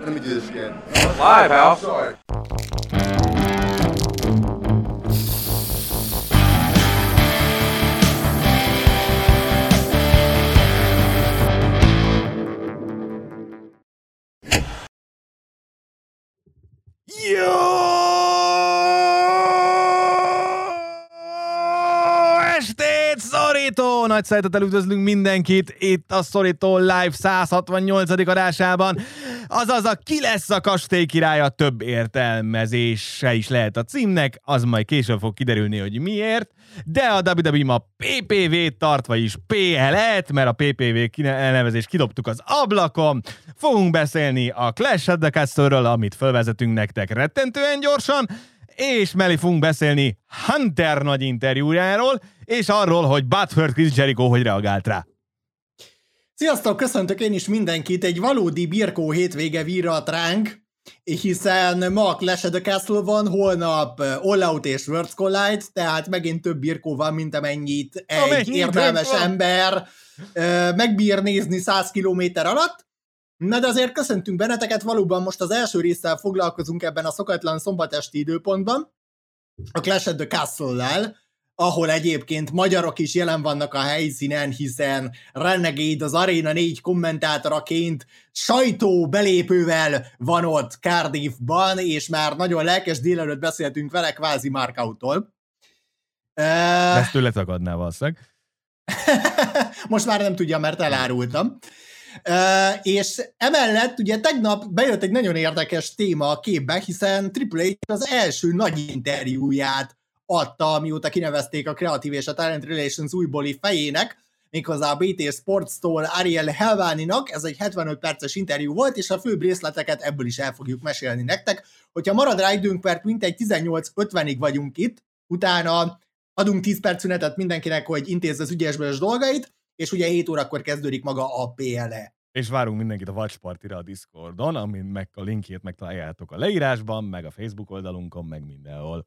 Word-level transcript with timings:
Let 0.00 0.14
me 0.14 0.20
do 0.20 0.40
this 0.40 0.48
again. 0.48 0.72
Live, 1.18 1.48
pal. 1.48 1.76
Sorry. 1.76 2.16
Szorító! 23.30 24.06
Nagy 24.06 24.24
szeretettel 24.24 24.62
üdvözlünk 24.62 25.02
mindenkit 25.02 25.74
itt 25.78 26.12
a 26.12 26.22
Szorító 26.22 26.78
Live 26.78 27.10
168. 27.12 28.10
adásában. 28.10 28.98
Azaz 29.52 29.84
a 29.84 29.94
ki 29.94 30.20
lesz 30.20 30.50
a 30.50 30.60
kastély 30.60 31.06
királya 31.06 31.48
több 31.48 31.82
értelmezése 31.82 33.34
is 33.34 33.48
lehet 33.48 33.76
a 33.76 33.82
címnek, 33.82 34.40
az 34.44 34.64
majd 34.64 34.84
később 34.84 35.18
fog 35.18 35.34
kiderülni, 35.34 35.78
hogy 35.78 36.00
miért, 36.00 36.50
de 36.84 37.00
a 37.00 37.22
WWE 37.36 37.64
ma 37.64 37.78
PPV-t 37.78 38.78
tart, 38.78 39.06
vagyis 39.06 39.34
PL-et, 39.46 40.32
mert 40.32 40.48
a 40.48 40.52
PPV 40.52 41.20
elnevezést 41.26 41.88
kidobtuk 41.88 42.26
az 42.26 42.40
ablakon. 42.44 43.20
Fogunk 43.56 43.90
beszélni 43.90 44.48
a 44.48 44.72
Clash 44.72 45.10
of 45.10 45.16
the 45.20 45.30
Castle-ről, 45.30 45.86
amit 45.86 46.14
felvezetünk 46.14 46.74
nektek 46.74 47.12
rettentően 47.12 47.80
gyorsan, 47.80 48.28
és 48.74 49.12
mellé 49.12 49.36
fogunk 49.36 49.60
beszélni 49.60 50.18
Hunter 50.46 51.02
nagy 51.02 51.22
interjújáról, 51.22 52.20
és 52.44 52.68
arról, 52.68 53.04
hogy 53.04 53.24
Butthurt 53.24 53.72
Chris 53.72 53.96
Jericho 53.96 54.28
hogy 54.28 54.42
reagált 54.42 54.86
rá. 54.86 55.04
Sziasztok, 56.40 56.76
köszöntök 56.76 57.20
én 57.20 57.32
is 57.32 57.48
mindenkit, 57.48 58.04
egy 58.04 58.20
valódi 58.20 58.66
birkó 58.66 59.10
hétvége 59.10 59.64
virrat 59.64 60.08
ránk, 60.08 60.62
hiszen 61.04 61.92
ma 61.92 62.16
Clash 62.16 62.44
of 62.44 62.50
the 62.50 62.60
Castle 62.60 63.00
van, 63.00 63.28
holnap 63.28 64.00
uh, 64.00 64.26
All 64.26 64.42
Out 64.42 64.66
és 64.66 64.86
Worlds 64.86 65.14
Collide, 65.14 65.62
tehát 65.72 66.08
megint 66.08 66.42
több 66.42 66.58
birkó 66.58 66.96
van, 66.96 67.14
mint 67.14 67.34
amennyit 67.34 68.04
egy 68.06 68.18
Amennyi 68.18 68.56
értelmes 68.56 69.12
ember 69.12 69.88
uh, 70.34 70.76
megbír 70.76 71.22
nézni 71.22 71.58
100 71.58 71.90
km 71.90 72.22
alatt. 72.34 72.86
Na 73.36 73.58
de 73.58 73.66
azért 73.66 73.92
köszöntünk 73.92 74.36
benneteket, 74.36 74.82
valóban 74.82 75.22
most 75.22 75.40
az 75.40 75.50
első 75.50 75.80
résszel 75.80 76.16
foglalkozunk 76.16 76.82
ebben 76.82 77.04
a 77.04 77.10
szokatlan 77.10 77.58
szombatesti 77.58 78.18
időpontban, 78.18 78.92
a 79.72 79.80
Clash 79.80 80.08
of 80.08 80.14
the 80.14 80.26
Castle-lel, 80.26 81.16
ahol 81.60 81.90
egyébként 81.90 82.52
magyarok 82.52 82.98
is 82.98 83.14
jelen 83.14 83.42
vannak 83.42 83.74
a 83.74 83.80
helyszínen, 83.80 84.50
hiszen 84.50 85.12
Renegade 85.32 86.04
az 86.04 86.14
Arena 86.14 86.52
4 86.52 86.80
kommentátoraként 86.80 88.06
sajtó 88.32 89.08
belépővel 89.08 90.06
van 90.16 90.44
ott 90.44 90.72
Cardiffban, 90.72 91.78
és 91.78 92.08
már 92.08 92.36
nagyon 92.36 92.64
lelkes 92.64 93.00
délelőtt 93.00 93.38
beszéltünk 93.38 93.90
vele 93.90 94.12
kvázi 94.12 94.48
Markoutól. 94.48 95.34
Ezt 96.34 97.12
tőle 97.12 97.30
tagadná 97.30 97.74
valószínűleg. 97.74 98.18
Most 99.88 100.06
már 100.06 100.20
nem 100.20 100.34
tudja, 100.34 100.58
mert 100.58 100.80
elárultam. 100.80 101.58
Uh, 102.28 102.78
és 102.82 103.22
emellett 103.36 103.98
ugye 103.98 104.20
tegnap 104.20 104.72
bejött 104.72 105.02
egy 105.02 105.10
nagyon 105.10 105.36
érdekes 105.36 105.94
téma 105.94 106.28
a 106.28 106.40
képbe, 106.40 106.82
hiszen 106.84 107.32
Triple 107.32 107.64
H 107.64 107.92
az 107.92 108.06
első 108.06 108.52
nagy 108.52 108.78
interjúját 108.88 109.98
adta, 110.30 110.80
mióta 110.80 111.08
kinevezték 111.08 111.68
a 111.68 111.74
Creative 111.74 112.16
és 112.16 112.26
a 112.26 112.34
Talent 112.34 112.64
Relations 112.64 113.12
újbóli 113.12 113.58
fejének, 113.60 114.16
méghozzá 114.50 114.90
a 114.90 114.96
BT 114.96 115.32
Sports-tól 115.32 116.04
Ariel 116.04 116.46
Helváninak, 116.46 117.30
ez 117.30 117.44
egy 117.44 117.56
75 117.56 117.98
perces 117.98 118.34
interjú 118.34 118.74
volt, 118.74 118.96
és 118.96 119.10
a 119.10 119.18
főbb 119.18 119.40
részleteket 119.40 120.02
ebből 120.02 120.26
is 120.26 120.38
el 120.38 120.52
fogjuk 120.52 120.82
mesélni 120.82 121.22
nektek. 121.22 121.66
Hogyha 121.92 122.14
marad 122.14 122.40
rá 122.40 122.52
időnk, 122.52 122.82
mert 122.82 123.04
mintegy 123.04 123.34
18.50-ig 123.38 124.36
vagyunk 124.38 124.78
itt, 124.78 125.02
utána 125.26 125.98
adunk 126.34 126.62
10 126.62 126.80
perc 126.80 127.00
szünetet 127.00 127.36
mindenkinek, 127.36 127.86
hogy 127.86 128.08
intézze 128.08 128.42
az 128.42 128.50
ügyesből 128.50 128.98
dolgait, 128.98 129.52
és 129.76 129.92
ugye 129.92 130.06
7 130.06 130.28
órakor 130.28 130.62
kezdődik 130.62 131.02
maga 131.02 131.42
a 131.42 131.52
PLE. 131.52 132.14
És 132.32 132.48
várunk 132.48 132.78
mindenkit 132.78 133.08
a 133.08 133.12
Watch 133.12 133.36
Party-ra 133.36 133.76
a 133.76 133.82
Discordon, 133.82 134.56
amin 134.56 134.84
meg 134.84 135.08
a 135.14 135.22
linkjét 135.22 135.62
megtaláljátok 135.62 136.32
a 136.32 136.38
leírásban, 136.38 137.04
meg 137.04 137.24
a 137.24 137.30
Facebook 137.30 137.70
oldalunkon, 137.70 138.24
meg 138.24 138.44
mindenhol. 138.44 139.06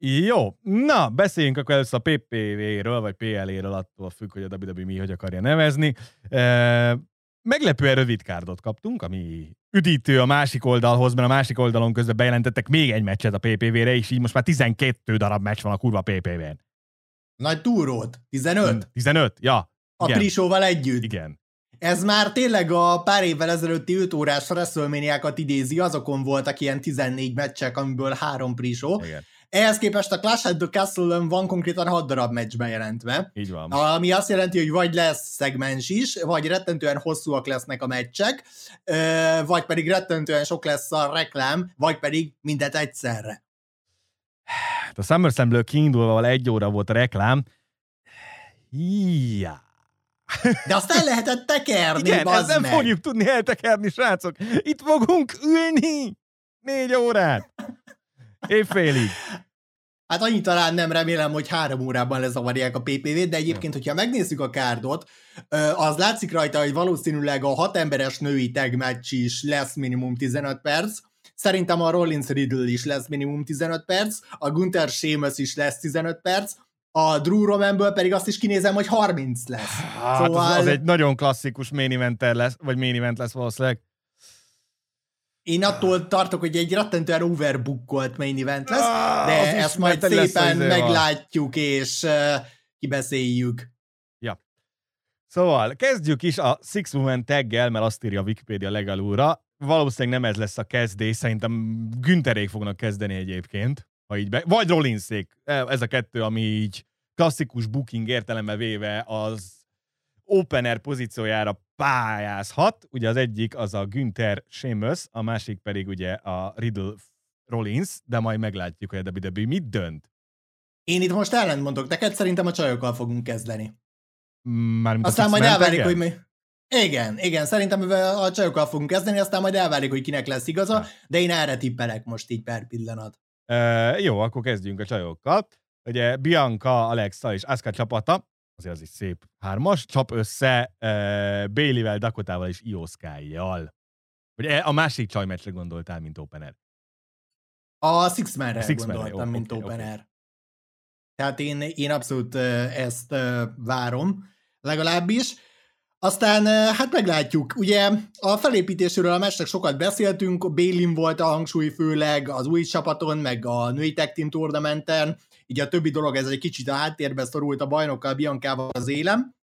Jó, 0.00 0.56
na, 0.62 1.08
beszéljünk 1.08 1.56
akkor 1.56 1.74
először 1.74 2.00
a 2.04 2.10
PPV-ről, 2.10 3.00
vagy 3.00 3.14
PL-ről, 3.14 3.72
attól 3.72 4.10
függ, 4.10 4.32
hogy 4.32 4.42
a 4.42 4.56
WWE 4.60 4.84
mi 4.84 4.98
hogy 4.98 5.10
akarja 5.10 5.40
nevezni. 5.40 5.94
E, 6.28 6.98
meglepően 7.48 7.94
rövid 7.94 8.22
kárdot 8.22 8.60
kaptunk, 8.60 9.02
ami 9.02 9.56
üdítő 9.70 10.20
a 10.20 10.26
másik 10.26 10.64
oldalhoz, 10.64 11.14
mert 11.14 11.28
a 11.28 11.30
másik 11.32 11.58
oldalon 11.58 11.92
közben 11.92 12.16
bejelentettek 12.16 12.68
még 12.68 12.90
egy 12.90 13.02
meccset 13.02 13.34
a 13.34 13.38
PPV-re, 13.38 13.94
és 13.94 14.10
így 14.10 14.20
most 14.20 14.34
már 14.34 14.42
12 14.42 15.16
darab 15.16 15.42
meccs 15.42 15.62
van 15.62 15.72
a 15.72 15.76
kurva 15.76 16.00
PPV-n. 16.00 16.60
Nagy 17.36 17.60
túrót, 17.60 18.20
15, 18.28 18.88
15? 18.92 19.36
Ja. 19.40 19.72
a. 19.96 20.04
Igen. 20.04 20.18
Prisóval 20.18 20.62
együtt. 20.62 21.02
Igen. 21.02 21.40
Ez 21.78 22.04
már 22.04 22.32
tényleg 22.32 22.70
a 22.70 23.02
pár 23.02 23.24
évvel 23.24 23.50
ezelőtti 23.50 23.94
5 23.94 24.14
órás 24.14 24.50
wrestlemania 24.50 25.32
idézi, 25.34 25.78
azokon 25.78 26.22
voltak 26.22 26.60
ilyen 26.60 26.80
14 26.80 27.34
meccsek, 27.34 27.76
amiből 27.76 28.12
három 28.12 28.54
prisó. 28.54 29.02
Igen. 29.04 29.22
Ehhez 29.48 29.78
képest 29.78 30.12
a 30.12 30.20
Clash 30.20 30.46
at 30.46 30.58
the 30.58 30.68
castle 30.68 31.18
van 31.18 31.46
konkrétan 31.46 31.88
6 31.88 32.06
darab 32.06 32.32
meccs 32.32 32.56
bejelentve. 32.56 33.30
Így 33.34 33.50
van. 33.50 33.70
Ami 33.70 34.12
azt 34.12 34.28
jelenti, 34.28 34.58
hogy 34.58 34.70
vagy 34.70 34.94
lesz 34.94 35.28
szegmens 35.28 35.88
is, 35.88 36.22
vagy 36.22 36.46
rettentően 36.46 36.98
hosszúak 36.98 37.46
lesznek 37.46 37.82
a 37.82 37.86
meccsek, 37.86 38.44
vagy 39.46 39.64
pedig 39.64 39.88
rettentően 39.88 40.44
sok 40.44 40.64
lesz 40.64 40.92
a 40.92 41.12
reklám, 41.12 41.72
vagy 41.76 41.98
pedig 41.98 42.32
mindet 42.40 42.74
egyszerre. 42.74 43.42
Hát 44.44 44.98
a 44.98 45.02
SummerSlam-ből 45.02 45.64
kiindulva 45.64 46.24
egy 46.24 46.50
óra 46.50 46.70
volt 46.70 46.90
a 46.90 46.92
reklám. 46.92 47.44
Ja. 48.70 49.62
De 50.66 50.74
azt 50.74 50.90
el 50.90 51.04
lehetett 51.04 51.46
tekerni, 51.46 52.08
Igen, 52.08 52.28
ezt 52.28 52.46
nem 52.46 52.60
meg. 52.60 52.70
fogjuk 52.72 53.00
tudni 53.00 53.28
eltekerni, 53.28 53.88
srácok. 53.88 54.36
Itt 54.58 54.80
fogunk 54.80 55.32
ülni 55.42 56.16
négy 56.60 56.94
órát. 56.94 57.50
Évfélig. 58.46 59.08
Hát 60.06 60.22
annyi 60.22 60.40
talán 60.40 60.74
nem 60.74 60.92
remélem, 60.92 61.32
hogy 61.32 61.48
három 61.48 61.80
órában 61.80 62.20
lezavarják 62.20 62.76
a 62.76 62.82
PPV-t, 62.82 63.28
de 63.28 63.36
egyébként, 63.36 63.72
hogyha 63.72 63.94
megnézzük 63.94 64.40
a 64.40 64.50
kárdot, 64.50 65.08
az 65.74 65.96
látszik 65.96 66.32
rajta, 66.32 66.58
hogy 66.58 66.72
valószínűleg 66.72 67.44
a 67.44 67.54
hat 67.54 67.76
emberes 67.76 68.18
női 68.18 68.50
tag 68.50 68.74
match 68.74 69.12
is 69.12 69.42
lesz 69.42 69.74
minimum 69.74 70.16
15 70.16 70.60
perc, 70.60 70.98
Szerintem 71.34 71.80
a 71.80 71.90
Rollins 71.90 72.28
Riddle 72.28 72.68
is 72.68 72.84
lesz 72.84 73.08
minimum 73.08 73.44
15 73.44 73.84
perc, 73.84 74.18
a 74.38 74.50
Gunther 74.50 74.88
Sheamus 74.88 75.38
is 75.38 75.56
lesz 75.56 75.78
15 75.78 76.20
perc, 76.20 76.52
a 76.90 77.18
Drew 77.18 77.44
Romanből 77.44 77.92
pedig 77.92 78.12
azt 78.12 78.26
is 78.28 78.38
kinézem, 78.38 78.74
hogy 78.74 78.86
30 78.86 79.48
lesz. 79.48 79.80
Hát 80.02 80.24
szóval... 80.24 80.52
az, 80.52 80.58
az, 80.58 80.66
egy 80.66 80.82
nagyon 80.82 81.16
klasszikus 81.16 81.70
main 81.70 82.16
lesz, 82.18 82.56
vagy 82.62 82.76
main 82.76 82.94
event 82.94 83.18
lesz 83.18 83.32
valószínűleg. 83.32 83.80
Én 85.48 85.64
attól 85.64 86.08
tartok, 86.08 86.40
hogy 86.40 86.56
egy 86.56 86.72
rettentően 86.72 87.22
overbookolt 87.22 88.16
main 88.16 88.38
event 88.38 88.68
lesz, 88.68 88.80
Ah, 88.80 89.26
de 89.26 89.40
az 89.40 89.46
ezt 89.46 89.78
majd 89.78 90.02
szépen 90.02 90.56
meglátjuk 90.56 91.56
és 91.56 92.02
uh, 92.02 92.34
kibeszéljük. 92.78 93.70
Ja. 94.18 94.42
Szóval 95.26 95.74
kezdjük 95.74 96.22
is 96.22 96.38
a 96.38 96.58
Six 96.62 96.94
Woman 96.94 97.24
taggel, 97.24 97.70
mert 97.70 97.84
azt 97.84 98.04
írja 98.04 98.20
a 98.20 98.24
Wikipedia 98.24 98.70
legalúra. 98.70 99.44
Valószínűleg 99.56 100.20
nem 100.20 100.30
ez 100.30 100.36
lesz 100.36 100.58
a 100.58 100.64
kezdés, 100.64 101.16
szerintem 101.16 101.78
Günterék 102.00 102.48
fognak 102.48 102.76
kezdeni 102.76 103.14
egyébként, 103.14 103.88
ha 104.06 104.16
így 104.16 104.28
be... 104.28 104.42
Vagy 104.46 104.68
Rollinszék. 104.68 105.36
Ez 105.44 105.82
a 105.82 105.86
kettő, 105.86 106.22
ami 106.22 106.40
így 106.40 106.86
klasszikus 107.14 107.66
booking 107.66 108.08
értelembe 108.08 108.56
véve 108.56 109.04
az 109.06 109.52
opener 110.28 110.78
pozíciójára 110.78 111.62
pályázhat. 111.76 112.86
Ugye 112.90 113.08
az 113.08 113.16
egyik 113.16 113.56
az 113.56 113.74
a 113.74 113.86
Günther 113.86 114.44
Sheamus, 114.48 115.06
a 115.10 115.22
másik 115.22 115.58
pedig 115.58 115.88
ugye 115.88 116.12
a 116.12 116.52
Riddle 116.56 116.92
Rollins, 117.44 118.00
de 118.04 118.18
majd 118.18 118.38
meglátjuk, 118.38 118.90
hogy 118.90 119.06
a 119.06 119.10
WWE 119.10 119.46
mit 119.46 119.68
dönt. 119.68 120.10
Én 120.84 121.02
itt 121.02 121.12
most 121.12 121.32
ellent 121.32 121.62
mondok 121.62 121.88
neked, 121.88 122.14
szerintem 122.14 122.46
a 122.46 122.52
csajokkal 122.52 122.94
fogunk 122.94 123.24
kezdeni. 123.24 123.78
Mármint 124.82 125.06
Aztán 125.06 125.30
majd 125.30 125.42
elválik, 125.42 125.82
hogy 125.82 125.96
mi... 125.96 126.12
Igen, 126.68 127.18
igen, 127.18 127.46
szerintem 127.46 127.90
a 128.16 128.30
csajokkal 128.30 128.66
fogunk 128.66 128.90
kezdeni, 128.90 129.18
aztán 129.18 129.40
majd 129.40 129.54
elválik, 129.54 129.90
hogy 129.90 130.00
kinek 130.00 130.26
lesz 130.26 130.46
igaza, 130.46 130.84
de 131.08 131.20
én 131.20 131.30
erre 131.30 131.56
tippelek 131.56 132.04
most 132.04 132.30
így 132.30 132.42
per 132.42 132.66
pillanat. 132.66 133.18
Uh, 133.52 134.02
jó, 134.02 134.18
akkor 134.18 134.42
kezdjünk 134.42 134.80
a 134.80 134.84
csajokkal. 134.84 135.46
Ugye 135.84 136.16
Bianca, 136.16 136.88
Alexa 136.88 137.32
és 137.32 137.42
Asuka 137.42 137.70
csapata, 137.70 138.28
azért 138.58 138.74
az 138.74 138.82
is 138.82 138.88
szép 138.88 139.24
hármas, 139.38 139.84
csap 139.84 140.10
össze 140.10 140.74
uh, 140.80 141.52
Bailey-vel, 141.52 141.98
Dakotával 141.98 142.48
és 142.48 142.60
Io 142.62 142.86
Sky-jal. 142.86 143.74
Ugye 144.36 144.58
a 144.58 144.72
másik 144.72 145.08
csajmeccsre 145.08 145.50
gondoltál, 145.50 146.00
mint 146.00 146.18
opener. 146.18 146.54
A 147.78 148.08
Six 148.08 148.36
Man-re 148.36 148.62
Six 148.62 148.84
gondoltam, 148.84 149.26
jó, 149.26 149.30
mint 149.30 149.52
oké, 149.52 149.62
opener. 149.62 150.08
Tehát 151.14 151.40
én, 151.40 151.60
én 151.60 151.90
abszolút 151.90 152.34
ö, 152.34 152.62
ezt 152.62 153.12
ö, 153.12 153.44
várom, 153.56 154.28
legalábbis. 154.60 155.34
Aztán 155.98 156.46
hát 156.74 156.92
meglátjuk. 156.92 157.54
Ugye 157.56 157.90
a 158.18 158.36
felépítésről 158.36 159.12
a 159.12 159.18
meccsnek 159.18 159.46
sokat 159.46 159.78
beszéltünk, 159.78 160.54
Bélin 160.54 160.94
volt 160.94 161.20
a 161.20 161.26
hangsúly 161.26 161.68
főleg 161.68 162.28
az 162.28 162.46
új 162.46 162.62
csapaton, 162.62 163.18
meg 163.18 163.46
a 163.46 163.70
női 163.70 163.92
tech 163.92 164.14
team 164.14 164.30
tournamenten, 164.30 165.18
így 165.50 165.60
a 165.60 165.68
többi 165.68 165.90
dolog 165.90 166.16
ez 166.16 166.26
egy 166.26 166.38
kicsit 166.38 166.68
a 166.68 166.74
háttérbe 166.74 167.24
szorult 167.24 167.60
a 167.60 167.66
bajnokkal, 167.66 168.14
Biancával 168.14 168.68
az 168.68 168.88
élem, 168.88 169.34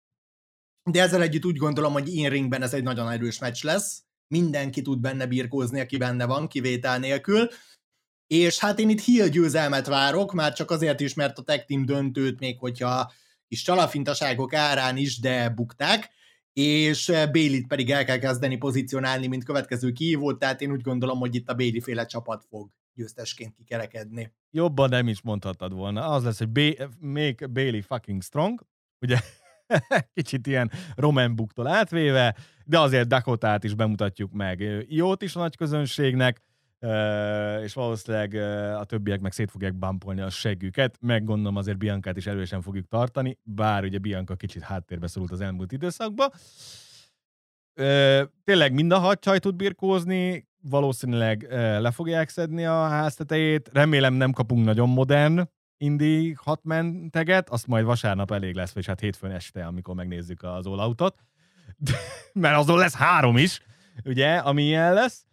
de 0.91 1.03
ezzel 1.03 1.23
együtt 1.23 1.45
úgy 1.45 1.57
gondolom, 1.57 1.93
hogy 1.93 2.15
in 2.15 2.29
ringben 2.29 2.63
ez 2.63 2.75
egy 2.75 2.83
nagyon 2.83 3.11
erős 3.11 3.39
meccs 3.39 3.65
lesz, 3.65 4.03
mindenki 4.29 4.83
tud 4.83 5.01
benne 5.01 5.27
birkózni, 5.27 5.81
aki 5.81 5.97
benne 5.97 6.25
van, 6.27 6.49
kivétel 6.49 6.99
nélkül, 6.99 7.49
és 8.27 8.59
hát 8.59 8.79
én 8.79 8.89
itt 8.89 9.01
Hill 9.01 9.29
győzelmet 9.29 9.87
várok, 9.87 10.33
már 10.33 10.53
csak 10.53 10.71
azért 10.71 11.01
is, 11.01 11.15
mert 11.15 11.39
a 11.39 11.43
tech 11.43 11.67
team 11.67 11.85
döntőt 11.85 12.41
még 12.41 12.59
hogyha 12.59 13.13
kis 13.49 13.63
csalafintaságok 13.63 14.55
árán 14.55 14.97
is, 14.97 15.21
de 15.21 15.49
bukták, 15.49 16.11
és 16.53 17.13
Bélit 17.33 17.67
pedig 17.67 17.91
el 17.91 18.05
kell 18.05 18.19
kezdeni 18.19 18.57
pozícionálni, 18.57 19.27
mint 19.27 19.45
következő 19.45 19.93
kihívót, 19.93 20.39
tehát 20.39 20.61
én 20.61 20.71
úgy 20.71 20.81
gondolom, 20.81 21.19
hogy 21.19 21.35
itt 21.35 21.49
a 21.49 21.55
Béli 21.55 21.81
féle 21.81 22.07
csapat 22.07 22.45
fog 22.49 22.71
győztesként 22.95 23.55
kikerekedni. 23.55 24.33
Jobban 24.51 24.89
nem 24.89 25.09
is 25.09 25.23
mondhattad 25.23 25.73
volna. 25.73 26.09
Az 26.09 26.25
lesz, 26.25 26.39
hogy 26.39 26.49
B- 26.49 26.89
make 27.01 27.47
Bailey 27.47 27.81
fucking 27.81 28.23
strong, 28.23 28.67
ugye 29.01 29.19
kicsit 30.15 30.47
ilyen 30.47 30.71
Roman 30.95 31.37
Booktól 31.37 31.67
átvéve, 31.67 32.37
de 32.65 32.79
azért 32.79 33.09
Dakotát 33.09 33.65
is 33.65 33.75
bemutatjuk 33.75 34.33
meg. 34.33 34.85
Jót 34.89 35.23
is 35.23 35.37
a 35.37 35.41
nagy 35.41 35.57
közönségnek, 35.57 36.43
és 37.63 37.75
valószínűleg 37.75 38.35
a 38.77 38.85
többiek 38.85 39.21
meg 39.21 39.33
szét 39.33 39.51
fogják 39.51 39.75
bumpolni 39.75 40.21
a 40.21 40.31
seggüket, 40.31 40.97
meg 41.01 41.25
gondolom 41.25 41.57
azért 41.57 41.79
Biancát 41.79 42.17
is 42.17 42.27
erősen 42.27 42.63
fogjuk 42.63 42.89
tartani, 42.89 43.39
bár 43.43 43.85
ugye 43.85 43.99
Bianca 43.99 44.35
kicsit 44.35 44.63
háttérbe 44.63 45.07
szorult 45.07 45.31
az 45.31 45.41
elmúlt 45.41 45.73
időszakban. 45.73 46.31
Tényleg 48.45 48.73
mind 48.73 48.93
a 48.93 48.99
hat 48.99 49.21
csaj 49.21 49.39
tud 49.39 49.57
birkózni, 49.57 50.49
valószínűleg 50.69 51.47
le 51.81 51.91
fogják 51.91 52.29
szedni 52.29 52.65
a 52.65 52.89
háztetejét, 52.89 53.71
remélem 53.73 54.15
nem 54.15 54.33
kapunk 54.33 54.65
nagyon 54.65 54.89
modern 54.89 55.49
indi 55.77 56.35
hatmenteget, 56.37 57.49
azt 57.49 57.67
majd 57.67 57.85
vasárnap 57.85 58.31
elég 58.31 58.55
lesz, 58.55 58.73
vagy 58.73 58.87
hát 58.87 59.01
hétfőn 59.01 59.31
este, 59.31 59.67
amikor 59.67 59.95
megnézzük 59.95 60.43
az 60.43 60.67
all 60.67 60.95
mert 62.33 62.57
azon 62.57 62.79
lesz 62.79 62.95
három 62.95 63.37
is, 63.37 63.61
ugye, 64.05 64.37
ami 64.37 64.63
ilyen 64.63 64.95
lesz. 64.95 65.27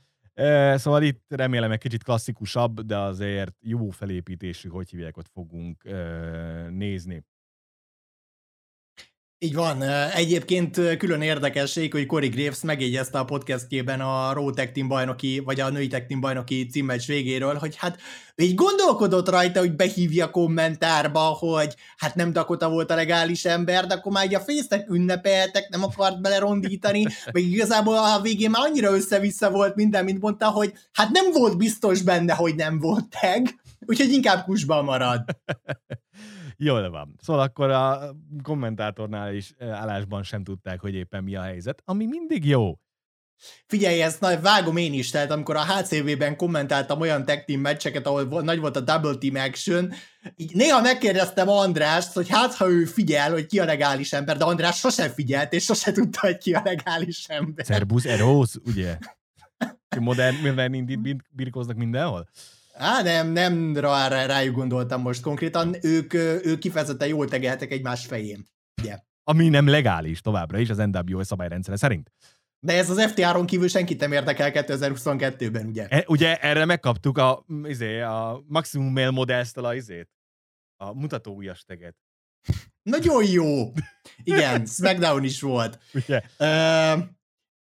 Szóval 0.79 1.03
itt 1.03 1.25
remélem 1.27 1.71
egy 1.71 1.79
kicsit 1.79 2.03
klasszikusabb, 2.03 2.81
de 2.81 2.97
azért 2.97 3.55
jó 3.59 3.89
felépítésű, 3.89 4.69
hogy 4.69 4.89
hívják, 4.89 5.17
ott 5.17 5.29
fogunk 5.33 5.83
nézni. 6.69 7.25
Így 9.43 9.53
van. 9.53 9.81
Egyébként 10.15 10.97
külön 10.97 11.21
érdekesség, 11.21 11.91
hogy 11.91 12.05
Corey 12.05 12.29
Graves 12.29 12.61
megjegyezte 12.61 13.19
a 13.19 13.25
podcastjében 13.25 14.01
a 14.01 14.33
Raw 14.33 14.51
Tag 14.51 14.71
Team 14.71 14.87
bajnoki, 14.87 15.39
vagy 15.39 15.59
a 15.59 15.69
női 15.69 15.87
Tag 15.87 16.05
Team 16.05 16.19
bajnoki 16.19 16.65
címmecs 16.65 17.07
végéről, 17.07 17.55
hogy 17.55 17.75
hát 17.75 17.97
így 18.35 18.55
gondolkodott 18.55 19.29
rajta, 19.29 19.59
hogy 19.59 19.75
behívja 19.75 20.29
kommentárba, 20.29 21.19
hogy 21.19 21.75
hát 21.97 22.15
nem 22.15 22.33
Dakota 22.33 22.69
volt 22.69 22.91
a 22.91 22.95
legális 22.95 23.45
ember, 23.45 23.85
de 23.85 23.93
akkor 23.93 24.11
már 24.11 24.25
így 24.25 24.35
a 24.35 24.39
fésztek 24.39 24.89
ünnepeltek, 24.89 25.69
nem 25.69 25.83
akart 25.83 26.21
belerondítani, 26.21 27.05
meg 27.33 27.43
igazából 27.43 27.97
a 27.97 28.21
végén 28.21 28.49
már 28.49 28.61
annyira 28.65 28.93
össze-vissza 28.93 29.51
volt 29.51 29.75
minden, 29.75 30.03
mint 30.03 30.21
mondta, 30.21 30.49
hogy 30.49 30.73
hát 30.91 31.09
nem 31.09 31.31
volt 31.31 31.57
biztos 31.57 32.01
benne, 32.01 32.33
hogy 32.33 32.55
nem 32.55 32.79
volt 32.79 33.05
tag, 33.21 33.47
úgyhogy 33.85 34.11
inkább 34.11 34.43
kusban 34.43 34.83
marad. 34.83 35.21
Jól 36.63 36.89
van. 36.89 37.15
Szóval 37.21 37.41
akkor 37.41 37.69
a 37.69 38.15
kommentátornál 38.43 39.33
is 39.33 39.53
állásban 39.59 40.23
sem 40.23 40.43
tudták, 40.43 40.79
hogy 40.79 40.93
éppen 40.93 41.23
mi 41.23 41.35
a 41.35 41.41
helyzet, 41.41 41.81
ami 41.85 42.05
mindig 42.05 42.45
jó. 42.45 42.79
Figyelj, 43.67 44.01
ezt 44.01 44.19
nagy, 44.19 44.41
vágom 44.41 44.77
én 44.77 44.93
is, 44.93 45.09
tehát 45.09 45.31
amikor 45.31 45.55
a 45.55 45.65
HCV-ben 45.65 46.35
kommentáltam 46.35 46.99
olyan 46.99 47.25
tag 47.25 47.43
team 47.45 47.61
meccseket, 47.61 48.07
ahol 48.07 48.41
nagy 48.41 48.59
volt 48.59 48.75
a 48.75 48.79
double 48.79 49.15
team 49.15 49.35
action, 49.35 49.93
így 50.35 50.55
néha 50.55 50.81
megkérdeztem 50.81 51.49
Andrást, 51.49 52.13
hogy 52.13 52.29
hát 52.29 52.53
ha 52.53 52.69
ő 52.69 52.85
figyel, 52.85 53.31
hogy 53.31 53.45
ki 53.45 53.59
a 53.59 53.65
legális 53.65 54.13
ember, 54.13 54.37
de 54.37 54.43
András 54.43 54.77
sosem 54.77 55.09
figyelt, 55.09 55.53
és 55.53 55.63
sose 55.63 55.91
tudta, 55.91 56.19
hogy 56.19 56.37
ki 56.37 56.53
a 56.53 56.61
legális 56.63 57.25
ember. 57.27 57.65
Szerbusz 57.65 58.05
Eros, 58.05 58.55
ugye? 58.65 58.97
Modern, 59.99 60.35
modern 60.35 60.73
indít 60.73 61.23
birkóznak 61.31 61.75
mindenhol? 61.75 62.29
Á, 62.81 63.01
nem, 63.01 63.27
nem 63.27 63.77
rá, 63.77 64.25
rájuk 64.25 64.55
gondoltam 64.55 65.01
most 65.01 65.21
konkrétan, 65.21 65.75
ők, 65.81 66.13
ők 66.13 66.59
kifejezetten 66.59 67.07
jól 67.07 67.27
tegeltek 67.27 67.71
egymás 67.71 68.05
fején. 68.05 68.45
Ugye? 68.81 68.99
Ami 69.23 69.49
nem 69.49 69.67
legális 69.67 70.21
továbbra 70.21 70.57
is 70.57 70.69
az 70.69 70.77
NWO 70.77 71.23
szabályrendszere 71.23 71.77
szerint. 71.77 72.11
De 72.59 72.73
ez 72.77 72.89
az 72.89 73.01
FTR-on 73.11 73.45
kívül 73.45 73.67
senkit 73.67 73.99
nem 73.99 74.11
érdekel 74.11 74.51
2022-ben, 74.53 75.65
ugye? 75.65 75.87
E, 75.87 76.03
ugye 76.07 76.37
erre 76.37 76.65
megkaptuk 76.65 77.17
a, 77.17 77.45
izé, 77.63 78.01
a 78.01 78.43
Maximum 78.47 78.91
Male 78.93 79.09
Modest-től 79.09 79.65
a, 79.65 79.73
izét, 79.73 80.09
a 80.77 80.93
mutató 80.93 81.35
ujjasteget. 81.35 81.95
Nagyon 82.83 83.25
jó! 83.25 83.71
Igen, 84.23 84.65
SmackDown 84.65 85.23
is 85.23 85.41
volt. 85.41 85.79
Ugye? 86.05 86.21
Uh, 86.39 87.03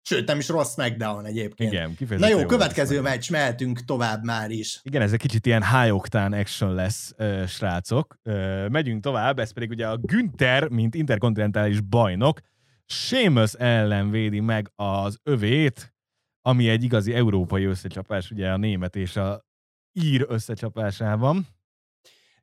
Sőt, 0.03 0.27
nem 0.27 0.37
is 0.37 0.47
rossz 0.47 0.71
SmackDown 0.71 1.25
egyébként. 1.25 1.71
Igen, 1.71 2.19
Na 2.19 2.27
jó, 2.27 2.39
jó 2.39 2.45
következő 2.45 3.01
meccs, 3.01 3.31
mehetünk 3.31 3.85
tovább 3.85 4.23
már 4.23 4.49
is. 4.49 4.79
Igen, 4.83 5.01
ez 5.01 5.13
egy 5.13 5.19
kicsit 5.19 5.45
ilyen 5.45 5.63
high 5.63 5.95
octane 5.95 6.39
action 6.39 6.73
lesz, 6.73 7.13
uh, 7.17 7.45
srácok. 7.45 8.17
Uh, 8.23 8.69
megyünk 8.69 9.03
tovább, 9.03 9.39
ez 9.39 9.51
pedig 9.51 9.69
ugye 9.69 9.87
a 9.87 9.97
Günther, 9.97 10.67
mint 10.69 10.95
interkontinentális 10.95 11.79
bajnok, 11.81 12.39
Seamus 12.85 13.53
ellen 13.53 14.11
védi 14.11 14.39
meg 14.39 14.71
az 14.75 15.19
övét, 15.23 15.93
ami 16.41 16.69
egy 16.69 16.83
igazi 16.83 17.13
európai 17.13 17.63
összecsapás, 17.63 18.31
ugye 18.31 18.51
a 18.51 18.57
német 18.57 18.95
és 18.95 19.15
a 19.15 19.45
ír 19.93 20.25
összecsapásában. 20.29 21.47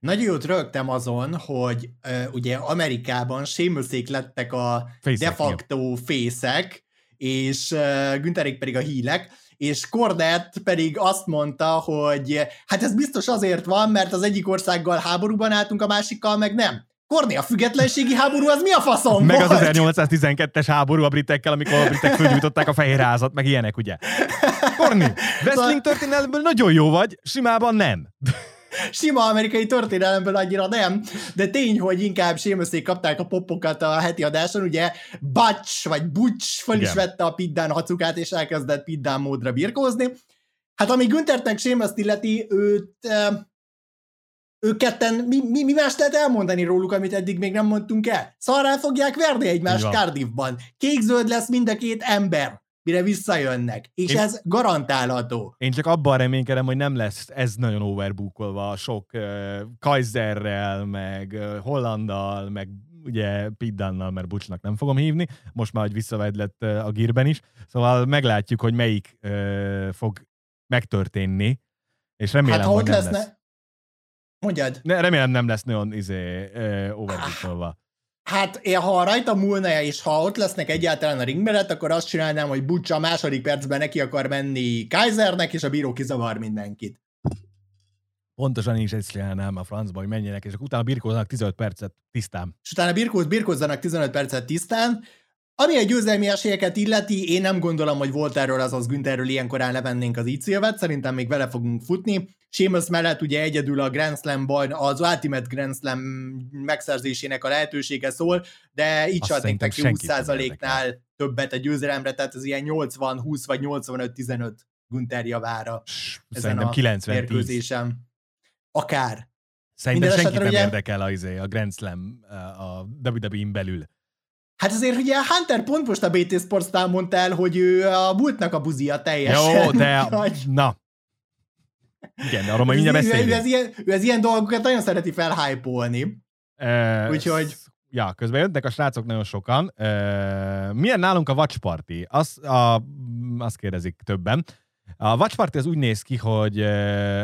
Nagyon 0.01 0.25
jót 0.25 0.45
rögtem 0.45 0.89
azon, 0.89 1.35
hogy 1.39 1.89
uh, 2.09 2.35
ugye 2.35 2.57
Amerikában 2.57 3.45
Seamusék 3.45 4.09
lettek 4.09 4.53
a 4.53 4.89
Fészek, 5.01 5.29
de 5.29 5.35
facto 5.35 5.95
fészek, 5.95 6.87
és 7.19 7.75
Günterék 8.21 8.59
pedig 8.59 8.77
a 8.77 8.81
hílek, 8.81 9.31
és 9.57 9.89
Cordet 9.89 10.55
pedig 10.65 10.99
azt 10.99 11.27
mondta, 11.27 11.67
hogy 11.67 12.47
hát 12.67 12.83
ez 12.83 12.95
biztos 12.95 13.29
azért 13.29 13.65
van, 13.65 13.91
mert 13.91 14.13
az 14.13 14.23
egyik 14.23 14.49
országgal 14.49 14.99
háborúban 14.99 15.53
álltunk, 15.53 15.83
a 15.83 15.87
másikkal 15.87 16.37
meg 16.37 16.55
nem. 16.55 16.87
Korné, 17.07 17.35
a 17.35 17.43
függetlenségi 17.43 18.15
háború 18.15 18.49
az 18.49 18.63
mi 18.63 18.73
a 18.73 18.81
faszom 18.81 19.25
Meg 19.25 19.37
volt? 19.37 19.51
az 19.51 19.59
1812-es 19.63 20.65
háború 20.67 21.03
a 21.03 21.09
britekkel, 21.09 21.53
amikor 21.53 21.75
a 21.75 21.89
britek 21.89 22.15
fölgyújtották 22.15 22.69
a 22.69 22.73
fehérházat, 22.73 23.33
meg 23.33 23.47
ilyenek, 23.47 23.77
ugye? 23.77 23.97
Korni, 24.77 25.05
wrestling 25.43 25.55
szóval- 25.55 25.81
történelmből 25.81 26.41
nagyon 26.41 26.73
jó 26.73 26.91
vagy, 26.91 27.19
simában 27.23 27.75
nem 27.75 28.09
sima 28.91 29.25
amerikai 29.25 29.67
történelemből 29.67 30.37
annyira 30.37 30.67
nem, 30.67 31.03
de 31.35 31.47
tény, 31.47 31.81
hogy 31.81 32.03
inkább 32.03 32.39
sémösszék 32.39 32.85
kapták 32.85 33.21
a 33.21 33.27
popokat 33.27 33.83
a 33.83 33.99
heti 33.99 34.23
adáson, 34.23 34.63
ugye 34.63 34.93
Butch 35.21 35.89
vagy 35.89 36.07
Butch 36.07 36.63
fel 36.63 36.81
is 36.81 36.93
vette 36.93 37.25
a 37.25 37.31
Piddán 37.31 37.71
hacukát, 37.71 38.17
és 38.17 38.31
elkezdett 38.31 38.85
Piddán 38.85 39.21
módra 39.21 39.53
birkózni. 39.53 40.07
Hát 40.75 40.91
ami 40.91 41.07
Günternek 41.07 41.59
Sémeszt 41.59 41.99
illeti, 41.99 42.47
őt 42.49 43.09
ők 44.61 44.77
ketten, 44.77 45.15
mi, 45.15 45.41
mi, 45.49 45.65
mi 45.65 45.73
más 45.73 45.97
lehet 45.97 46.15
elmondani 46.15 46.65
róluk, 46.65 46.93
amit 46.93 47.13
eddig 47.13 47.39
még 47.39 47.53
nem 47.53 47.67
mondtunk 47.67 48.07
el? 48.07 48.35
Szarrá 48.39 48.77
fogják 48.77 49.17
verni 49.17 49.49
egymást 49.49 49.91
Cardiffban. 49.91 50.57
Kék-zöld 50.77 51.29
lesz 51.29 51.49
mind 51.49 51.69
a 51.69 51.77
két 51.77 52.03
ember 52.03 52.63
mire 52.89 53.03
visszajönnek. 53.03 53.91
És 53.95 54.13
én, 54.13 54.19
ez 54.19 54.41
garantálható. 54.45 55.55
Én 55.59 55.71
csak 55.71 55.87
abban 55.87 56.19
reménykedem, 56.19 56.67
hogy 56.67 56.77
nem 56.77 56.97
lesz 56.97 57.29
ez 57.35 57.55
nagyon 57.55 57.83
overbookolva 57.83 58.77
sok 58.77 59.11
uh, 59.13 59.61
Kaiserrel, 59.79 60.85
meg 60.85 61.33
uh, 61.33 61.59
Hollandal, 61.59 62.51
meg 62.51 62.69
ugye 63.05 63.49
Piddannal, 63.49 64.11
mert 64.11 64.29
Bucsnak 64.29 64.61
nem 64.61 64.77
fogom 64.77 64.97
hívni, 64.97 65.27
most 65.53 65.73
már, 65.73 65.85
hogy 65.85 65.93
visszaved 65.93 66.37
lett 66.37 66.57
uh, 66.61 66.87
a 66.87 66.91
gírben 66.91 67.27
is, 67.27 67.41
szóval 67.67 68.05
meglátjuk, 68.05 68.61
hogy 68.61 68.75
melyik 68.75 69.19
uh, 69.23 69.93
fog 69.93 70.27
megtörténni, 70.67 71.61
és 72.17 72.33
remélem, 72.33 72.61
hát, 72.61 72.69
hogy 72.69 72.85
nem 72.85 72.93
lesz. 72.93 73.11
lesz. 73.11 73.33
Mondjad. 74.39 74.81
Ne, 74.83 75.01
remélem 75.01 75.31
nem 75.31 75.49
lesz 75.49 75.63
nagyon 75.63 75.93
izé, 75.93 76.45
uh, 76.45 77.01
overbookolva. 77.01 77.79
Hát 78.29 78.57
én, 78.57 78.79
ha 78.79 79.05
rajta 79.05 79.35
múlna, 79.35 79.81
és 79.81 80.03
ha 80.03 80.23
ott 80.23 80.37
lesznek 80.37 80.71
egyáltalán 80.71 81.19
a 81.19 81.23
ring 81.23 81.43
mellett, 81.43 81.71
akkor 81.71 81.91
azt 81.91 82.09
csinálnám, 82.09 82.49
hogy 82.49 82.65
Butch 82.65 82.93
a 82.93 82.99
második 82.99 83.43
percben 83.43 83.79
neki 83.79 84.01
akar 84.01 84.27
menni 84.27 84.87
Kaisernek, 84.87 85.53
és 85.53 85.63
a 85.63 85.71
bíró 85.71 85.93
kizavar 85.93 86.39
mindenkit. 86.39 87.01
Pontosan 88.35 88.77
én 88.77 88.83
is 88.83 88.93
ezt 88.93 89.11
csinálnám 89.11 89.57
a 89.57 89.65
francba, 89.65 89.99
hogy 89.99 90.09
menjenek, 90.09 90.45
és 90.45 90.55
utána 90.59 90.83
birkózzanak 90.83 91.27
15 91.27 91.55
percet 91.55 91.93
tisztán. 92.11 92.57
És 92.63 92.71
utána 92.71 92.93
birkóz, 92.93 93.27
birkózzanak 93.27 93.79
15 93.79 94.11
percet 94.11 94.47
tisztán, 94.47 95.05
Ami 95.61 95.77
a 95.77 95.83
győzelmi 95.83 96.29
esélyeket 96.29 96.77
illeti, 96.77 97.33
én 97.33 97.41
nem 97.41 97.59
gondolom, 97.61 97.99
hogy 97.99 98.11
volt 98.11 98.37
erről, 98.37 98.61
azaz 98.61 98.87
Güntherről 98.87 99.29
ilyenkorán 99.29 99.73
levennénk 99.73 100.17
az 100.17 100.27
ícélvet, 100.27 100.79
szerintem 100.79 101.15
még 101.15 101.29
vele 101.29 101.49
fogunk 101.49 101.83
futni. 101.83 102.37
Seamus 102.49 102.89
mellett 102.89 103.23
ugye 103.23 103.41
egyedül 103.43 103.81
a 103.81 103.91
Grand 103.91 104.19
Slam 104.19 104.47
bajn, 104.47 104.73
az 104.73 105.01
Ultimate 105.01 105.47
Grand 105.49 105.77
Slam 105.77 105.99
megszerzésének 106.51 107.45
a 107.45 107.49
lehetősége 107.49 108.11
szól, 108.11 108.45
de 108.73 109.09
így 109.11 109.23
szerintem 109.23 109.69
neki 109.69 109.81
senkit 109.81 110.09
nem 110.09 110.25
20%-nál 110.25 111.03
többet 111.17 111.53
a 111.53 111.57
győzelemre, 111.57 112.13
tehát 112.13 112.35
ez 112.35 112.45
ilyen 112.45 112.63
80-20 112.67 113.43
vagy 113.47 113.61
85-15 113.63 114.53
Günther 114.89 115.27
javára 115.27 115.83
S- 115.85 116.21
ezen 116.29 116.43
Szerintem 116.43 116.67
a 116.67 116.71
90 116.71 117.01
10 117.01 117.15
mérkőzésem. 117.31 117.97
Akár. 118.71 119.29
Szerintem 119.75 120.09
Minden 120.09 120.25
senkit 120.25 120.41
nem 120.41 120.49
ugye- 120.49 120.65
érdekel 120.65 121.01
a, 121.01 121.11
izé, 121.11 121.37
a 121.39 121.47
Grand 121.47 121.73
Slam 121.73 122.21
a 122.59 122.83
WWE-n 123.11 123.53
belül. 123.53 123.85
Hát 124.59 124.73
azért 124.73 124.97
ugye 124.97 125.15
Hunter 125.29 125.63
pont 125.65 125.87
most 125.87 126.03
a 126.03 126.11
BT 126.11 126.41
Sports-tál 126.41 126.87
mondta 126.87 127.17
el, 127.17 127.35
hogy 127.35 127.57
ő 127.57 127.89
a 127.89 128.13
múltnak 128.15 128.53
a 128.53 128.61
buzia 128.61 129.03
teljesen. 129.03 129.65
Jó, 129.65 129.71
de 129.71 130.03
Úgyhogy- 130.05 130.43
na. 130.47 130.77
Igen, 132.29 132.49
arról 132.49 132.65
majd 132.65 132.81
mindjárt 132.83 133.05
ő, 133.05 133.09
ő, 133.09 133.11
beszélünk. 133.11 133.33
ez 133.39 133.45
ilyen, 133.45 133.73
ő 133.85 133.93
ez 133.93 134.03
ilyen 134.03 134.21
dolgokat 134.21 134.63
nagyon 134.63 134.81
szereti 134.81 135.13
felhypolni. 135.13 136.23
Uh, 136.63 137.11
Úgyhogy- 137.11 137.57
Ja, 137.91 138.13
közben 138.13 138.41
jöttek 138.41 138.65
a 138.65 138.71
srácok 138.71 139.05
nagyon 139.07 139.25
sokan. 139.25 139.65
Uh, 139.77 140.73
milyen 140.73 141.01
nálunk 141.01 141.29
a 141.29 141.33
Watch 141.33 141.59
Party? 141.59 142.03
Azt, 142.09 142.39
a, 142.39 142.83
azt 143.39 143.57
kérdezik 143.57 144.01
többen. 144.05 144.45
A 144.97 145.17
Watch 145.17 145.37
Party 145.37 145.57
az 145.59 145.67
úgy 145.67 145.77
néz 145.79 146.03
ki, 146.03 146.17
hogy 146.17 146.61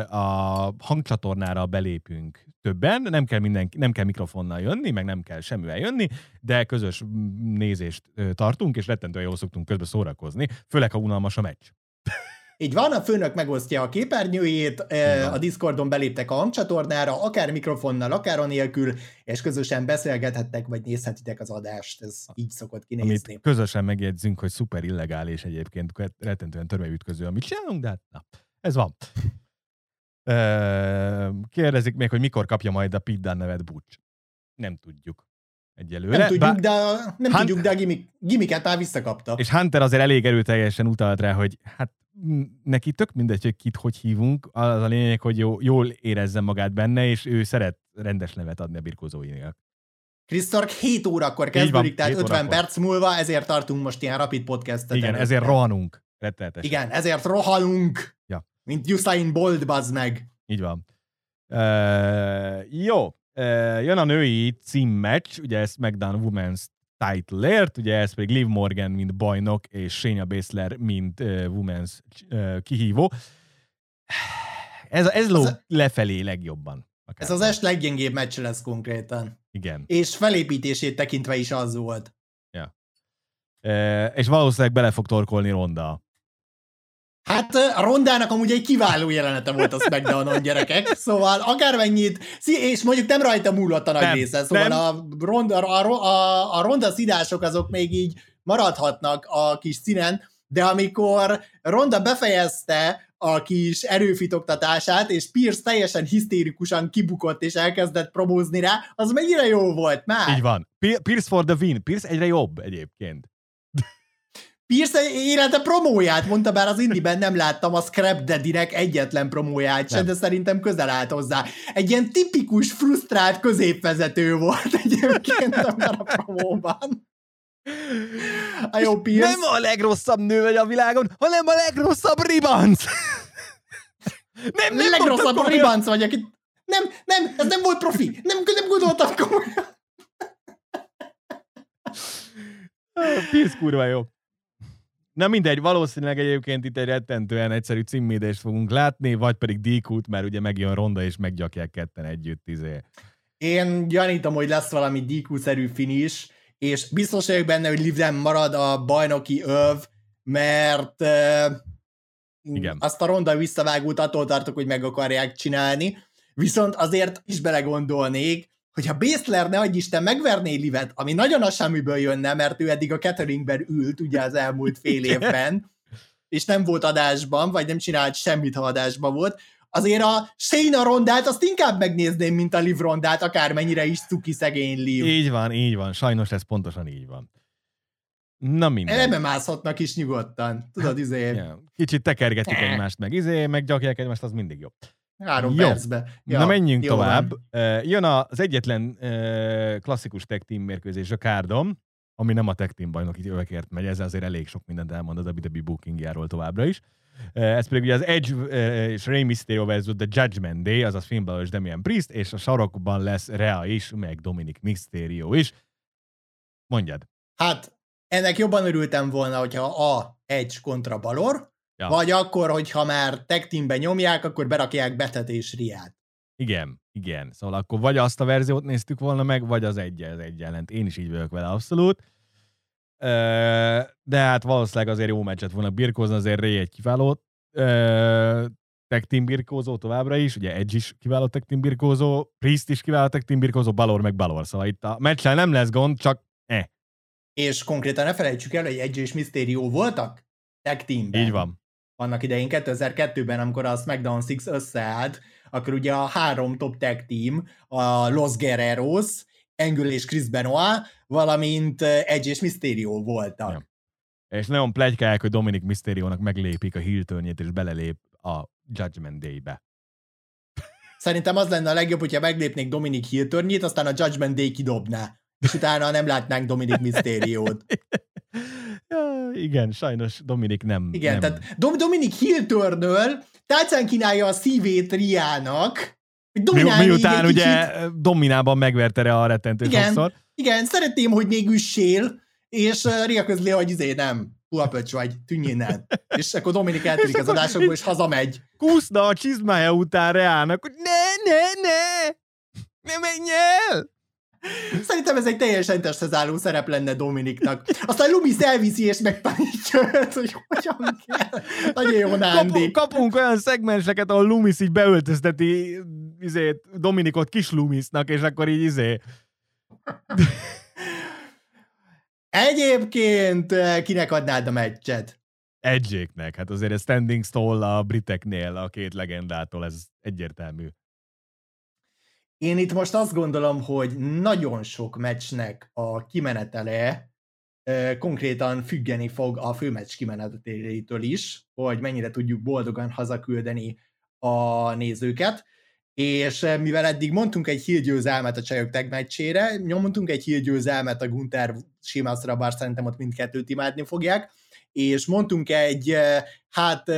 a 0.09 0.73
hangcsatornára 0.79 1.65
belépünk 1.65 2.45
többen, 2.65 3.01
nem 3.01 3.25
kell, 3.25 3.39
mindenki, 3.39 3.77
nem 3.77 3.91
kell 3.91 4.03
mikrofonnal 4.05 4.59
jönni, 4.59 4.91
meg 4.91 5.05
nem 5.05 5.21
kell 5.21 5.39
semmivel 5.39 5.77
jönni, 5.77 6.07
de 6.41 6.63
közös 6.63 7.03
nézést 7.41 8.03
tartunk, 8.33 8.75
és 8.75 8.87
rettentően 8.87 9.25
jól 9.25 9.35
szoktunk 9.35 9.65
közben 9.65 9.85
szórakozni, 9.85 10.47
főleg 10.67 10.91
ha 10.91 10.97
unalmas 10.97 11.37
a 11.37 11.41
meccs. 11.41 11.67
Így 12.57 12.73
van, 12.73 12.91
a 12.91 13.01
főnök 13.01 13.35
megosztja 13.35 13.81
a 13.81 13.89
képernyőjét, 13.89 14.79
a 15.31 15.37
Discordon 15.37 15.89
beléptek 15.89 16.31
a 16.31 16.33
hangcsatornára, 16.33 17.23
akár 17.23 17.51
mikrofonnal, 17.51 18.11
akár 18.11 18.39
anélkül, 18.39 18.93
és 19.23 19.41
közösen 19.41 19.85
beszélgethettek, 19.85 20.67
vagy 20.67 20.81
nézhetitek 20.81 21.39
az 21.39 21.49
adást. 21.49 22.01
Ez 22.01 22.25
így 22.33 22.49
szokott 22.49 22.85
kinézni. 22.85 23.11
Amit 23.27 23.41
közösen 23.41 23.85
megjegyzünk, 23.85 24.39
hogy 24.39 24.49
szuper 24.49 24.83
illegális 24.83 25.43
egyébként, 25.43 25.91
rettentően 26.17 26.67
törvényütköző, 26.67 27.25
amit 27.25 27.43
csinálunk, 27.43 27.81
de 27.81 27.87
hát 27.87 28.01
na, 28.09 28.25
ez 28.61 28.75
van. 28.75 28.95
Kérdezik 31.49 31.95
még, 31.95 32.09
hogy 32.09 32.19
mikor 32.19 32.45
kapja 32.45 32.71
majd 32.71 32.93
a 32.93 33.01
Dunne 33.05 33.33
nevet 33.33 33.65
Butch. 33.65 33.97
Nem 34.55 34.75
tudjuk 34.75 35.27
egyelőre. 35.73 36.17
Nem 36.17 36.27
tudjuk, 36.27 36.39
Bár- 36.39 36.59
de 36.59 36.69
nem 36.69 37.31
Hunt- 37.31 37.37
tudjuk, 37.37 37.59
de 37.59 37.69
a 37.69 37.75
gimmick, 37.75 38.09
gimmicket 38.19 38.63
már 38.63 38.77
visszakapta. 38.77 39.33
És 39.37 39.49
Hunter 39.49 39.81
azért 39.81 40.01
elég 40.01 40.25
erőteljesen 40.25 40.87
utalt 40.87 41.19
rá, 41.19 41.33
hogy 41.33 41.57
hát 41.63 41.91
neki 42.63 42.91
tök 42.91 43.11
mindegy, 43.11 43.43
hogy 43.43 43.55
kit 43.55 43.75
hogy 43.75 43.95
hívunk, 43.95 44.49
az 44.51 44.81
a 44.81 44.87
lényeg, 44.87 45.21
hogy 45.21 45.37
jó, 45.37 45.61
jól 45.61 45.87
érezzen 45.87 46.43
magát 46.43 46.73
benne, 46.73 47.05
és 47.05 47.25
ő 47.25 47.43
szeret 47.43 47.77
rendes 47.93 48.33
nevet 48.33 48.59
adni 48.59 48.77
a 48.77 48.81
birkózóinak. 48.81 49.57
Chris 50.25 50.43
Stark 50.43 50.69
7 50.69 51.05
órakor 51.05 51.45
van, 51.45 51.51
kezdődik, 51.51 51.95
tehát 51.95 52.11
7 52.11 52.21
50 52.21 52.39
órakor. 52.39 52.57
perc 52.59 52.77
múlva, 52.77 53.15
ezért 53.15 53.47
tartunk 53.47 53.83
most 53.83 54.01
ilyen 54.01 54.17
rapid 54.17 54.43
podcastet. 54.43 54.97
Igen, 54.97 55.15
ezért 55.15 55.43
rohanunk. 55.43 56.03
Rettenetesen. 56.17 56.69
Igen, 56.71 56.89
ezért 56.89 57.23
rohanunk. 57.25 58.15
Ja. 58.25 58.45
Mint 58.65 58.91
Usain 58.91 59.33
Bolt, 59.33 59.65
bazd 59.65 59.93
meg. 59.93 60.29
Így 60.45 60.59
van. 60.59 60.85
Uh, 61.47 62.83
jó, 62.83 63.05
uh, 63.33 63.83
jön 63.83 63.97
a 63.97 64.03
női 64.03 64.51
címmeccs, 64.63 65.39
ugye 65.39 65.57
ez 65.57 65.71
SmackDown 65.71 66.21
Women's 66.23 66.65
title-ért, 66.97 67.77
ugye 67.77 67.95
ez 67.95 68.13
pedig 68.13 68.35
Liv 68.35 68.47
Morgan, 68.47 68.91
mint 68.91 69.15
bajnok, 69.15 69.67
és 69.67 69.93
Shayna 69.93 70.25
Baszler, 70.25 70.77
mint 70.77 71.19
uh, 71.19 71.45
Women's 71.47 71.91
uh, 72.29 72.61
kihívó. 72.61 73.11
Ez, 74.89 75.07
ez 75.07 75.29
ló 75.29 75.41
Az- 75.41 75.63
lefelé 75.67 76.21
legjobban. 76.21 76.87
Akár. 77.05 77.21
Ez 77.29 77.29
az 77.29 77.41
est 77.41 77.61
leggyengébb 77.61 78.13
meccs 78.13 78.39
lesz 78.39 78.61
konkrétan. 78.61 79.39
Igen. 79.51 79.83
És 79.87 80.15
felépítését 80.15 80.95
tekintve 80.95 81.35
is 81.35 81.51
az 81.51 81.75
volt. 81.75 82.13
Uh, 83.67 84.11
és 84.15 84.27
valószínűleg 84.27 84.71
bele 84.71 84.91
fog 84.91 85.05
torkolni 85.05 85.49
Ronda. 85.49 86.04
Hát 87.25 87.55
a 87.55 87.81
Rondának 87.81 88.31
amúgy 88.31 88.51
egy 88.51 88.61
kiváló 88.61 89.09
jelenete 89.09 89.51
volt 89.51 89.73
a 89.73 89.79
SmackDown-on, 89.79 90.41
gyerekek. 90.47 90.95
Szóval 90.95 91.39
akármennyit, 91.41 92.23
és 92.45 92.83
mondjuk 92.83 93.07
nem 93.07 93.21
rajta 93.21 93.51
múlott 93.51 93.87
a 93.87 93.91
nagy 93.91 94.01
Nem, 94.01 94.13
része, 94.13 94.43
szóval 94.43 94.67
nem. 94.67 94.79
a 94.79 95.05
Ronda, 95.19 95.57
a, 95.57 95.85
a, 95.85 96.57
a 96.59 96.61
Ronda 96.61 96.91
szidások 96.91 97.41
azok 97.41 97.69
még 97.69 97.93
így 97.93 98.13
maradhatnak 98.43 99.25
a 99.29 99.57
kis 99.57 99.75
színen, 99.75 100.21
de 100.47 100.63
amikor 100.63 101.41
Ronda 101.61 101.99
befejezte 102.01 102.99
a 103.17 103.41
kis 103.41 103.81
erőfitoktatását, 103.81 105.09
és 105.09 105.31
Pierce 105.31 105.61
teljesen 105.63 106.05
hisztérikusan 106.05 106.89
kibukott, 106.89 107.41
és 107.43 107.53
elkezdett 107.53 108.11
promózni 108.11 108.59
rá, 108.59 108.79
az 108.95 109.11
mennyire 109.11 109.45
jó 109.47 109.73
volt 109.73 110.05
már. 110.05 110.35
Így 110.35 110.41
van. 110.41 110.67
Pi- 110.79 110.99
Pierce 111.03 111.27
for 111.27 111.45
the 111.45 111.55
win. 111.59 111.83
Pierce 111.83 112.07
egyre 112.07 112.25
jobb 112.25 112.59
egyébként. 112.59 113.29
Pierce 114.67 115.11
élete 115.11 115.59
promóját 115.59 116.25
mondta, 116.25 116.51
bár 116.51 116.67
az 116.67 116.79
Indiben 116.79 117.17
nem 117.17 117.35
láttam 117.35 117.73
a 117.73 117.81
Scrap 117.81 118.19
Daddy-nek 118.19 118.73
egyetlen 118.73 119.29
promóját 119.29 119.89
sem, 119.89 120.05
de 120.05 120.13
szerintem 120.13 120.59
közel 120.59 120.89
állt 120.89 121.11
hozzá. 121.11 121.45
Egy 121.73 121.89
ilyen 121.89 122.11
tipikus, 122.11 122.71
frusztrált 122.71 123.39
középvezető 123.39 124.35
volt 124.35 124.73
egyébként 124.83 125.55
a 125.55 126.03
promóban. 126.03 127.07
A 128.71 128.79
jó 128.79 129.01
Pierce. 129.01 129.29
Nem 129.29 129.41
a 129.41 129.59
legrosszabb 129.59 130.19
nő 130.19 130.41
vagy 130.41 130.55
a 130.55 130.65
világon, 130.65 131.15
hanem 131.19 131.47
a 131.47 131.53
legrosszabb 131.53 132.27
ribanc. 132.27 132.83
nem, 134.59 134.75
nem 134.75 134.89
legrosszabb 134.89 135.35
komolyan. 135.35 135.51
ribanc 135.51 135.85
vagy, 135.85 136.03
akit... 136.03 136.25
Nem, 136.65 136.83
nem, 137.05 137.35
ez 137.37 137.47
nem 137.47 137.61
volt 137.61 137.77
profi. 137.77 138.19
Nem, 138.23 138.37
nem 138.55 138.67
gondoltam 138.67 139.15
komolyan. 139.15 139.73
Pierce 143.31 143.57
kurva 143.57 143.85
jó. 143.85 144.01
Na 145.15 145.27
mindegy, 145.27 145.61
valószínűleg 145.61 146.19
egyébként 146.19 146.65
itt 146.65 146.77
egy 146.77 146.85
rettentően 146.85 147.51
egyszerű 147.51 147.81
címmédést 147.81 148.39
fogunk 148.39 148.69
látni, 148.69 149.13
vagy 149.13 149.35
pedig 149.35 149.59
DQ-t, 149.59 150.07
mert 150.07 150.25
ugye 150.25 150.39
megjön 150.39 150.73
Ronda, 150.73 151.03
és 151.03 151.17
meggyakják 151.17 151.69
ketten 151.69 152.05
együtt. 152.05 152.47
Izé. 152.47 152.81
Én 153.37 153.87
gyanítom, 153.87 154.33
hogy 154.33 154.47
lesz 154.47 154.71
valami 154.71 154.99
DQ-szerű 154.99 155.67
finish, 155.67 156.29
és 156.57 156.89
biztos 156.89 157.27
vagyok 157.27 157.45
benne, 157.45 157.67
hogy 157.67 157.79
Liv 157.79 157.95
nem 157.95 158.15
marad 158.15 158.53
a 158.53 158.85
bajnoki 158.85 159.41
öv, 159.41 159.77
mert 160.23 161.01
uh, 161.01 161.55
Igen. 162.41 162.77
azt 162.79 163.01
a 163.01 163.05
ronda 163.05 163.37
visszavágót 163.37 163.99
attól 163.99 164.25
tartok, 164.25 164.55
hogy 164.55 164.65
meg 164.65 164.83
akarják 164.83 165.35
csinálni, 165.35 165.97
viszont 166.33 166.75
azért 166.75 167.21
is 167.25 167.41
belegondolnék, 167.41 168.54
hogyha 168.75 168.97
Baszler 168.97 169.49
ne 169.49 169.59
adj 169.59 169.77
Isten 169.77 170.03
megverné 170.03 170.55
Livet, 170.55 170.91
ami 170.95 171.13
nagyon 171.13 171.41
a 171.41 171.49
semmiből 171.49 171.97
jönne, 171.97 172.33
mert 172.33 172.61
ő 172.61 172.69
eddig 172.69 172.91
a 172.91 172.97
cateringben 172.97 173.65
ült 173.69 173.99
ugye 173.99 174.21
az 174.21 174.33
elmúlt 174.33 174.79
fél 174.79 175.03
évben, 175.05 175.71
és 176.29 176.45
nem 176.45 176.63
volt 176.63 176.83
adásban, 176.83 177.51
vagy 177.51 177.67
nem 177.67 177.77
csinált 177.77 178.15
semmit, 178.15 178.55
ha 178.55 178.61
adásban 178.61 179.13
volt, 179.13 179.41
azért 179.69 180.03
a 180.03 180.29
Shayna 180.35 180.83
rondát 180.83 181.27
azt 181.27 181.43
inkább 181.43 181.79
megnézném, 181.79 182.33
mint 182.33 182.53
a 182.53 182.59
Liv 182.59 182.77
rondát, 182.77 183.21
akármennyire 183.21 183.85
is 183.85 183.99
cuki 183.99 184.31
szegény 184.31 184.79
Liv. 184.79 185.05
Így 185.05 185.29
van, 185.29 185.51
így 185.51 185.75
van. 185.75 185.93
Sajnos 185.93 186.31
ez 186.31 186.41
pontosan 186.41 186.87
így 186.87 187.07
van. 187.07 187.31
Na 188.37 188.69
mindegy. 188.69 188.95
Eleme 188.95 189.17
mászhatnak 189.17 189.79
is 189.79 189.95
nyugodtan. 189.95 190.69
Tudod, 190.73 190.97
izé, 190.97 191.33
Ja. 191.33 191.63
Kicsit 191.75 192.01
tekergetik 192.01 192.57
egymást, 192.57 192.97
meg 192.99 193.13
izé, 193.13 193.45
meg 193.45 193.63
gyakják 193.63 193.99
egymást, 193.99 194.23
az 194.23 194.31
mindig 194.31 194.59
jó. 194.59 194.67
Három 195.17 195.53
Jó. 195.53 195.67
percbe. 195.67 196.09
Ja, 196.23 196.39
Na 196.39 196.45
menjünk 196.45 196.83
jó 196.83 196.89
tovább. 196.89 197.33
van. 197.51 197.83
Jön 197.83 198.03
az 198.03 198.39
egyetlen 198.39 198.97
klasszikus 199.81 200.25
tag 200.25 200.43
team 200.43 200.61
mérkőzés 200.61 201.11
a 201.11 201.17
kárdom, 201.17 201.77
ami 202.15 202.33
nem 202.33 202.47
a 202.47 202.53
tag 202.53 202.71
team 202.71 202.91
bajnoki 202.91 203.29
övekért 203.29 203.69
megy, 203.69 203.85
ez 203.85 203.99
azért 203.99 204.23
elég 204.23 204.47
sok 204.47 204.63
mindent 204.65 204.91
elmond 204.91 205.17
a 205.17 205.21
WWE 205.31 205.61
bookingjáról 205.63 206.27
továbbra 206.27 206.65
is. 206.65 206.81
Ez 207.33 207.67
pedig 207.67 207.83
ugye 207.83 207.93
az 207.93 208.03
Edge 208.05 208.35
és 208.87 209.05
Rey 209.05 209.23
Mysterio 209.23 209.65
versus 209.65 209.93
The 209.97 210.07
Judgment 210.09 210.63
Day, 210.63 210.83
azaz 210.83 211.05
Finn 211.05 211.23
Balor 211.23 211.41
és 211.41 211.49
Damian 211.49 211.81
Priest, 211.81 212.11
és 212.11 212.33
a 212.33 212.37
sarokban 212.37 213.01
lesz 213.03 213.27
Rea 213.27 213.65
is, 213.65 213.91
meg 213.95 214.19
Dominic 214.21 214.57
Mysterio 214.61 215.33
is. 215.33 215.53
Mondjad. 216.67 217.07
Hát, 217.35 217.77
ennek 218.07 218.37
jobban 218.37 218.65
örültem 218.65 219.09
volna, 219.09 219.39
hogyha 219.39 219.93
a 219.95 220.19
Edge 220.25 220.55
kontra 220.61 220.99
Balor, 220.99 221.53
Ja. 221.77 221.87
vagy 221.87 222.11
akkor, 222.11 222.49
hogyha 222.49 222.83
már 222.83 223.25
tag 223.25 223.47
teamben 223.47 223.77
nyomják, 223.77 224.25
akkor 224.25 224.47
berakják 224.47 224.95
Betet 224.95 225.29
és 225.29 225.55
Riát. 225.55 225.95
Igen, 226.35 226.81
igen. 226.91 227.31
Szóval 227.31 227.59
akkor 227.59 227.79
vagy 227.79 227.97
azt 227.97 228.21
a 228.21 228.25
verziót 228.25 228.63
néztük 228.63 228.99
volna 228.99 229.23
meg, 229.23 229.47
vagy 229.47 229.63
az 229.63 229.77
egy 229.77 230.01
az 230.01 230.19
egy 230.19 230.41
ellent. 230.41 230.71
Én 230.71 230.85
is 230.85 230.97
így 230.97 231.11
vagyok 231.11 231.31
vele 231.31 231.47
abszolút. 231.47 232.03
De 234.03 234.17
hát 234.17 234.43
valószínűleg 234.43 234.93
azért 234.93 235.09
jó 235.09 235.23
meccset 235.23 235.51
volna 235.51 235.69
birkózni, 235.69 236.15
azért 236.15 236.39
Ray 236.39 236.57
egy 236.57 236.69
kiváló 236.69 237.21
tag 238.87 239.03
team 239.03 239.25
birkózó 239.25 239.77
továbbra 239.77 240.15
is, 240.15 240.35
ugye 240.35 240.55
Edge 240.55 240.75
is 240.75 240.93
kiváló 240.99 241.27
tag 241.27 241.43
team 241.43 241.61
birkózó, 241.61 242.27
Priest 242.37 242.69
is 242.69 242.81
kiváló 242.81 243.07
tag 243.07 243.21
team 243.21 243.39
birkózó, 243.39 243.73
Balor 243.73 244.01
meg 244.01 244.15
Balor. 244.15 244.47
Szóval 244.47 244.67
itt 244.67 244.83
a 244.83 244.97
meccsel 244.99 245.35
nem 245.35 245.51
lesz 245.51 245.69
gond, 245.69 245.99
csak 245.99 246.23
eh. 246.45 246.63
és 247.33 247.63
konkrétan 247.63 248.05
ne 248.05 248.13
felejtsük 248.13 248.53
el, 248.53 248.63
hogy 248.63 248.77
Edge 248.77 249.01
és 249.01 249.13
Mysterio 249.13 249.69
voltak 249.69 250.25
tag 250.61 250.81
teamben. 250.81 251.21
Így 251.21 251.31
van. 251.31 251.63
Annak 251.95 252.23
idején 252.23 252.47
2002-ben, 252.51 253.39
amikor 253.39 253.65
a 253.65 253.75
SmackDown 253.75 254.21
6 254.21 254.47
összeállt, 254.47 255.21
akkor 255.49 255.73
ugye 255.73 255.93
a 255.93 256.05
három 256.05 256.57
top 256.57 256.77
tag 256.77 257.05
team, 257.05 257.47
a 257.67 258.09
Los 258.09 258.35
Guerreros, 258.35 259.25
Angle 259.55 259.91
és 259.91 260.05
Chris 260.05 260.29
Benoit, 260.29 260.81
valamint 261.07 261.81
Edge 261.81 262.29
és 262.29 262.39
Mysterio 262.39 263.03
voltak. 263.03 263.51
Ja. 263.51 263.69
És 264.39 264.47
nagyon 264.47 264.73
plegykálják, 264.73 265.21
hogy 265.21 265.29
Dominic 265.29 265.63
Mysterio-nak 265.63 266.19
meglépik 266.19 266.75
a 266.75 266.79
híltörnyét, 266.79 267.39
és 267.39 267.51
belelép 267.51 267.97
a 268.21 268.43
Judgment 268.71 269.19
Day-be. 269.19 269.63
Szerintem 270.97 271.35
az 271.35 271.49
lenne 271.49 271.69
a 271.69 271.73
legjobb, 271.73 271.99
hogyha 271.99 272.19
meglépnék 272.19 272.67
Dominic 272.67 273.09
híltörnyét, 273.09 273.63
aztán 273.63 273.85
a 273.85 273.93
Judgment 273.95 274.35
Day 274.35 274.51
kidobná. 274.51 275.19
És 275.39 275.53
utána 275.53 275.91
nem 275.91 276.07
látnánk 276.07 276.47
Dominic 276.47 276.79
Mysterio-t. 276.87 277.65
ja, 278.87 279.29
igen, 279.33 279.71
sajnos 279.71 280.21
Dominik 280.25 280.63
nem. 280.63 280.89
Igen, 280.91 281.11
nem. 281.11 281.19
tehát 281.19 281.55
Dom- 281.57 281.77
Dominik 281.77 282.13
Hiltörnől 282.13 283.23
tálcán 283.45 283.85
kínálja 283.85 284.25
a 284.25 284.33
szívét 284.33 284.93
Riának, 284.93 285.97
Mi, 286.53 286.63
miután 286.79 287.25
ugye 287.25 287.67
kicsit... 287.67 288.01
dominában 288.01 288.57
megverte 288.57 289.17
a 289.17 289.25
rettentő 289.25 289.65
igen, 289.65 289.83
sokszor. 289.83 290.13
Igen, 290.35 290.65
szeretném, 290.65 291.11
hogy 291.11 291.27
még 291.27 291.49
üssél, 291.49 292.21
és 292.49 292.87
Ria 293.05 293.25
közli, 293.25 293.49
hogy 293.49 293.69
izé 293.69 293.93
nem, 293.93 294.31
puhapöcs 294.49 294.91
vagy, 294.91 295.19
tűnj 295.25 295.47
innen. 295.47 295.87
És 296.17 296.33
akkor 296.33 296.51
Dominik 296.51 296.85
eltűnik 296.85 297.17
az 297.17 297.29
adásokból, 297.29 297.73
és 297.73 297.81
hazamegy. 297.81 298.41
Kúszna 298.57 299.07
a 299.07 299.13
csizmája 299.13 299.71
után 299.71 300.13
Reának, 300.13 300.61
hogy 300.61 300.73
ne, 300.77 301.31
ne, 301.31 301.39
ne, 301.61 302.07
ne 302.81 302.99
menj 302.99 303.29
el! 303.69 303.93
Szerintem 304.87 305.17
ez 305.17 305.27
egy 305.27 305.37
teljesen 305.37 305.81
testhez 305.81 306.39
szerep 306.41 306.67
lenne 306.67 306.93
Dominiknak. 306.93 307.65
Aztán 307.81 308.09
Lumis 308.09 308.37
elviszi 308.39 308.83
és 308.83 308.99
megtanítja 308.99 309.89
hogy 310.13 310.35
hogyan 310.47 310.97
kell. 311.05 311.41
Nagyon 311.73 311.93
jó 311.93 312.15
Nándi. 312.15 312.51
Kapunk, 312.51 312.71
kapunk 312.71 313.15
olyan 313.15 313.37
szegmenseket, 313.37 314.11
ahol 314.11 314.27
Lumis 314.27 314.59
így 314.59 314.71
beöltözteti 314.71 315.77
izé, 316.19 316.61
Dominikot 316.73 317.29
kis 317.29 317.51
Lumisnak, 317.51 318.09
és 318.09 318.21
akkor 318.21 318.47
így 318.47 318.61
izé... 318.61 318.99
Egyébként 322.29 323.51
eh, 323.51 323.81
kinek 323.81 324.11
adnád 324.11 324.47
a 324.47 324.51
meccset? 324.51 325.19
Egyéknek. 325.59 326.35
Hát 326.35 326.49
azért 326.49 326.71
a 326.71 326.77
standing 326.77 327.23
stall 327.23 327.63
a 327.63 327.83
briteknél, 327.83 328.55
a 328.55 328.67
két 328.67 328.93
legendától, 328.93 329.65
ez 329.65 329.85
egyértelmű. 330.01 330.67
Én 332.37 332.57
itt 332.57 332.73
most 332.73 332.93
azt 332.93 333.13
gondolom, 333.13 333.61
hogy 333.61 333.97
nagyon 333.97 334.63
sok 334.63 334.97
meccsnek 334.97 335.69
a 335.73 336.05
kimenetele 336.05 337.09
konkrétan 337.99 338.63
függeni 338.63 339.07
fog 339.07 339.37
a 339.37 339.53
főmeccs 339.53 339.95
kimenetelétől 339.95 341.01
is, 341.01 341.47
hogy 341.53 341.79
mennyire 341.79 342.11
tudjuk 342.11 342.41
boldogan 342.41 342.91
hazaküldeni 342.91 343.77
a 344.19 344.73
nézőket, 344.73 345.45
és 345.93 346.45
mivel 346.61 346.85
eddig 346.85 347.11
mondtunk 347.11 347.47
egy 347.47 347.63
hírgyőzelmet 347.63 348.37
a 348.37 348.41
csajok 348.41 348.69
tag 348.69 348.89
meccsére, 348.89 349.55
nyomtunk 349.55 350.09
egy 350.09 350.23
hírgyőzelmet 350.23 351.01
a 351.01 351.09
Gunther 351.09 351.55
Simaszra, 351.81 352.35
bár 352.35 352.53
szerintem 352.53 352.85
ott 352.85 352.97
mindkettőt 352.97 353.49
imádni 353.49 353.85
fogják, 353.85 354.31
és 354.71 355.05
mondtunk 355.05 355.49
egy, 355.49 355.95
hát 356.49 356.91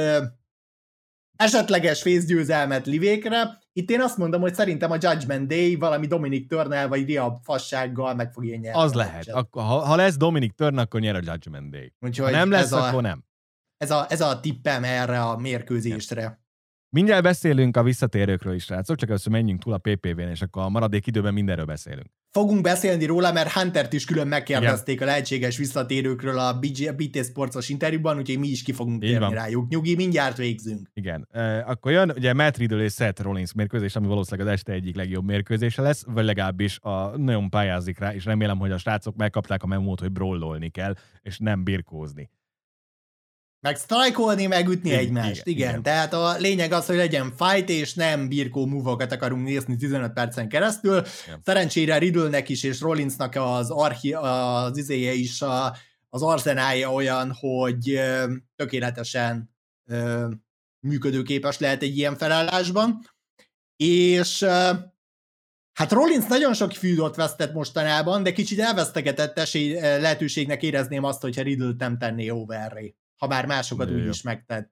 esetleges 1.38 2.02
fészgyőzelmet 2.02 2.86
Livékre, 2.86 3.60
itt 3.74 3.90
én 3.90 4.02
azt 4.02 4.18
mondom, 4.18 4.42
hogy 4.42 4.54
szerintem 4.54 4.92
a 4.92 4.98
Judgment 5.00 5.48
Day 5.48 5.76
valami 5.76 6.08
Dominic 6.08 6.48
Turnell 6.50 6.88
vagy 6.88 7.06
Ria 7.06 7.40
fassággal 7.44 8.16
meg 8.16 8.32
fog 8.32 8.46
ilyen 8.46 8.60
nyerni. 8.60 8.82
Az 8.82 8.94
lehet. 8.94 9.28
Akkor, 9.28 9.64
ha, 9.64 9.80
ha 9.80 9.96
lesz 9.96 10.18
Dominic 10.18 10.56
Turn, 10.56 10.78
akkor 10.78 11.00
nyer 11.00 11.16
a 11.16 11.22
Judgment 11.24 11.72
Day. 11.72 11.94
Úgyhogy 12.00 12.32
ha 12.32 12.38
nem 12.38 12.52
lesz, 12.52 12.72
a, 12.72 12.88
akkor 12.88 13.02
nem. 13.02 13.24
Ez 13.78 13.92
a, 13.92 14.06
ez 14.10 14.22
a 14.22 14.40
tippem 14.40 14.84
erre 14.84 15.22
a 15.22 15.38
mérkőzésre. 15.38 16.40
Mindjárt 16.90 17.24
beszélünk 17.24 17.78
a 17.78 17.84
visszatérőkről 17.84 18.54
is, 18.54 18.64
srácok, 18.64 18.98
csak 18.98 19.10
először 19.10 19.32
menjünk 19.32 19.64
túl 19.64 19.74
a 19.74 19.78
PPV-n, 19.78 20.30
és 20.30 20.42
akkor 20.42 20.62
a 20.62 20.70
maradék 20.70 21.08
időben 21.08 21.34
mindenről 21.34 21.66
beszélünk. 21.66 22.08
Fogunk 22.32 22.62
beszélni 22.62 23.06
róla, 23.06 23.32
mert 23.32 23.52
Huntert 23.52 23.94
is 23.94 24.06
külön 24.06 24.28
megkérdezték 24.28 24.96
Igen. 24.96 25.08
a 25.08 25.12
lehetséges 25.12 25.58
visszatérőkről 25.58 26.40
a 26.40 26.60
BT 26.96 27.24
Sportsos 27.24 27.70
interjúban, 27.70 28.18
úgyhogy 28.18 28.40
mi 28.40 28.48
is 28.48 28.64
ki 28.64 28.72
fogunk 28.72 29.02
térni 29.02 29.34
rájuk. 29.34 29.70
Nyugi, 29.70 29.96
mindjárt 29.96 30.38
végzünk. 30.38 30.90
Igen. 30.94 31.28
E, 31.32 31.66
akkor 31.68 31.92
jön 31.92 32.12
ugye 32.16 32.34
Matt 32.34 32.58
Riddle 32.58 32.84
és 32.84 32.94
Seth 32.94 33.22
Rollins 33.22 33.54
mérkőzés, 33.54 33.96
ami 33.96 34.08
valószínűleg 34.08 34.48
az 34.48 34.54
este 34.54 34.72
egyik 34.72 34.96
legjobb 34.96 35.26
mérkőzése 35.26 35.82
lesz, 35.82 36.04
vagy 36.08 36.26
legalábbis 36.26 36.80
a, 36.80 37.18
nagyon 37.18 37.50
pályázik 37.50 38.00
rá, 38.00 38.14
és 38.14 38.26
remélem, 38.26 38.58
hogy 38.58 38.72
a 38.72 38.78
srácok 38.78 39.16
megkapták 39.16 39.64
a 39.64 39.68
memót, 39.68 40.00
hogy 40.00 40.12
brollolni 40.12 40.70
kell, 40.70 40.94
és 41.22 41.38
nem 41.38 41.64
birkózni. 41.64 42.30
Meg 43.60 43.76
sztrajkolni, 43.76 44.46
megütni 44.46 44.90
igen, 44.90 45.00
egymást. 45.00 45.30
Igen, 45.30 45.42
igen. 45.46 45.70
igen, 45.70 45.84
tehát 45.84 46.14
a 46.14 46.38
lényeg 46.38 46.72
az, 46.72 46.86
hogy 46.86 46.96
legyen 46.96 47.34
fight, 47.38 47.70
és 47.70 47.94
nem 47.94 48.28
birkó 48.28 48.66
múvokat 48.66 49.12
akarunk 49.12 49.44
nézni 49.44 49.76
15 49.76 50.14
percen 50.14 50.50
keresztül. 50.50 51.04
Igen. 51.26 51.42
Szerencsére 51.44 51.98
Riddle-nek 51.98 52.50
is, 52.50 52.64
és 52.64 52.82
Rollinsnak 52.82 53.36
az, 53.36 53.70
archi, 53.70 54.14
az 54.14 54.78
izéje 54.78 55.14
is, 55.14 55.42
a, 55.42 55.76
az 56.10 56.22
arzenája 56.22 56.94
olyan, 56.94 57.34
hogy 57.40 58.00
tökéletesen 58.56 59.56
ö, 59.90 60.28
működőképes 60.80 61.60
lehet 61.60 61.82
egy 61.82 61.98
ilyen 61.98 62.18
felállásban. 62.18 63.00
És 63.76 64.46
Hát 65.74 65.92
Rollins 65.92 66.26
nagyon 66.26 66.54
sok 66.54 66.72
fűdot 66.72 67.16
vesztett 67.16 67.54
mostanában, 67.54 68.24
de 68.24 68.32
kicsit 68.32 68.60
elvesztegetett 68.60 69.38
esély, 69.38 69.74
lehetőségnek 69.80 70.64
érezném 70.64 71.04
azt, 71.04 71.22
hogyha 71.22 71.42
Riddle 71.42 71.74
nem 71.78 71.98
tenné 71.98 72.30
overré 72.30 72.96
ha 73.18 73.28
bár 73.28 73.46
másokat 73.46 73.92
úgy 73.92 74.08
is 74.08 74.22
megtett. 74.22 74.72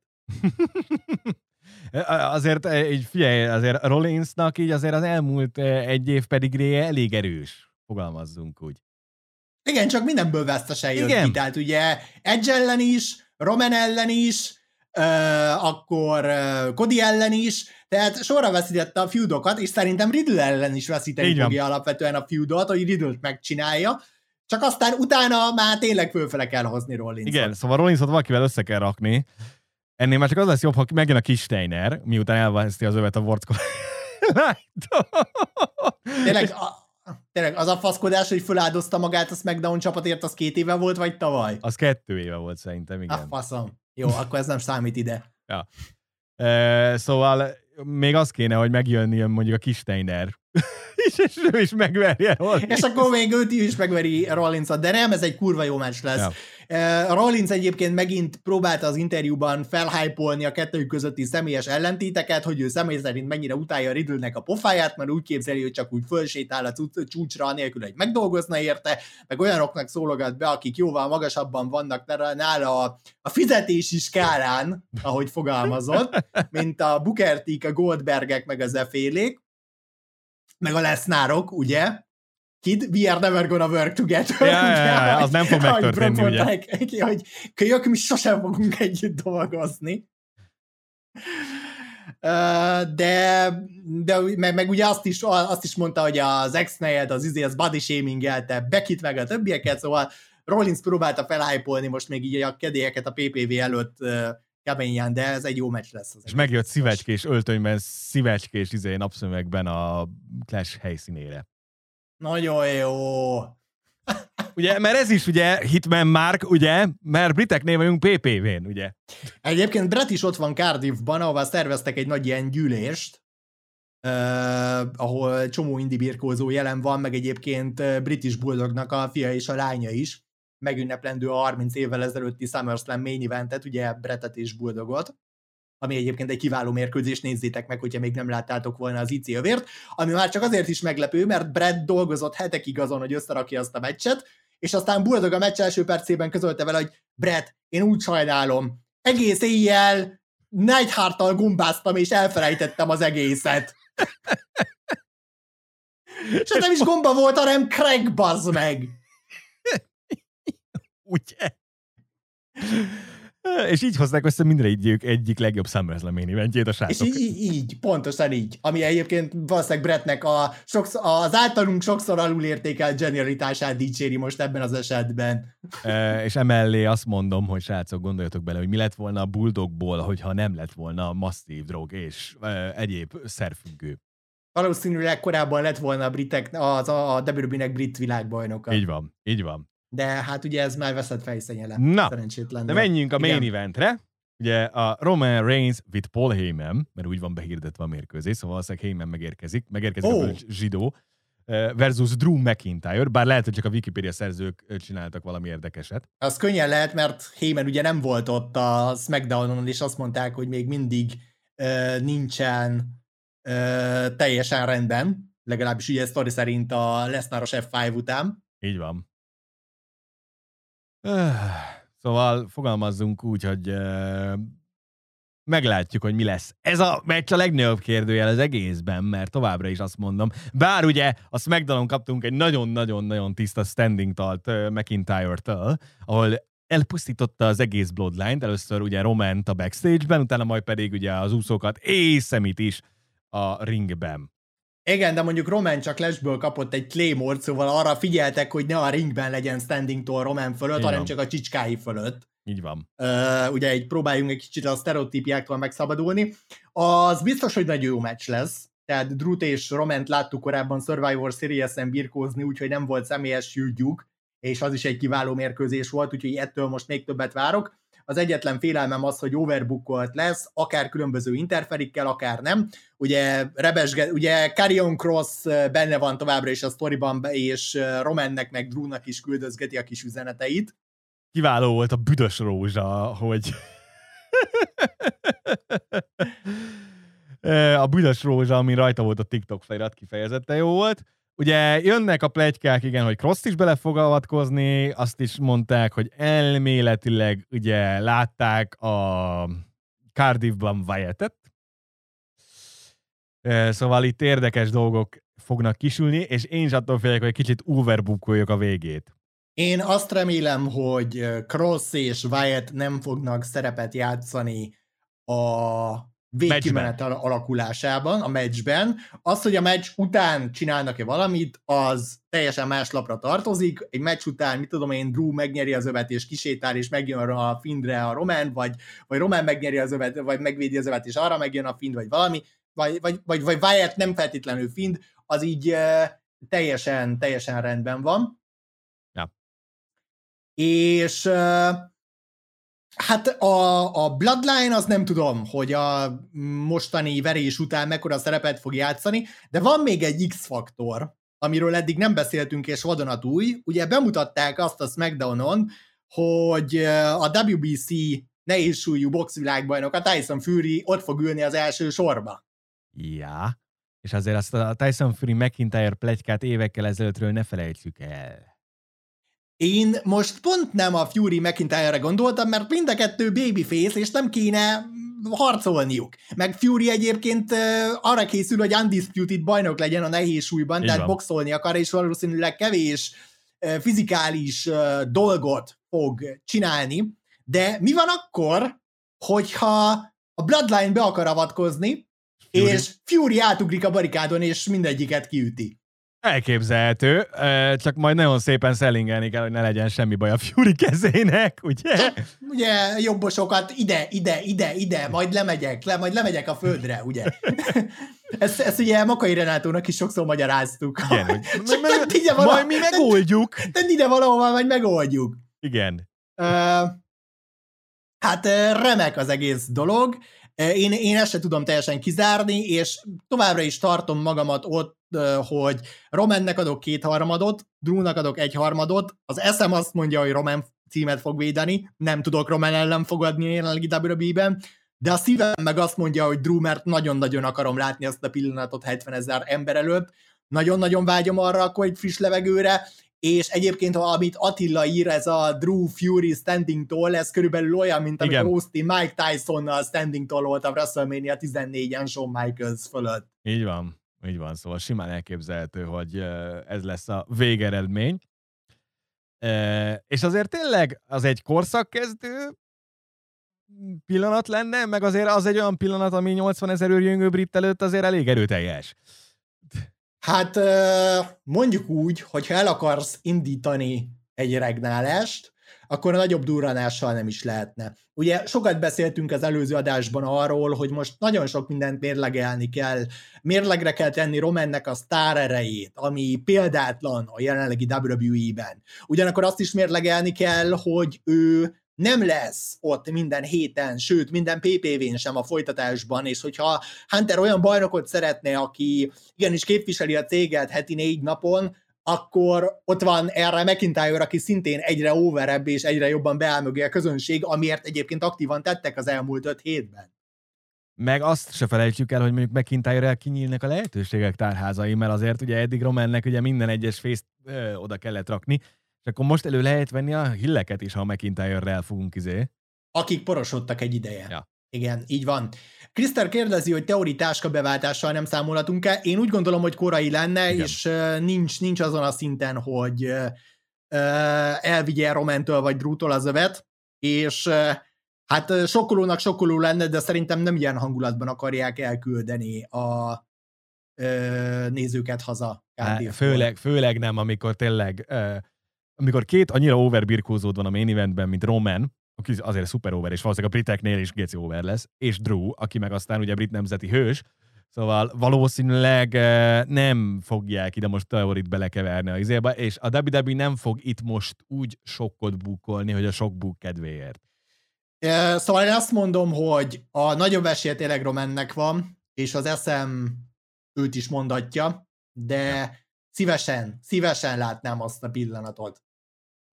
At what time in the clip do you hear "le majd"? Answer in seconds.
405.83-406.13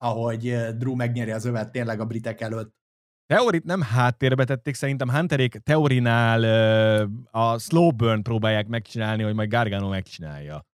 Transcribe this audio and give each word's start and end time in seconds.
ahogy 0.03 0.57
Drew 0.79 0.95
megnyeri 0.95 1.31
az 1.31 1.45
övet 1.45 1.73
tényleg 1.73 2.01
a 2.01 2.05
britek 2.05 2.41
előtt. 2.41 2.75
Teorit 3.27 3.65
nem 3.65 3.81
háttérbe 3.81 4.45
tették, 4.45 4.75
szerintem 4.75 5.11
Hunterék 5.11 5.57
teorinál 5.65 6.43
a 7.31 7.59
slow 7.59 7.91
burn 7.91 8.23
próbálják 8.23 8.67
megcsinálni, 8.67 9.23
hogy 9.23 9.35
majd 9.35 9.49
Gargano 9.49 9.89
megcsinálja. 9.89 10.67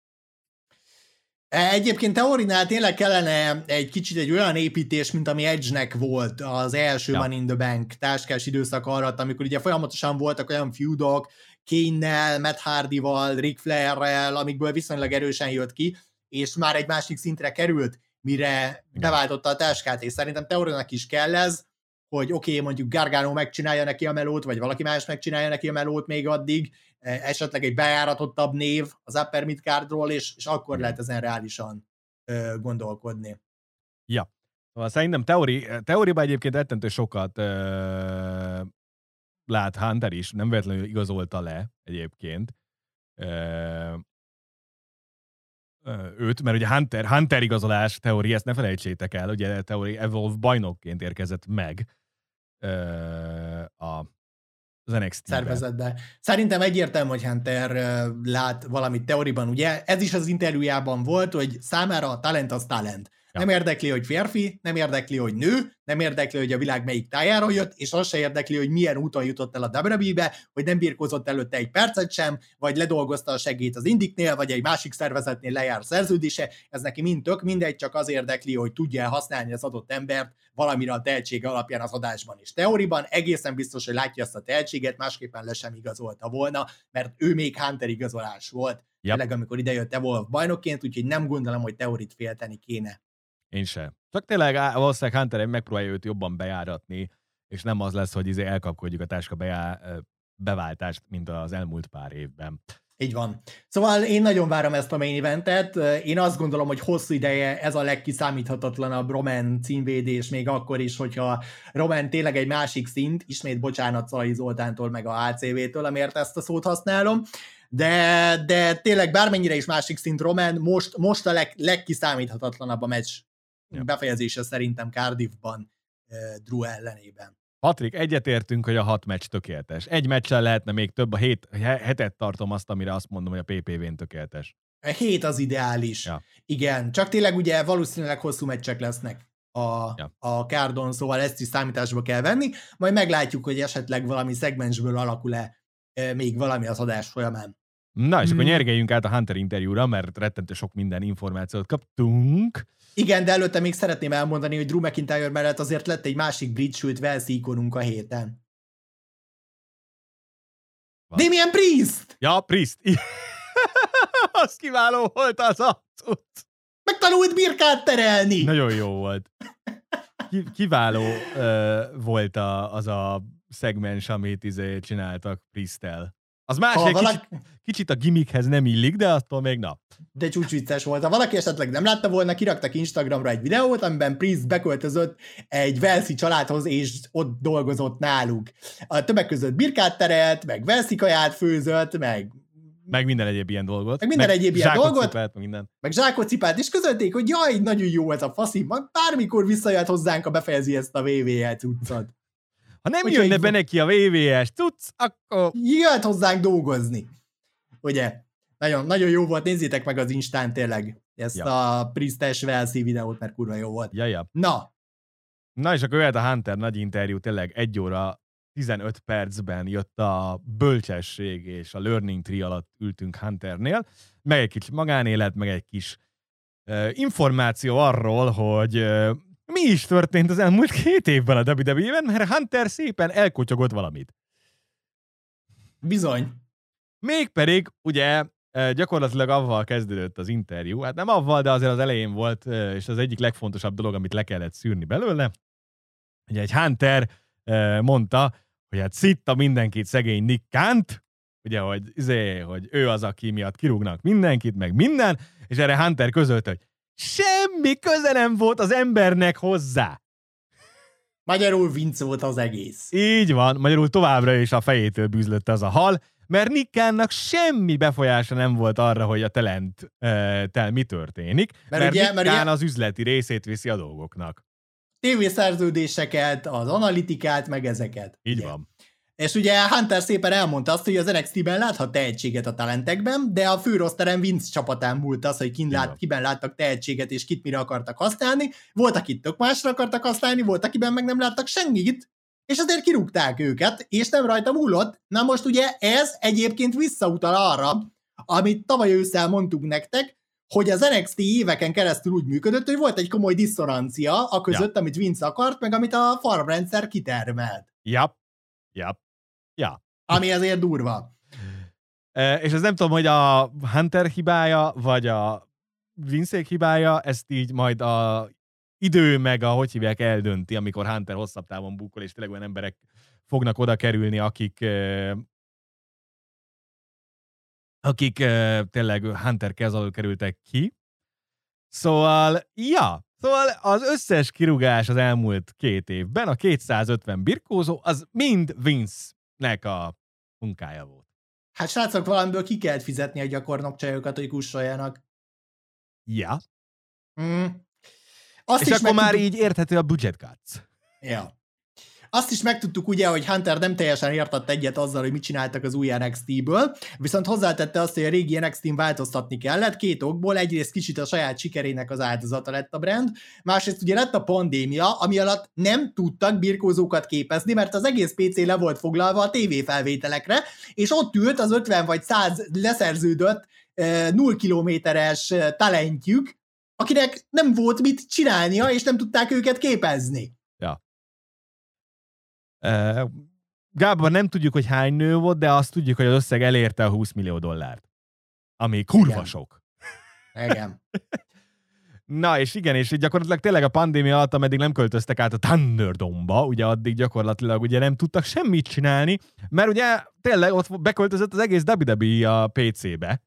E, 1.48 1.70
egyébként 1.72 2.14
teorinál 2.14 2.66
tényleg 2.66 2.94
kellene 2.94 3.64
egy 3.66 3.90
kicsit 3.90 4.18
egy 4.18 4.32
olyan 4.32 4.56
építés, 4.56 5.12
mint 5.12 5.28
ami 5.28 5.46
Edge-nek 5.46 5.94
volt 5.94 6.42
az 6.42 6.74
első 6.74 7.12
ja. 7.12 7.20
Man 7.20 7.32
in 7.32 7.48
the 7.48 7.56
Bank 7.56 7.94
táskás 7.94 8.46
időszak 8.46 8.86
alatt, 8.86 9.20
amikor 9.20 9.46
ugye 9.46 9.60
folyamatosan 9.60 10.18
voltak 10.18 10.50
olyan 10.50 10.72
feudok, 10.72 11.32
Kane-nel, 11.66 12.40
Matt 12.40 12.58
Hardy-val, 12.58 13.36
Ric 13.36 13.62
Flair-rel, 13.62 14.36
amikből 14.36 14.72
viszonylag 14.72 15.12
erősen 15.12 15.50
jött 15.50 15.74
ki, 15.74 15.98
és 16.30 16.56
már 16.56 16.76
egy 16.76 16.88
másik 16.88 17.18
szintre 17.18 17.52
került, 17.52 18.00
mire 18.28 18.86
beváltotta 18.92 19.50
a 19.50 19.56
táskát, 19.56 20.04
és 20.04 20.14
szerintem 20.14 20.48
Teorinak 20.48 20.92
is 20.92 21.06
kell 21.06 21.36
ez, 21.36 21.66
hogy 22.10 22.32
oké, 22.32 22.52
okay, 22.52 22.64
mondjuk 22.64 22.90
Gargano 22.90 23.34
megcsinálja 23.34 23.84
neki 23.84 24.06
a 24.08 24.12
melót, 24.12 24.44
vagy 24.44 24.60
valaki 24.60 24.84
más 24.84 25.06
megcsinálja 25.06 25.50
neki 25.50 25.70
a 25.70 25.72
melót 25.72 26.08
még 26.08 26.28
addig, 26.28 26.74
e, 27.00 27.12
esetleg 27.12 27.64
egy 27.64 27.74
bejáratottabb 27.74 28.54
név 28.54 28.94
az 29.04 29.16
upper 29.16 29.46
mid 29.46 29.60
cardról, 29.60 30.12
és, 30.12 30.36
és 30.36 30.46
akkor 30.46 30.80
lehet 30.80 31.00
ezen 31.00 31.22
reálisan 31.22 31.88
ö, 32.26 32.56
gondolkodni. 32.62 33.42
Ja. 34.06 34.32
Szóval 34.74 34.90
szerintem 34.90 35.24
teori, 35.24 35.68
teóriában 35.84 36.24
egyébként 36.24 36.54
rettentő 36.54 36.88
sokat 36.88 37.38
ö, 37.38 38.62
lát 39.46 39.76
Hunter 39.76 40.14
is, 40.14 40.32
nem 40.32 40.50
véletlenül 40.50 40.84
igazolta 40.84 41.42
le 41.42 41.72
egyébként 41.84 42.56
ö, 43.22 43.96
őt, 46.18 46.42
mert 46.42 46.56
ugye 46.56 46.68
Hunter, 46.68 47.06
Hunter 47.06 47.44
igazolás 47.44 48.00
teória, 48.00 48.36
ezt 48.36 48.46
ne 48.46 48.54
felejtsétek 48.54 49.14
el, 49.14 49.30
ugye 49.30 49.62
teória 49.62 50.02
Evolve 50.02 50.36
bajnokként 50.36 51.02
érkezett 51.02 51.46
meg 51.48 51.88
a 53.78 54.16
az 54.90 54.94
NXT 54.94 55.28
szervezetbe. 55.28 56.00
Szerintem 56.20 56.62
egyértelmű, 56.62 57.10
hogy 57.10 57.24
Hunter 57.24 57.72
lát 58.24 58.64
valamit 58.64 59.06
teóriban, 59.06 59.48
ugye? 59.48 59.84
Ez 59.84 60.02
is 60.02 60.14
az 60.14 60.28
interjújában 60.28 61.04
volt, 61.04 61.34
hogy 61.34 61.62
számára 61.62 62.10
a 62.10 62.20
talent 62.20 62.52
az 62.52 62.66
talent. 62.66 63.10
Ja. 63.40 63.46
Nem 63.46 63.56
érdekli, 63.56 63.90
hogy 63.90 64.06
férfi, 64.06 64.60
nem 64.62 64.76
érdekli, 64.76 65.18
hogy 65.18 65.36
nő, 65.36 65.78
nem 65.84 66.00
érdekli, 66.00 66.40
hogy 66.40 66.52
a 66.52 66.58
világ 66.58 66.84
melyik 66.84 67.10
tájáról 67.10 67.54
jött, 67.54 67.74
és 67.76 67.94
az 67.94 68.08
se 68.08 68.18
érdekli, 68.18 68.58
hogy 68.58 68.70
milyen 68.70 68.98
úton 68.98 69.26
jutott 69.26 69.56
el 69.56 69.64
a 69.64 69.80
WWE-be, 69.84 70.36
hogy 70.54 70.66
nem 70.66 70.78
birkózott 70.78 71.28
előtte 71.28 71.58
egy 71.58 71.72
percet 71.72 72.12
sem, 72.12 72.38
vagy 72.58 72.78
ledolgozta 72.78 73.32
a 73.32 73.38
segít 73.38 73.76
az 73.76 73.86
Indiknél, 73.86 74.36
vagy 74.36 74.52
egy 74.52 74.62
másik 74.62 74.94
szervezetnél 74.94 75.52
lejár 75.52 75.86
szerződése, 75.86 76.52
ez 76.70 76.82
neki 76.82 77.02
mind 77.02 77.24
tök 77.24 77.42
mindegy, 77.42 77.76
csak 77.76 77.96
az 77.96 78.10
érdekli, 78.10 78.56
hogy 78.56 78.74
tudja 78.74 79.10
használni 79.10 79.54
az 79.54 79.64
adott 79.64 79.92
embert 79.92 80.32
valamire 80.54 80.94
a 80.94 81.02
tehetsége 81.02 81.50
alapján 81.50 81.82
az 81.82 81.92
adásban 81.92 82.38
is. 82.42 82.54
Teóriban 82.54 83.06
egészen 83.10 83.56
biztos, 83.56 83.86
hogy 83.86 83.94
látja 83.94 84.24
ezt 84.24 84.36
a 84.36 84.42
tehetséget, 84.42 84.98
másképpen 84.98 85.44
le 85.44 85.54
sem 85.54 85.76
igazolta 85.76 86.30
volna, 86.30 86.66
mert 86.92 87.14
ő 87.18 87.34
még 87.34 87.58
Hunter 87.58 87.90
igazolás 87.90 88.50
volt. 88.50 88.84
Yep. 89.02 89.18
Tényleg, 89.18 89.32
amikor 89.32 89.60
idejött 89.60 89.94
Evolve 89.94 90.28
bajnokként, 90.30 90.84
úgyhogy 90.84 91.06
nem 91.06 91.28
gondolom, 91.28 91.62
hogy 91.62 91.76
teorit 91.76 92.14
félteni 92.14 92.58
kéne. 92.58 93.02
Én 93.50 93.64
sem. 93.64 93.96
Csak 94.10 94.26
tényleg 94.26 94.56
valószínűleg 94.74 95.22
Hunter 95.22 95.46
megpróbálja 95.46 95.92
őt 95.92 96.06
jobban 96.06 96.38
bejáratni, 96.38 97.10
és 97.48 97.62
nem 97.64 97.80
az 97.80 97.94
lesz, 97.94 98.14
hogy 98.14 98.28
izé 98.28 98.46
elkapkodjuk 98.46 99.02
a 99.02 99.06
táska 99.06 99.36
bejá, 99.36 99.80
beváltást, 100.36 101.02
mint 101.08 101.30
az 101.30 101.52
elmúlt 101.52 101.88
pár 101.88 102.12
évben. 102.12 102.62
Így 103.00 103.14
van. 103.14 103.42
Szóval 103.68 104.04
én 104.04 104.22
nagyon 104.22 104.50
várom 104.50 104.74
ezt 104.74 104.92
a 104.92 104.98
main 104.98 105.18
eventet. 105.18 105.76
Én 106.04 106.20
azt 106.20 106.38
gondolom, 106.38 106.68
hogy 106.68 106.80
hosszú 106.80 107.14
ideje 107.14 107.62
ez 107.62 107.76
a 107.76 107.82
legkiszámíthatatlanabb 107.82 109.10
Roman 109.10 109.62
címvédés, 109.62 110.30
még 110.30 110.48
akkor 110.48 110.80
is, 110.80 110.98
hogyha 110.98 111.44
Roman 111.72 112.10
tényleg 112.10 112.38
egy 112.38 112.48
másik 112.48 112.88
szint, 112.88 113.24
ismét 113.28 113.60
bocsánat 113.60 114.08
Szalai 114.08 114.34
Zoltántól, 114.34 114.90
meg 114.90 115.06
a 115.06 115.28
ACV-től, 115.28 115.86
amiért 115.86 116.18
ezt 116.18 116.38
a 116.38 116.42
szót 116.42 116.64
használom, 116.64 117.22
de, 117.70 118.36
de 118.46 118.76
tényleg 118.76 119.12
bármennyire 119.12 119.56
is 119.56 119.66
másik 119.66 119.98
szint 119.98 120.22
Roman, 120.22 120.56
most, 120.56 120.98
most 120.98 121.26
a 121.26 121.32
leg, 121.32 121.54
legkiszámíthatatlanabb 121.56 122.82
a 122.82 122.88
meccs 122.88 123.10
ja. 123.70 123.84
befejezése 123.84 124.44
szerintem 124.44 124.90
Cardiffban 124.92 125.72
Drew 126.44 126.64
ellenében. 126.64 127.38
Patrik, 127.60 127.94
egyetértünk, 127.94 128.66
hogy 128.66 128.76
a 128.76 128.84
hat 128.84 129.06
meccs 129.06 129.26
tökéletes. 129.26 129.86
Egy 129.86 130.08
meccsel 130.08 130.42
lehetne 130.42 130.72
még 130.72 130.92
több, 130.92 131.14
a 131.14 131.18
hét, 131.18 131.48
hetet 131.62 132.16
tartom 132.16 132.52
azt, 132.52 132.70
amire 132.70 132.94
azt 132.94 133.10
mondom, 133.10 133.34
hogy 133.34 133.44
a 133.48 133.54
PPV-n 133.54 133.96
tökéletes. 133.96 134.56
A 134.82 134.88
hét 134.88 135.24
az 135.24 135.40
ideális. 135.40 136.06
Ja. 136.06 136.24
Igen, 136.46 136.92
csak 136.92 137.10
tényleg 137.10 137.36
ugye 137.36 137.64
valószínűleg 137.64 138.20
hosszú 138.20 138.46
meccsek 138.46 138.80
lesznek 138.80 139.28
a, 139.52 139.94
ja. 139.96 140.16
a 140.20 140.46
kárdon, 140.46 140.92
szóval 140.92 141.20
ezt 141.20 141.42
is 141.42 141.48
számításba 141.48 142.02
kell 142.02 142.22
venni, 142.22 142.50
majd 142.78 142.94
meglátjuk, 142.94 143.44
hogy 143.44 143.60
esetleg 143.60 144.06
valami 144.06 144.34
szegmensből 144.34 144.98
alakul-e 144.98 145.58
még 146.16 146.38
valami 146.38 146.68
az 146.68 146.80
adás 146.80 147.08
folyamán. 147.08 147.58
Na, 147.98 148.22
és 148.22 148.30
hmm. 148.30 148.40
akkor 148.40 148.50
nyergeljünk 148.50 148.92
át 148.92 149.06
a 149.06 149.10
Hunter 149.10 149.36
interjúra, 149.36 149.86
mert 149.86 150.18
rettentő 150.18 150.54
sok 150.54 150.74
minden 150.74 151.02
információt 151.02 151.66
kaptunk. 151.66 152.66
Igen, 152.94 153.26
de 153.26 153.32
előtte 153.32 153.60
még 153.60 153.74
szeretném 153.74 154.12
elmondani, 154.12 154.56
hogy 154.56 154.66
Drew 154.66 154.80
McIntyre 154.80 155.30
mellett 155.30 155.60
azért 155.60 155.88
lett 155.88 156.06
egy 156.06 156.16
másik 156.16 156.54
brit, 156.54 156.76
sőt 156.76 157.00
Velszi 157.00 157.34
ikonunk 157.34 157.76
a 157.76 157.80
héten. 157.80 158.46
Van. 161.08 161.20
Damien 161.20 161.52
Priest! 161.52 162.16
Ja, 162.20 162.40
Priest. 162.40 162.78
az 164.44 164.56
kiváló 164.56 165.12
volt 165.14 165.40
az 165.40 165.60
a. 165.60 165.86
Megtanult 166.84 167.34
birkát 167.34 167.86
terelni! 167.86 168.44
Nagyon 168.44 168.74
jó 168.74 168.90
volt. 168.90 169.32
Kiváló 170.54 171.04
uh, 171.36 172.04
volt 172.04 172.36
a, 172.36 172.74
az 172.74 172.88
a 172.88 173.24
szegmens, 173.50 174.10
amit 174.10 174.44
izé 174.44 174.80
csináltak 174.80 175.42
Priestel. 175.52 176.17
Az 176.50 176.58
más, 176.58 176.76
valaki... 176.76 177.06
kicsit, 177.06 177.28
kicsit 177.64 177.90
a 177.90 177.96
gimmickhez 177.96 178.46
nem 178.46 178.66
illik, 178.66 178.96
de 178.96 179.10
attól 179.10 179.42
még 179.42 179.60
nap. 179.60 179.80
De 180.12 180.30
csúcsvicces 180.30 180.84
volt. 180.84 181.04
Ha 181.04 181.10
valaki 181.10 181.38
esetleg 181.38 181.70
nem 181.70 181.84
látta 181.84 182.10
volna, 182.10 182.36
kiraktak 182.36 182.74
Instagramra 182.74 183.30
egy 183.30 183.42
videót, 183.42 183.82
amiben 183.82 184.18
Priest 184.18 184.48
beköltözött 184.48 185.20
egy 185.48 185.80
Velszi 185.80 186.14
családhoz, 186.14 186.66
és 186.66 187.00
ott 187.12 187.42
dolgozott 187.42 188.00
náluk. 188.00 188.48
A 188.88 189.04
többek 189.04 189.28
között 189.28 189.54
birkát 189.54 189.98
terelt, 189.98 190.46
meg 190.46 190.66
Velszi 190.66 190.96
kaját 190.96 191.34
főzött, 191.34 191.98
meg 191.98 192.32
meg 192.90 193.06
minden 193.06 193.28
egyéb 193.28 193.50
ilyen 193.50 193.66
dolgot. 193.66 194.00
Meg 194.00 194.10
minden 194.10 194.28
meg 194.28 194.38
egyéb 194.38 194.56
ilyen 194.56 194.74
dolgot. 194.74 195.04
Cipelt, 195.04 195.34
meg 195.34 195.44
minden. 195.44 195.70
Meg 195.80 195.92
zsákot 195.92 196.28
cipelt, 196.28 196.58
és 196.58 196.70
közölték, 196.70 197.14
hogy 197.14 197.28
jaj, 197.28 197.60
nagyon 197.60 197.88
jó 197.88 198.12
ez 198.12 198.22
a 198.22 198.34
faszi, 198.34 198.68
bármikor 198.92 199.46
visszajött 199.46 199.86
hozzánk, 199.86 200.26
a 200.26 200.30
befejezi 200.30 200.76
ezt 200.76 200.96
a 200.96 201.02
VVL 201.02 201.56
cuccot. 201.58 202.06
Ha 202.88 202.94
nem 202.94 203.02
Hogyha 203.02 203.22
jönne 203.22 203.38
be 203.38 203.50
neki 203.50 203.80
a 203.80 203.86
VVS 203.86 204.52
tudsz, 204.52 204.94
akkor... 204.96 205.52
Jöhet 205.54 206.04
hozzánk 206.04 206.42
dolgozni. 206.42 207.08
Ugye? 207.82 208.22
Nagyon, 208.58 208.86
nagyon 208.86 209.10
jó 209.10 209.26
volt, 209.26 209.44
nézzétek 209.44 209.86
meg 209.86 209.98
az 209.98 210.10
Instán 210.10 210.54
tényleg 210.54 211.02
ezt 211.16 211.36
ja. 211.36 211.80
a 211.80 211.92
Priestes 211.92 212.44
Velszi 212.44 212.84
videót, 212.84 213.20
mert 213.20 213.34
kurva 213.34 213.56
jó 213.56 213.72
volt. 213.72 213.94
Ja, 213.94 214.06
ja. 214.06 214.30
Na. 214.32 214.76
Na 215.54 215.74
és 215.74 215.82
akkor 215.82 215.98
jöhet 215.98 216.16
a 216.16 216.30
Hunter 216.30 216.58
nagy 216.58 216.76
interjú, 216.76 217.18
tényleg 217.20 217.52
egy 217.56 217.80
óra 217.80 218.22
15 218.54 219.00
percben 219.00 219.68
jött 219.68 220.00
a 220.00 220.42
bölcsesség 220.58 221.46
és 221.46 221.74
a 221.74 221.80
learning 221.80 222.24
tree 222.24 222.46
alatt 222.46 222.70
ültünk 222.78 223.16
Hunternél, 223.16 223.86
meg 224.22 224.40
egy 224.40 224.50
kicsi 224.50 224.72
magánélet, 224.72 225.36
meg 225.36 225.48
egy 225.48 225.64
kis 225.64 225.98
uh, 226.66 226.90
információ 226.94 227.78
arról, 227.78 228.30
hogy 228.30 228.78
uh, 228.78 229.18
mi 229.54 229.62
is 229.62 229.86
történt 229.86 230.30
az 230.30 230.40
elmúlt 230.40 230.72
két 230.72 231.08
évben 231.08 231.38
a 231.38 231.52
WWE-ben, 231.52 232.04
mert 232.06 232.34
Hunter 232.34 232.70
szépen 232.70 233.12
elkotyogott 233.12 233.72
valamit. 233.72 234.14
Bizony. 235.80 236.34
Mégpedig, 237.00 237.68
ugye, 237.82 238.24
gyakorlatilag 238.74 239.30
avval 239.30 239.64
kezdődött 239.64 240.18
az 240.18 240.28
interjú, 240.28 240.82
hát 240.82 240.96
nem 240.96 241.08
avval, 241.08 241.42
de 241.42 241.52
azért 241.52 241.72
az 241.72 241.80
elején 241.80 242.14
volt, 242.14 242.46
és 242.46 242.88
az 242.88 242.98
egyik 242.98 243.20
legfontosabb 243.20 243.74
dolog, 243.74 243.94
amit 243.94 244.14
le 244.14 244.24
kellett 244.24 244.54
szűrni 244.54 244.86
belőle. 244.86 245.32
Ugye 246.32 246.42
egy 246.42 246.52
Hunter 246.52 247.10
mondta, 247.82 248.34
hogy 248.70 248.80
hát 248.80 248.94
szitta 248.94 249.36
mindenkit 249.36 249.86
szegény 249.86 250.24
Nick 250.24 250.50
Kant, 250.50 251.04
ugye, 251.44 251.60
hogy, 251.60 251.92
izé, 251.94 252.40
hogy 252.40 252.68
ő 252.72 252.90
az, 252.90 253.04
aki 253.04 253.32
miatt 253.32 253.56
kirúgnak 253.56 254.02
mindenkit, 254.02 254.56
meg 254.56 254.74
minden, 254.74 255.20
és 255.48 255.58
erre 255.58 255.84
Hunter 255.84 256.10
közölt, 256.10 256.48
hogy 256.48 256.60
Semmi 257.00 257.80
köze 257.80 258.12
nem 258.12 258.36
volt 258.36 258.60
az 258.60 258.72
embernek 258.72 259.38
hozzá. 259.38 260.02
Magyarul 261.24 261.72
vinc 261.72 262.00
volt 262.00 262.24
az 262.24 262.38
egész. 262.38 262.92
Így 262.92 263.34
van, 263.34 263.56
magyarul 263.60 263.90
továbbra 263.90 264.36
is 264.36 264.52
a 264.52 264.62
fejétől 264.62 265.08
bűzlött 265.08 265.50
az 265.50 265.62
a 265.62 265.70
hal, 265.70 266.02
mert 266.28 266.50
Nikkánnak 266.50 267.12
semmi 267.12 267.78
befolyása 267.78 268.36
nem 268.36 268.54
volt 268.54 268.80
arra, 268.80 269.06
hogy 269.06 269.24
a 269.24 269.28
talent 269.28 269.92
tel 270.52 270.72
mi 270.72 270.84
történik, 270.84 271.52
mert, 271.70 271.84
mert 271.84 271.94
ugye, 271.94 272.14
mert 272.14 272.28
ugye, 272.28 272.52
az 272.52 272.62
üzleti 272.62 273.04
részét 273.04 273.46
viszi 273.46 273.70
a 273.70 273.76
dolgoknak. 273.76 274.46
Tévészerződéseket, 275.00 276.48
az 276.48 276.68
analitikát, 276.68 277.48
meg 277.48 277.66
ezeket. 277.66 278.20
Így 278.24 278.38
ugye. 278.38 278.48
van. 278.48 278.68
És 279.18 279.36
ugye 279.36 279.68
Hunter 279.70 280.02
szépen 280.02 280.32
elmondta 280.32 280.72
azt, 280.72 280.84
hogy 280.84 280.98
az 280.98 281.06
NXT-ben 281.06 281.60
láthat 281.60 281.92
tehetséget 281.92 282.46
a 282.46 282.54
talentekben, 282.54 283.34
de 283.34 283.50
a 283.50 283.60
főroszteren 283.60 284.20
Vince 284.20 284.52
csapatán 284.52 284.98
múlt 284.98 285.26
az, 285.26 285.38
hogy 285.38 285.52
kin 285.52 285.70
lát, 285.70 285.96
kiben 285.96 286.22
láttak 286.22 286.56
tehetséget, 286.56 287.12
és 287.12 287.26
kit 287.26 287.44
mire 287.44 287.60
akartak 287.60 287.98
használni. 287.98 288.50
Volt, 288.74 288.96
akit 288.96 289.22
tök 289.22 289.38
másra 289.38 289.70
akartak 289.70 290.04
használni, 290.04 290.42
volt, 290.42 290.66
akiben 290.66 290.94
meg 290.94 291.04
nem 291.04 291.20
láttak 291.20 291.48
senkit, 291.48 292.10
és 292.46 292.58
azért 292.58 292.82
kirúgták 292.82 293.40
őket, 293.40 293.86
és 293.90 294.10
nem 294.10 294.26
rajta 294.26 294.52
múlott. 294.52 295.02
Na 295.08 295.24
most 295.24 295.46
ugye 295.46 295.76
ez 295.80 296.16
egyébként 296.20 296.76
visszautal 296.76 297.36
arra, 297.36 297.72
amit 298.26 298.66
tavaly 298.66 298.94
ősszel 298.94 299.28
mondtuk 299.30 299.62
nektek, 299.62 300.18
hogy 300.54 300.70
az 300.70 300.80
NXT 300.80 301.20
éveken 301.20 301.74
keresztül 301.74 302.14
úgy 302.14 302.26
működött, 302.26 302.66
hogy 302.66 302.78
volt 302.78 302.98
egy 302.98 303.10
komoly 303.10 303.34
diszonancia 303.34 304.28
a 304.28 304.42
között, 304.42 304.76
ja. 304.76 304.82
amit 304.82 304.96
Vince 304.96 305.26
akart, 305.26 305.60
meg 305.60 305.74
amit 305.74 305.94
a 305.94 306.20
farmrendszer 306.22 306.88
kitermelt. 306.88 307.74
Ja, 307.82 308.18
ja. 308.72 309.06
Ja. 309.58 309.84
Ami 310.06 310.32
azért 310.32 310.60
durva. 310.60 311.16
És 312.42 312.54
ez 312.54 312.62
nem 312.62 312.76
tudom, 312.76 312.92
hogy 312.92 313.06
a 313.06 313.52
Hunter 313.72 314.06
hibája, 314.06 314.74
vagy 314.76 315.08
a 315.08 315.50
Vinszék 315.94 316.48
hibája, 316.48 317.02
ezt 317.02 317.32
így 317.32 317.54
majd 317.54 317.82
a 317.82 318.30
idő 318.78 319.18
meg 319.18 319.44
a 319.44 319.52
hogy 319.52 319.72
hívják 319.72 320.00
eldönti, 320.00 320.56
amikor 320.56 320.88
Hunter 320.88 321.16
hosszabb 321.16 321.46
távon 321.46 321.76
bukol, 321.76 322.04
és 322.04 322.12
tényleg 322.12 322.32
olyan 322.32 322.44
emberek 322.44 322.78
fognak 323.26 323.58
oda 323.58 323.76
kerülni, 323.76 324.20
akik 324.20 324.66
akik 327.80 328.16
tényleg 328.70 329.06
Hunter 329.06 329.54
kez 329.54 329.74
alól 329.74 329.92
kerültek 329.92 330.38
ki. 330.42 330.76
Szóval, 331.68 332.40
ja, 332.54 333.08
Szóval 333.20 333.48
az 333.62 333.82
összes 333.82 334.32
kirúgás 334.32 334.90
az 334.90 334.96
elmúlt 334.96 335.54
két 335.56 335.90
évben, 335.90 336.28
a 336.28 336.36
250 336.36 337.24
birkózó, 337.24 337.80
az 337.84 338.08
mind 338.12 338.64
Vince 338.64 339.16
nek 339.38 339.66
a 339.66 339.98
munkája 340.38 340.86
volt. 340.86 341.08
Hát 341.52 341.70
srácok, 341.70 342.06
valamiből 342.06 342.44
ki 342.44 342.58
kellett 342.58 342.84
fizetni 342.84 343.20
a 343.20 343.26
gyakornok 343.26 343.76
csajokat, 343.76 344.18
hogy 344.18 344.28
kussoljanak. 344.28 345.04
Ja. 346.04 346.40
Mm. 347.22 347.46
Azt 348.44 348.62
És 348.62 348.68
is 348.68 348.74
akkor 348.74 348.94
már 348.94 349.16
így 349.16 349.34
érthető 349.34 349.78
a 349.78 349.82
budget 349.82 350.16
cuts. 350.16 350.64
Ja. 351.00 351.37
Azt 352.10 352.32
is 352.32 352.42
megtudtuk 352.42 352.88
ugye, 352.88 353.08
hogy 353.08 353.26
Hunter 353.26 353.60
nem 353.60 353.76
teljesen 353.76 354.14
értett 354.14 354.50
egyet 354.50 354.78
azzal, 354.78 355.02
hogy 355.02 355.12
mit 355.12 355.24
csináltak 355.24 355.64
az 355.64 355.74
új 355.74 355.92
NXT-ből, 355.98 356.76
viszont 356.98 357.26
hozzátette 357.26 357.82
azt, 357.82 357.94
hogy 357.94 358.04
a 358.04 358.10
régi 358.10 358.40
NXT-n 358.40 358.76
változtatni 358.76 359.38
kellett 359.38 359.76
két 359.76 360.04
okból. 360.04 360.38
Egyrészt 360.38 360.72
kicsit 360.72 360.98
a 360.98 361.06
saját 361.06 361.38
sikerének 361.38 361.92
az 361.92 362.00
áldozata 362.00 362.52
lett 362.52 362.74
a 362.74 362.80
brand, 362.80 363.10
másrészt 363.44 363.82
ugye 363.82 363.94
lett 363.94 364.14
a 364.14 364.24
pandémia, 364.24 364.94
ami 364.94 365.20
alatt 365.20 365.50
nem 365.54 365.94
tudtak 365.94 366.40
birkózókat 366.40 367.06
képezni, 367.06 367.54
mert 367.54 367.76
az 367.76 367.86
egész 367.86 368.14
PC 368.14 368.38
le 368.38 368.56
volt 368.58 368.80
foglalva 368.80 369.22
a 369.22 369.30
tévéfelvételekre, 369.30 370.44
és 370.74 370.92
ott 370.92 371.16
ült 371.16 371.40
az 371.40 371.52
50 371.52 371.86
vagy 371.86 372.04
100 372.04 372.48
leszerződött 372.54 373.46
0 374.14 374.36
kilométeres 374.36 375.34
talentjük, 375.58 376.36
akinek 376.76 377.26
nem 377.30 377.54
volt 377.54 377.82
mit 377.82 378.08
csinálnia, 378.10 378.66
és 378.66 378.84
nem 378.84 378.98
tudták 378.98 379.32
őket 379.32 379.58
képezni. 379.58 380.37
Gábor, 383.72 384.12
nem 384.12 384.28
tudjuk, 384.28 384.54
hogy 384.54 384.66
hány 384.66 384.94
nő 384.94 385.16
volt, 385.16 385.38
de 385.38 385.52
azt 385.52 385.72
tudjuk, 385.72 385.98
hogy 385.98 386.06
az 386.06 386.14
összeg 386.14 386.44
elérte 386.44 386.86
a 386.86 386.90
20 386.90 387.12
millió 387.12 387.38
dollárt. 387.38 387.90
Ami 388.56 388.84
kurva 388.84 389.12
Igen. 389.12 389.26
sok. 389.26 389.62
Igen. 390.34 390.82
Na, 392.06 392.40
és 392.40 392.56
igen, 392.56 392.76
és 392.76 392.90
gyakorlatilag 392.90 393.40
tényleg 393.40 393.64
a 393.64 393.68
pandémia 393.68 394.16
alatt, 394.16 394.34
ameddig 394.34 394.60
nem 394.60 394.72
költöztek 394.72 395.20
át 395.20 395.34
a 395.34 395.38
Thunderdome-ba, 395.38 396.46
ugye 396.46 396.66
addig 396.66 396.96
gyakorlatilag 396.96 397.62
ugye 397.62 397.80
nem 397.80 397.96
tudtak 397.96 398.24
semmit 398.24 398.68
csinálni, 398.68 399.18
mert 399.50 399.70
ugye 399.70 400.04
tényleg 400.22 400.54
ott 400.54 400.82
beköltözött 400.82 401.34
az 401.34 401.40
egész 401.40 401.64
WWE 401.80 402.32
a 402.32 402.48
PC-be, 402.48 403.22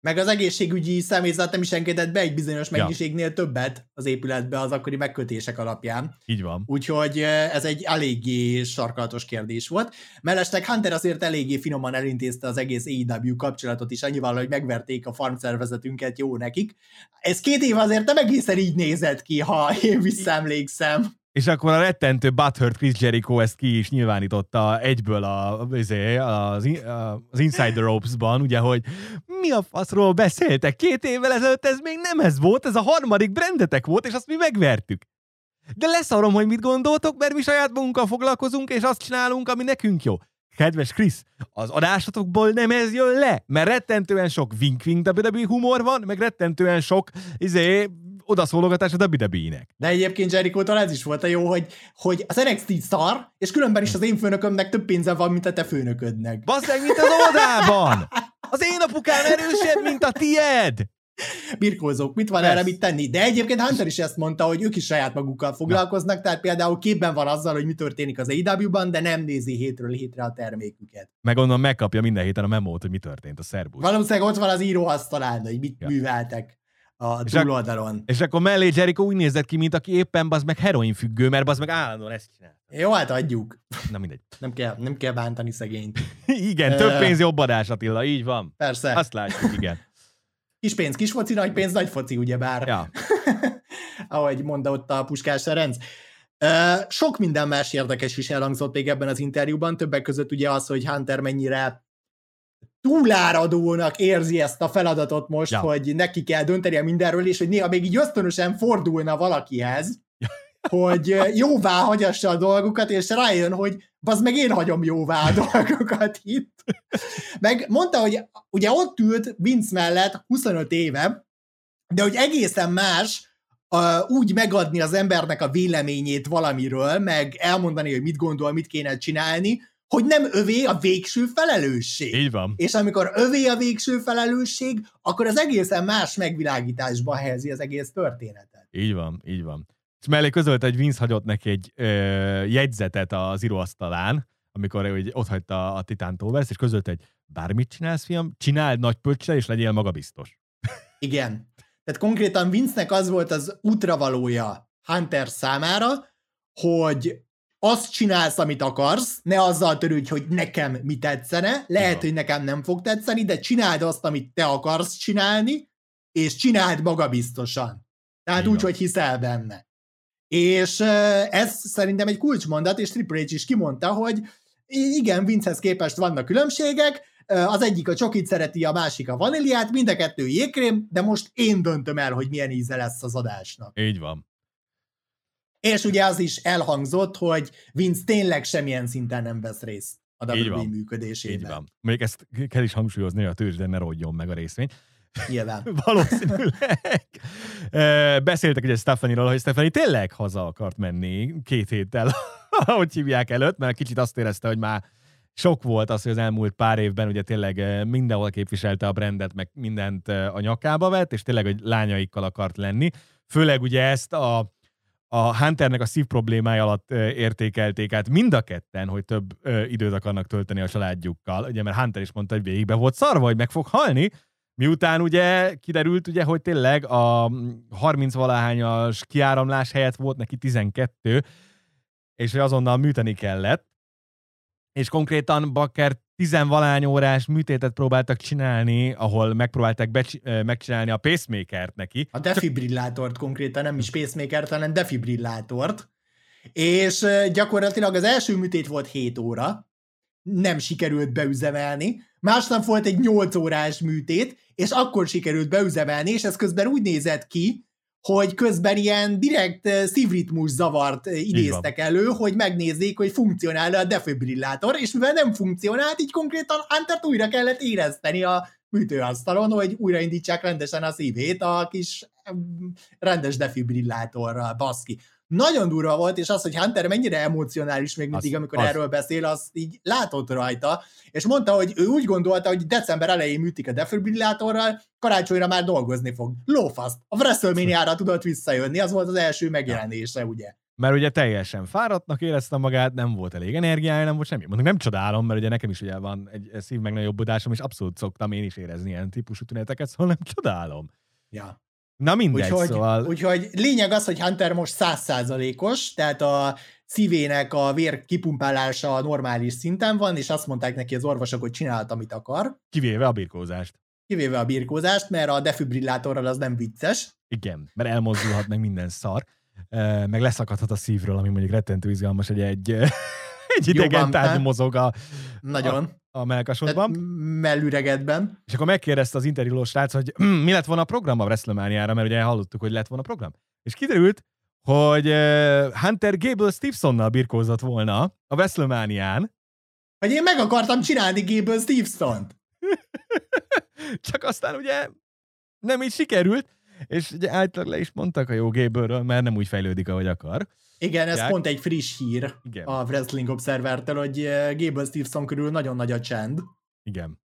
meg 0.00 0.18
az 0.18 0.28
egészségügyi 0.28 1.00
személyzet 1.00 1.52
nem 1.52 1.62
is 1.62 1.72
engedett 1.72 2.12
be 2.12 2.20
egy 2.20 2.34
bizonyos 2.34 2.68
mennyiségnél 2.68 3.26
ja. 3.26 3.32
többet 3.32 3.86
az 3.94 4.06
épületbe 4.06 4.60
az 4.60 4.72
akkori 4.72 4.96
megkötések 4.96 5.58
alapján. 5.58 6.14
Így 6.26 6.42
van. 6.42 6.62
Úgyhogy 6.66 7.18
ez 7.52 7.64
egy 7.64 7.82
eléggé 7.82 8.62
sarkalatos 8.62 9.24
kérdés 9.24 9.68
volt. 9.68 9.94
Mellesleg 10.22 10.66
Hunter 10.66 10.92
azért 10.92 11.22
eléggé 11.22 11.58
finoman 11.58 11.94
elintézte 11.94 12.46
az 12.46 12.56
egész 12.56 12.84
AEW 12.86 13.36
kapcsolatot 13.36 13.90
is, 13.90 14.02
annyival, 14.02 14.34
hogy 14.34 14.48
megverték 14.48 15.06
a 15.06 15.12
farm 15.12 15.34
szervezetünket 15.34 16.18
jó 16.18 16.36
nekik. 16.36 16.74
Ez 17.20 17.40
két 17.40 17.62
év 17.62 17.76
azért 17.76 18.04
nem 18.04 18.16
egészen 18.16 18.58
így 18.58 18.74
nézett 18.74 19.22
ki, 19.22 19.40
ha 19.40 19.72
én 19.82 20.00
visszaemlékszem. 20.00 21.16
És 21.38 21.46
akkor 21.46 21.72
a 21.72 21.80
rettentő 21.80 22.30
Butthurt 22.30 22.76
Chris 22.76 23.00
Jericho 23.00 23.40
ezt 23.40 23.56
ki 23.56 23.78
is 23.78 23.90
nyilvánította 23.90 24.80
egyből 24.80 25.24
a, 25.24 25.68
izé, 25.72 26.16
az, 26.16 26.68
az 27.30 27.38
Inside 27.38 27.72
the 27.72 27.80
Ropes-ban, 27.80 28.40
ugye, 28.40 28.58
hogy 28.58 28.82
mi 29.40 29.50
a 29.50 29.62
faszról 29.62 30.12
beszéltek? 30.12 30.76
Két 30.76 31.04
évvel 31.04 31.32
ezelőtt 31.32 31.66
ez 31.66 31.78
még 31.82 31.98
nem 32.02 32.20
ez 32.20 32.38
volt, 32.38 32.66
ez 32.66 32.74
a 32.74 32.80
harmadik 32.80 33.32
brandetek 33.32 33.86
volt, 33.86 34.06
és 34.06 34.12
azt 34.12 34.26
mi 34.26 34.34
megvertük. 34.34 35.02
De 35.76 35.86
leszarom, 35.86 36.32
hogy 36.32 36.46
mit 36.46 36.60
gondoltok, 36.60 37.18
mert 37.18 37.34
mi 37.34 37.42
saját 37.42 37.72
magunkkal 37.72 38.06
foglalkozunk, 38.06 38.70
és 38.70 38.82
azt 38.82 39.02
csinálunk, 39.02 39.48
ami 39.48 39.64
nekünk 39.64 40.02
jó. 40.02 40.16
Kedves 40.56 40.92
Krisz, 40.92 41.22
az 41.52 41.70
adásatokból 41.70 42.50
nem 42.50 42.70
ez 42.70 42.94
jön 42.94 43.18
le, 43.18 43.42
mert 43.46 43.68
rettentően 43.68 44.28
sok 44.28 44.52
wink-wink 44.60 45.08
WWE 45.16 45.46
humor 45.46 45.82
van, 45.82 46.02
meg 46.06 46.18
rettentően 46.18 46.80
sok 46.80 47.10
izé, 47.36 47.88
odaszólogatás 48.28 48.92
a 48.92 49.06
WWE-nek. 49.06 49.74
De 49.76 49.86
egyébként 49.86 50.32
jericho 50.32 50.60
ez 50.60 50.92
is 50.92 51.02
volt 51.02 51.22
a 51.22 51.26
jó, 51.26 51.46
hogy, 51.46 51.66
hogy 51.94 52.24
az 52.28 52.36
NXT 52.36 52.82
szar, 52.82 53.32
és 53.38 53.50
különben 53.50 53.82
is 53.82 53.94
az 53.94 54.02
én 54.02 54.16
főnökömnek 54.16 54.68
több 54.68 54.84
pénze 54.84 55.14
van, 55.14 55.32
mint 55.32 55.46
a 55.46 55.52
te 55.52 55.64
főnöködnek. 55.64 56.44
Basz 56.44 56.66
meg, 56.66 56.82
mint 56.82 56.98
az 56.98 57.08
odában! 57.30 58.08
Az 58.50 58.62
én 58.62 58.80
apukám 58.80 59.24
erősebb, 59.24 59.82
mint 59.82 60.04
a 60.04 60.12
tied! 60.12 60.86
birkózók, 61.58 62.14
mit 62.14 62.28
van 62.28 62.40
Persze. 62.40 62.56
erre 62.56 62.64
mit 62.64 62.80
tenni? 62.80 63.08
De 63.08 63.22
egyébként 63.22 63.60
Hunter 63.60 63.86
is 63.86 63.98
ezt 63.98 64.16
mondta, 64.16 64.44
hogy 64.44 64.62
ők 64.62 64.76
is 64.76 64.84
saját 64.84 65.14
magukkal 65.14 65.52
foglalkoznak, 65.52 66.16
ja. 66.16 66.22
tehát 66.22 66.40
például 66.40 66.78
képben 66.78 67.14
van 67.14 67.26
azzal, 67.26 67.52
hogy 67.52 67.66
mi 67.66 67.74
történik 67.74 68.18
az 68.18 68.28
AEW-ban, 68.28 68.90
de 68.90 69.00
nem 69.00 69.24
nézi 69.24 69.56
hétről 69.56 69.90
hétre 69.90 70.22
a 70.22 70.32
terméküket. 70.32 71.10
Meg 71.20 71.36
onnan 71.36 71.60
megkapja 71.60 72.00
minden 72.00 72.24
héten 72.24 72.44
a 72.44 72.48
memót, 72.48 72.82
hogy 72.82 72.90
mi 72.90 72.98
történt 72.98 73.38
a 73.38 73.42
szerbus. 73.42 73.82
Valószínűleg 73.82 74.28
ott 74.28 74.36
van 74.36 74.48
az 74.48 74.60
íróasztalán, 74.60 75.40
hogy 75.40 75.58
mit 75.58 75.76
ja. 75.78 75.88
műveltek 75.88 76.57
a 77.00 77.24
túloldalon. 77.24 78.02
És, 78.06 78.20
akkor 78.20 78.40
mellé 78.40 78.70
Jericho 78.74 79.02
úgy 79.02 79.16
nézett 79.16 79.44
ki, 79.44 79.56
mint 79.56 79.74
aki 79.74 79.92
éppen 79.92 80.26
az 80.30 80.42
meg 80.42 80.58
heroin 80.58 80.94
függő, 80.94 81.28
mert 81.28 81.48
az 81.48 81.58
meg 81.58 81.68
állandóan 81.68 82.12
ezt 82.12 82.30
csinál. 82.36 82.56
Jó, 82.70 82.92
hát 82.92 83.10
adjuk. 83.10 83.58
Na 83.90 83.98
mindegy. 83.98 84.20
Nem 84.38 84.52
kell, 84.52 84.74
nem 84.78 84.96
kell 84.96 85.12
bántani 85.12 85.50
szegényt. 85.50 85.98
igen, 86.52 86.76
több 86.76 86.98
pénz 86.98 87.18
jobb 87.18 87.38
adás, 87.38 87.68
Attila, 87.68 88.04
így 88.04 88.24
van. 88.24 88.54
Persze. 88.56 88.92
Azt 88.92 89.12
látjuk, 89.12 89.52
igen. 89.52 89.78
Kis 90.60 90.74
pénz, 90.74 90.96
kis 90.96 91.10
foci, 91.10 91.34
nagy 91.34 91.52
pénz, 91.52 91.72
nagy 91.72 91.88
foci, 91.88 92.16
ugyebár. 92.16 92.66
Ja. 92.66 92.90
Ahogy 94.08 94.42
mondta 94.42 94.70
ott 94.70 94.90
a 94.90 95.04
Puskás 95.04 95.42
Ferenc. 95.42 95.76
Sok 96.88 97.18
minden 97.18 97.48
más 97.48 97.72
érdekes 97.72 98.16
is 98.16 98.30
elhangzott 98.30 98.74
még 98.74 98.88
ebben 98.88 99.08
az 99.08 99.18
interjúban, 99.18 99.76
többek 99.76 100.02
között 100.02 100.32
ugye 100.32 100.50
az, 100.50 100.66
hogy 100.66 100.86
Hunter 100.86 101.20
mennyire 101.20 101.87
túláradónak 102.80 103.98
érzi 103.98 104.40
ezt 104.40 104.62
a 104.62 104.68
feladatot 104.68 105.28
most, 105.28 105.52
ja. 105.52 105.60
hogy 105.60 105.94
neki 105.94 106.22
kell 106.22 106.44
döntenie 106.44 106.82
mindenről, 106.82 107.26
és 107.26 107.38
hogy 107.38 107.48
néha 107.48 107.68
még 107.68 107.84
így 107.84 107.96
ösztönösen 107.96 108.56
fordulna 108.56 109.16
valakihez, 109.16 110.00
hogy 110.68 111.16
jóvá 111.34 111.80
hagyassa 111.80 112.28
a 112.28 112.36
dolgokat, 112.36 112.90
és 112.90 113.08
rájön, 113.08 113.52
hogy 113.52 113.76
az 114.06 114.20
meg 114.20 114.34
én 114.34 114.50
hagyom 114.50 114.84
jóvá 114.84 115.28
a 115.28 115.32
dolgokat 115.32 116.20
itt. 116.22 116.64
Meg 117.40 117.64
mondta, 117.68 118.00
hogy 118.00 118.24
ugye 118.50 118.70
ott 118.70 118.98
ült 118.98 119.34
Vince 119.38 119.70
mellett 119.72 120.24
25 120.26 120.72
éve, 120.72 121.26
de 121.94 122.02
hogy 122.02 122.14
egészen 122.14 122.72
más 122.72 123.28
uh, 123.68 124.10
úgy 124.10 124.34
megadni 124.34 124.80
az 124.80 124.92
embernek 124.92 125.42
a 125.42 125.48
véleményét 125.48 126.26
valamiről, 126.26 126.98
meg 126.98 127.34
elmondani, 127.38 127.92
hogy 127.92 128.02
mit 128.02 128.16
gondol, 128.16 128.52
mit 128.52 128.66
kéne 128.66 128.98
csinálni, 128.98 129.60
hogy 129.88 130.04
nem 130.04 130.24
övé 130.30 130.64
a 130.64 130.74
végső 130.74 131.26
felelősség. 131.26 132.14
Így 132.14 132.30
van. 132.30 132.54
És 132.56 132.74
amikor 132.74 133.10
övé 133.14 133.46
a 133.46 133.56
végső 133.56 133.98
felelősség, 133.98 134.86
akkor 135.02 135.26
az 135.26 135.38
egészen 135.38 135.84
más 135.84 136.16
megvilágításba 136.16 137.16
helyezi 137.16 137.50
az 137.50 137.60
egész 137.60 137.92
történetet. 137.92 138.68
Így 138.70 138.94
van, 138.94 139.22
így 139.24 139.42
van. 139.42 139.66
És 140.00 140.06
mellé 140.06 140.30
közölt, 140.30 140.62
hogy 140.62 140.76
Vince 140.76 140.98
hagyott 140.98 141.24
neki 141.24 141.50
egy 141.50 141.72
ö, 141.74 141.86
jegyzetet 142.44 143.12
az 143.12 143.42
íróasztalán, 143.42 144.28
amikor 144.52 144.90
hogy 144.90 145.10
ott 145.12 145.28
hagyta 145.28 145.74
a 145.74 145.82
Titán 145.82 146.16
Tovers, 146.16 146.50
és 146.50 146.56
közölt 146.56 146.88
egy 146.88 147.00
bármit 147.26 147.68
csinálsz, 147.68 148.04
fiam, 148.04 148.34
csináld 148.36 148.80
nagy 148.80 148.94
pöccsel, 148.94 149.36
és 149.36 149.46
legyél 149.46 149.72
magabiztos. 149.72 150.38
Igen. 150.98 151.52
Tehát 151.84 152.00
konkrétan 152.00 152.50
Vince-nek 152.50 152.92
az 152.92 153.08
volt 153.08 153.30
az 153.30 153.58
útravalója 153.60 154.70
Hunter 154.82 155.28
számára, 155.28 155.88
hogy 156.60 157.22
azt 157.58 157.90
csinálsz, 157.90 158.38
amit 158.38 158.62
akarsz, 158.62 159.20
ne 159.22 159.42
azzal 159.42 159.78
törődj, 159.78 160.08
hogy 160.08 160.28
nekem 160.28 160.78
mi 160.82 160.98
tetszene, 160.98 161.64
lehet, 161.66 161.92
ja. 161.92 161.98
hogy 162.00 162.12
nekem 162.12 162.44
nem 162.44 162.62
fog 162.62 162.80
tetszeni, 162.80 163.24
de 163.24 163.38
csináld 163.38 163.82
azt, 163.82 164.04
amit 164.04 164.32
te 164.34 164.44
akarsz 164.44 164.96
csinálni, 164.96 165.68
és 166.12 166.36
csináld 166.36 166.82
magabiztosan. 166.82 167.86
Tehát 168.24 168.46
úgy, 168.46 168.60
hogy 168.60 168.76
hiszel 168.76 169.18
benne. 169.18 169.66
És 170.28 170.80
ez 171.30 171.54
szerintem 171.54 172.08
egy 172.08 172.18
kulcsmondat, 172.18 172.78
és 172.78 172.90
Triple 172.90 173.20
H 173.20 173.32
is 173.32 173.44
kimondta, 173.44 173.92
hogy 173.92 174.20
igen, 174.66 175.24
Vincehez 175.24 175.58
képest 175.58 175.96
vannak 175.96 176.24
különbségek, 176.24 177.06
az 177.26 177.62
egyik 177.62 177.88
a 177.88 177.94
csokit 177.94 178.26
szereti, 178.26 178.64
a 178.64 178.72
másik 178.72 179.08
a 179.08 179.16
vaníliát, 179.16 179.70
mind 179.70 179.88
a 179.88 179.96
kettő 179.96 180.26
jégkrém, 180.26 180.86
de 180.90 181.02
most 181.02 181.30
én 181.32 181.62
döntöm 181.62 181.98
el, 181.98 182.12
hogy 182.12 182.28
milyen 182.28 182.50
íze 182.50 182.76
lesz 182.76 183.02
az 183.02 183.14
adásnak. 183.14 183.80
Így 183.80 183.98
van. 183.98 184.27
És 185.60 185.84
ugye 185.84 186.04
az 186.04 186.18
is 186.18 186.36
elhangzott, 186.36 187.16
hogy 187.16 187.50
Vince 187.72 188.02
tényleg 188.04 188.44
semmilyen 188.44 188.86
szinten 188.86 189.22
nem 189.22 189.40
vesz 189.40 189.62
részt 189.62 189.96
a 190.16 190.36
WWE 190.36 190.66
működésében. 190.68 191.38
Így 191.38 191.46
van. 191.46 191.72
Még 191.80 192.02
ezt 192.02 192.26
kell 192.48 192.62
is 192.62 192.72
hangsúlyozni, 192.72 193.20
hogy 193.20 193.30
a 193.30 193.34
tőzsde 193.34 193.66
ne 193.66 193.78
rodjon 193.78 194.14
meg 194.14 194.30
a 194.30 194.34
részvény. 194.34 194.68
Nyilván. 195.28 195.62
Valószínűleg. 195.84 197.06
Beszéltek 198.24 198.64
ugye 198.64 198.76
Stephanie-ról, 198.76 199.26
hogy 199.26 199.38
Stephanie 199.38 199.70
tényleg 199.70 200.12
haza 200.12 200.46
akart 200.46 200.76
menni 200.76 201.34
két 201.42 201.68
héttel, 201.68 202.10
ahogy 202.66 202.92
hívják 202.92 203.30
előtt, 203.30 203.58
mert 203.58 203.76
kicsit 203.76 203.98
azt 203.98 204.18
érezte, 204.18 204.48
hogy 204.48 204.58
már 204.58 204.84
sok 205.34 205.62
volt 205.62 205.90
az, 205.90 206.02
hogy 206.02 206.12
az 206.12 206.18
elmúlt 206.18 206.52
pár 206.52 206.78
évben 206.78 207.08
ugye 207.08 207.22
tényleg 207.22 207.86
mindenhol 207.86 208.30
képviselte 208.30 208.86
a 208.86 208.92
brandet, 208.92 209.34
meg 209.34 209.50
mindent 209.52 210.08
a 210.08 210.40
nyakába 210.40 210.88
vett, 210.88 211.12
és 211.12 211.22
tényleg, 211.22 211.44
hogy 211.44 211.60
lányaikkal 211.62 212.22
akart 212.22 212.56
lenni. 212.56 212.90
Főleg 213.26 213.62
ugye 213.62 213.82
ezt 213.82 214.12
a 214.12 214.56
a 215.08 215.36
Hunternek 215.36 215.80
a 215.80 215.86
szív 215.86 216.04
problémája 216.04 216.62
alatt 216.62 216.90
értékelték 216.90 217.92
át 217.92 218.08
mind 218.08 218.34
a 218.34 218.40
ketten, 218.40 218.88
hogy 218.88 219.04
több 219.04 219.46
időt 219.68 219.92
akarnak 219.92 220.26
tölteni 220.26 220.60
a 220.60 220.68
családjukkal. 220.68 221.44
Ugye, 221.44 221.62
mert 221.62 221.76
Hunter 221.76 222.02
is 222.02 222.12
mondta, 222.12 222.34
hogy 222.34 222.44
végigbe 222.44 222.74
volt 222.74 222.94
szarva, 222.94 223.24
hogy 223.24 223.36
meg 223.36 223.50
fog 223.50 223.66
halni, 223.66 224.10
miután 224.54 225.00
ugye 225.00 225.54
kiderült, 225.54 226.08
ugye, 226.08 226.24
hogy 226.24 226.42
tényleg 226.42 226.86
a 226.86 227.30
30-valahányas 227.82 229.02
kiáramlás 229.06 229.72
helyett 229.72 229.96
volt 229.96 230.16
neki 230.16 230.36
12, 230.36 231.24
és 232.16 232.32
hogy 232.32 232.40
azonnal 232.40 232.76
műteni 232.76 233.14
kellett. 233.14 233.66
És 234.78 234.88
konkrétan 234.88 235.52
Bakker 235.52 235.92
tizenvalány 236.16 236.84
órás 236.84 237.26
műtétet 237.26 237.72
próbáltak 237.72 238.16
csinálni, 238.16 238.92
ahol 238.92 239.34
megpróbálták 239.34 239.90
becs- 239.90 240.22
megcsinálni 240.22 240.90
a 240.90 240.96
pacemakert 240.96 241.74
neki. 241.76 242.08
A 242.10 242.18
defibrillátort 242.18 243.18
konkrétan, 243.18 243.62
nem 243.62 243.78
is 243.78 243.90
pacemakert, 243.90 244.48
hanem 244.48 244.72
defibrillátort. 244.72 245.88
És 246.52 247.06
gyakorlatilag 247.32 247.94
az 247.94 248.04
első 248.04 248.36
műtét 248.36 248.66
volt 248.66 248.86
7 248.86 249.18
óra, 249.18 249.68
nem 250.22 250.58
sikerült 250.58 251.12
beüzemelni. 251.12 252.02
Másnap 252.20 252.64
volt 252.64 252.86
egy 252.86 252.98
8 252.98 253.34
órás 253.34 253.80
műtét, 253.80 254.38
és 254.54 254.70
akkor 254.70 255.08
sikerült 255.08 255.48
beüzemelni, 255.48 256.10
és 256.10 256.24
ez 256.24 256.36
közben 256.36 256.66
úgy 256.66 256.82
nézett 256.82 257.26
ki, 257.26 257.67
hogy 258.00 258.34
közben 258.34 258.76
ilyen 258.76 259.20
direkt 259.20 259.66
eh, 259.66 259.86
szívritmus 259.86 260.50
zavart 260.50 261.06
eh, 261.06 261.28
idéztek 261.28 261.78
elő, 261.78 262.04
hogy 262.04 262.34
megnézzék, 262.34 262.98
hogy 262.98 263.10
funkcionál 263.10 263.74
a 263.74 263.84
defibrillátor, 263.84 264.76
és 264.80 264.92
mivel 264.92 265.12
nem 265.12 265.32
funkcionált, 265.32 266.00
így 266.00 266.10
konkrétan 266.10 266.58
Huntert 266.68 267.06
újra 267.06 267.28
kellett 267.28 267.60
érezteni 267.60 268.22
a 268.22 268.48
műtőasztalon, 268.68 269.50
hogy 269.50 269.74
újraindítsák 269.78 270.42
rendesen 270.42 270.82
a 270.82 270.92
szívét 270.92 271.42
a 271.42 271.68
kis 271.70 272.08
rendes 272.98 273.36
defibrillátorral, 273.36 274.54
baszki. 274.54 274.98
Nagyon 275.28 275.68
durva 275.68 275.96
volt, 275.96 276.18
és 276.18 276.28
az, 276.28 276.42
hogy 276.42 276.56
Hunter 276.56 276.86
mennyire 276.86 277.18
emocionális 277.18 277.96
még 277.96 278.10
mindig, 278.10 278.32
Az- 278.32 278.38
amikor 278.38 278.58
az. 278.58 278.64
erről 278.64 278.86
beszél, 278.88 279.24
az 279.24 279.48
így 279.52 279.80
látott 279.82 280.30
rajta, 280.30 280.82
és 281.10 281.26
mondta, 281.26 281.52
hogy 281.52 281.72
ő 281.76 281.86
úgy 281.86 282.04
gondolta, 282.04 282.48
hogy 282.48 282.66
december 282.66 283.08
elején 283.08 283.40
műtik 283.40 283.68
a 283.68 283.72
defibrillátorral, 283.72 284.80
karácsonyra 284.98 285.46
már 285.46 285.64
dolgozni 285.64 286.14
fog. 286.14 286.34
Lófaszt! 286.44 286.98
A 287.08 287.16
WrestleMania-ra 287.16 287.94
tudott 287.94 288.22
visszajönni, 288.22 288.78
az 288.80 288.92
volt 288.92 289.08
az 289.08 289.14
első 289.14 289.50
megjelenése, 289.50 290.24
ugye? 290.26 290.54
Mert 290.74 290.94
ugye 290.94 291.08
teljesen 291.10 291.64
fáradtnak 291.66 292.20
érezte 292.20 292.56
magát, 292.56 292.92
nem 292.94 293.14
volt 293.14 293.34
elég 293.34 293.54
energiája, 293.54 294.04
nem 294.04 294.14
volt 294.16 294.28
semmi. 294.28 294.44
Mondjuk 294.46 294.66
nem 294.68 294.76
csodálom, 294.78 295.26
mert 295.26 295.38
ugye 295.40 295.48
nekem 295.48 295.70
is 295.70 295.80
ugye 295.80 295.98
van 295.98 296.28
egy 296.32 296.50
szív 296.58 296.80
megnagyobbódásom, 296.80 297.52
és 297.52 297.58
abszolút 297.58 297.96
szoktam 297.98 298.32
én 298.32 298.44
is 298.44 298.56
érezni 298.56 298.90
ilyen 298.90 299.10
típusú 299.10 299.44
tüneteket, 299.44 299.88
szóval 299.88 300.06
nem 300.06 300.34
csodálom. 300.34 300.90
Ja. 301.30 301.60
Na 301.98 302.14
mindegy, 302.14 302.42
Úgyhogy, 302.42 302.66
szóval... 302.66 303.06
úgyhogy 303.06 303.48
lényeg 303.52 303.92
az, 303.92 304.04
hogy 304.04 304.20
Hunter 304.20 304.52
most 304.52 304.74
százszázalékos, 304.74 305.94
tehát 305.94 306.22
a 306.22 306.56
szívének 306.84 307.52
a 307.52 307.72
vér 307.72 308.04
kipumpálása 308.04 309.00
normális 309.00 309.52
szinten 309.52 309.96
van, 309.96 310.16
és 310.16 310.30
azt 310.30 310.46
mondták 310.46 310.74
neki 310.76 310.94
az 310.94 311.04
orvosok, 311.04 311.40
hogy 311.40 311.50
csinált, 311.50 311.90
amit 311.90 312.12
akar, 312.12 312.58
Kivéve 312.70 313.06
a 313.06 313.12
birkózást. 313.12 313.80
kivéve 314.06 314.38
a 314.38 314.44
birkózást, 314.44 315.10
mert 315.10 315.28
a 315.28 315.40
defibrillátorral 315.40 316.26
az 316.26 316.38
nem 316.38 316.56
vicces. 316.56 317.16
Igen, 317.28 317.70
mert 317.74 317.88
elmozdulhat 317.88 318.46
meg 318.46 318.60
minden 318.60 318.88
szar, 318.88 319.24
meg 320.06 320.20
leszakadhat 320.20 320.70
a 320.70 320.76
szívről, 320.76 321.16
ami 321.16 321.28
mondjuk 321.28 321.50
rettentő 321.50 321.90
izgalmas, 321.90 322.28
hogy 322.28 322.40
egy, 322.40 322.70
egy 323.58 323.68
idegen 323.68 324.10
tárgy 324.10 324.42
mozog 324.42 324.74
a, 324.74 324.92
Nagyon. 325.40 325.84
a 325.84 325.90
Tehát 326.26 326.34
melkasodban. 326.36 326.90
mellüregedben. 327.40 328.42
És 328.46 328.54
akkor 328.54 328.66
megkérdezte 328.66 329.18
az 329.18 329.24
interjúló 329.24 329.64
srác, 329.64 329.92
hogy 329.92 330.12
mi 330.44 330.52
lett 330.52 330.64
volna 330.64 330.82
a 330.82 330.84
program 330.84 331.20
a 331.20 331.24
WrestleMania-ra, 331.24 331.94
mert 331.94 332.06
ugye 332.06 332.22
hallottuk, 332.22 332.60
hogy 332.60 332.70
lett 332.70 332.88
volna 332.88 333.02
a 333.02 333.06
program. 333.06 333.32
És 333.62 333.74
kiderült, 333.74 334.24
hogy 334.60 335.04
Hunter 335.80 336.18
Gable 336.18 336.50
Stevensonnal 336.50 337.08
birkózott 337.08 337.60
volna 337.60 338.02
a 338.26 338.34
WrestleMania-n, 338.34 339.32
Hogy 339.98 340.10
én 340.10 340.22
meg 340.22 340.38
akartam 340.38 340.80
csinálni 340.80 341.20
Gable 341.20 341.58
Stevenson-t. 341.58 342.36
csak 344.10 344.22
aztán 344.22 344.54
ugye 344.54 344.88
nem 345.58 345.82
így 345.82 345.92
sikerült, 345.92 346.56
és 346.86 347.10
ugye 347.10 347.30
általában 347.30 347.74
le 347.74 347.80
is 347.80 347.90
mondtak 347.94 348.28
a 348.28 348.32
jó 348.32 348.50
Gable-ről, 348.50 349.02
mert 349.02 349.22
nem 349.22 349.36
úgy 349.36 349.48
fejlődik, 349.48 349.88
ahogy 349.88 350.06
akar. 350.06 350.48
Igen, 350.78 351.08
ez 351.08 351.18
Ja. 351.18 351.26
pont 351.26 351.46
egy 351.46 351.60
friss 351.60 351.98
hír 351.98 352.34
Igen, 352.42 352.66
a 352.66 352.82
Wrestling 352.84 353.28
Observer-től, 353.28 353.96
hogy 353.96 354.28
Gable 354.56 354.84
Stevenson 354.84 355.26
körül 355.26 355.50
nagyon 355.50 355.76
nagy 355.76 355.92
a 355.92 356.00
csend. 356.00 356.40
igen. 356.82 357.18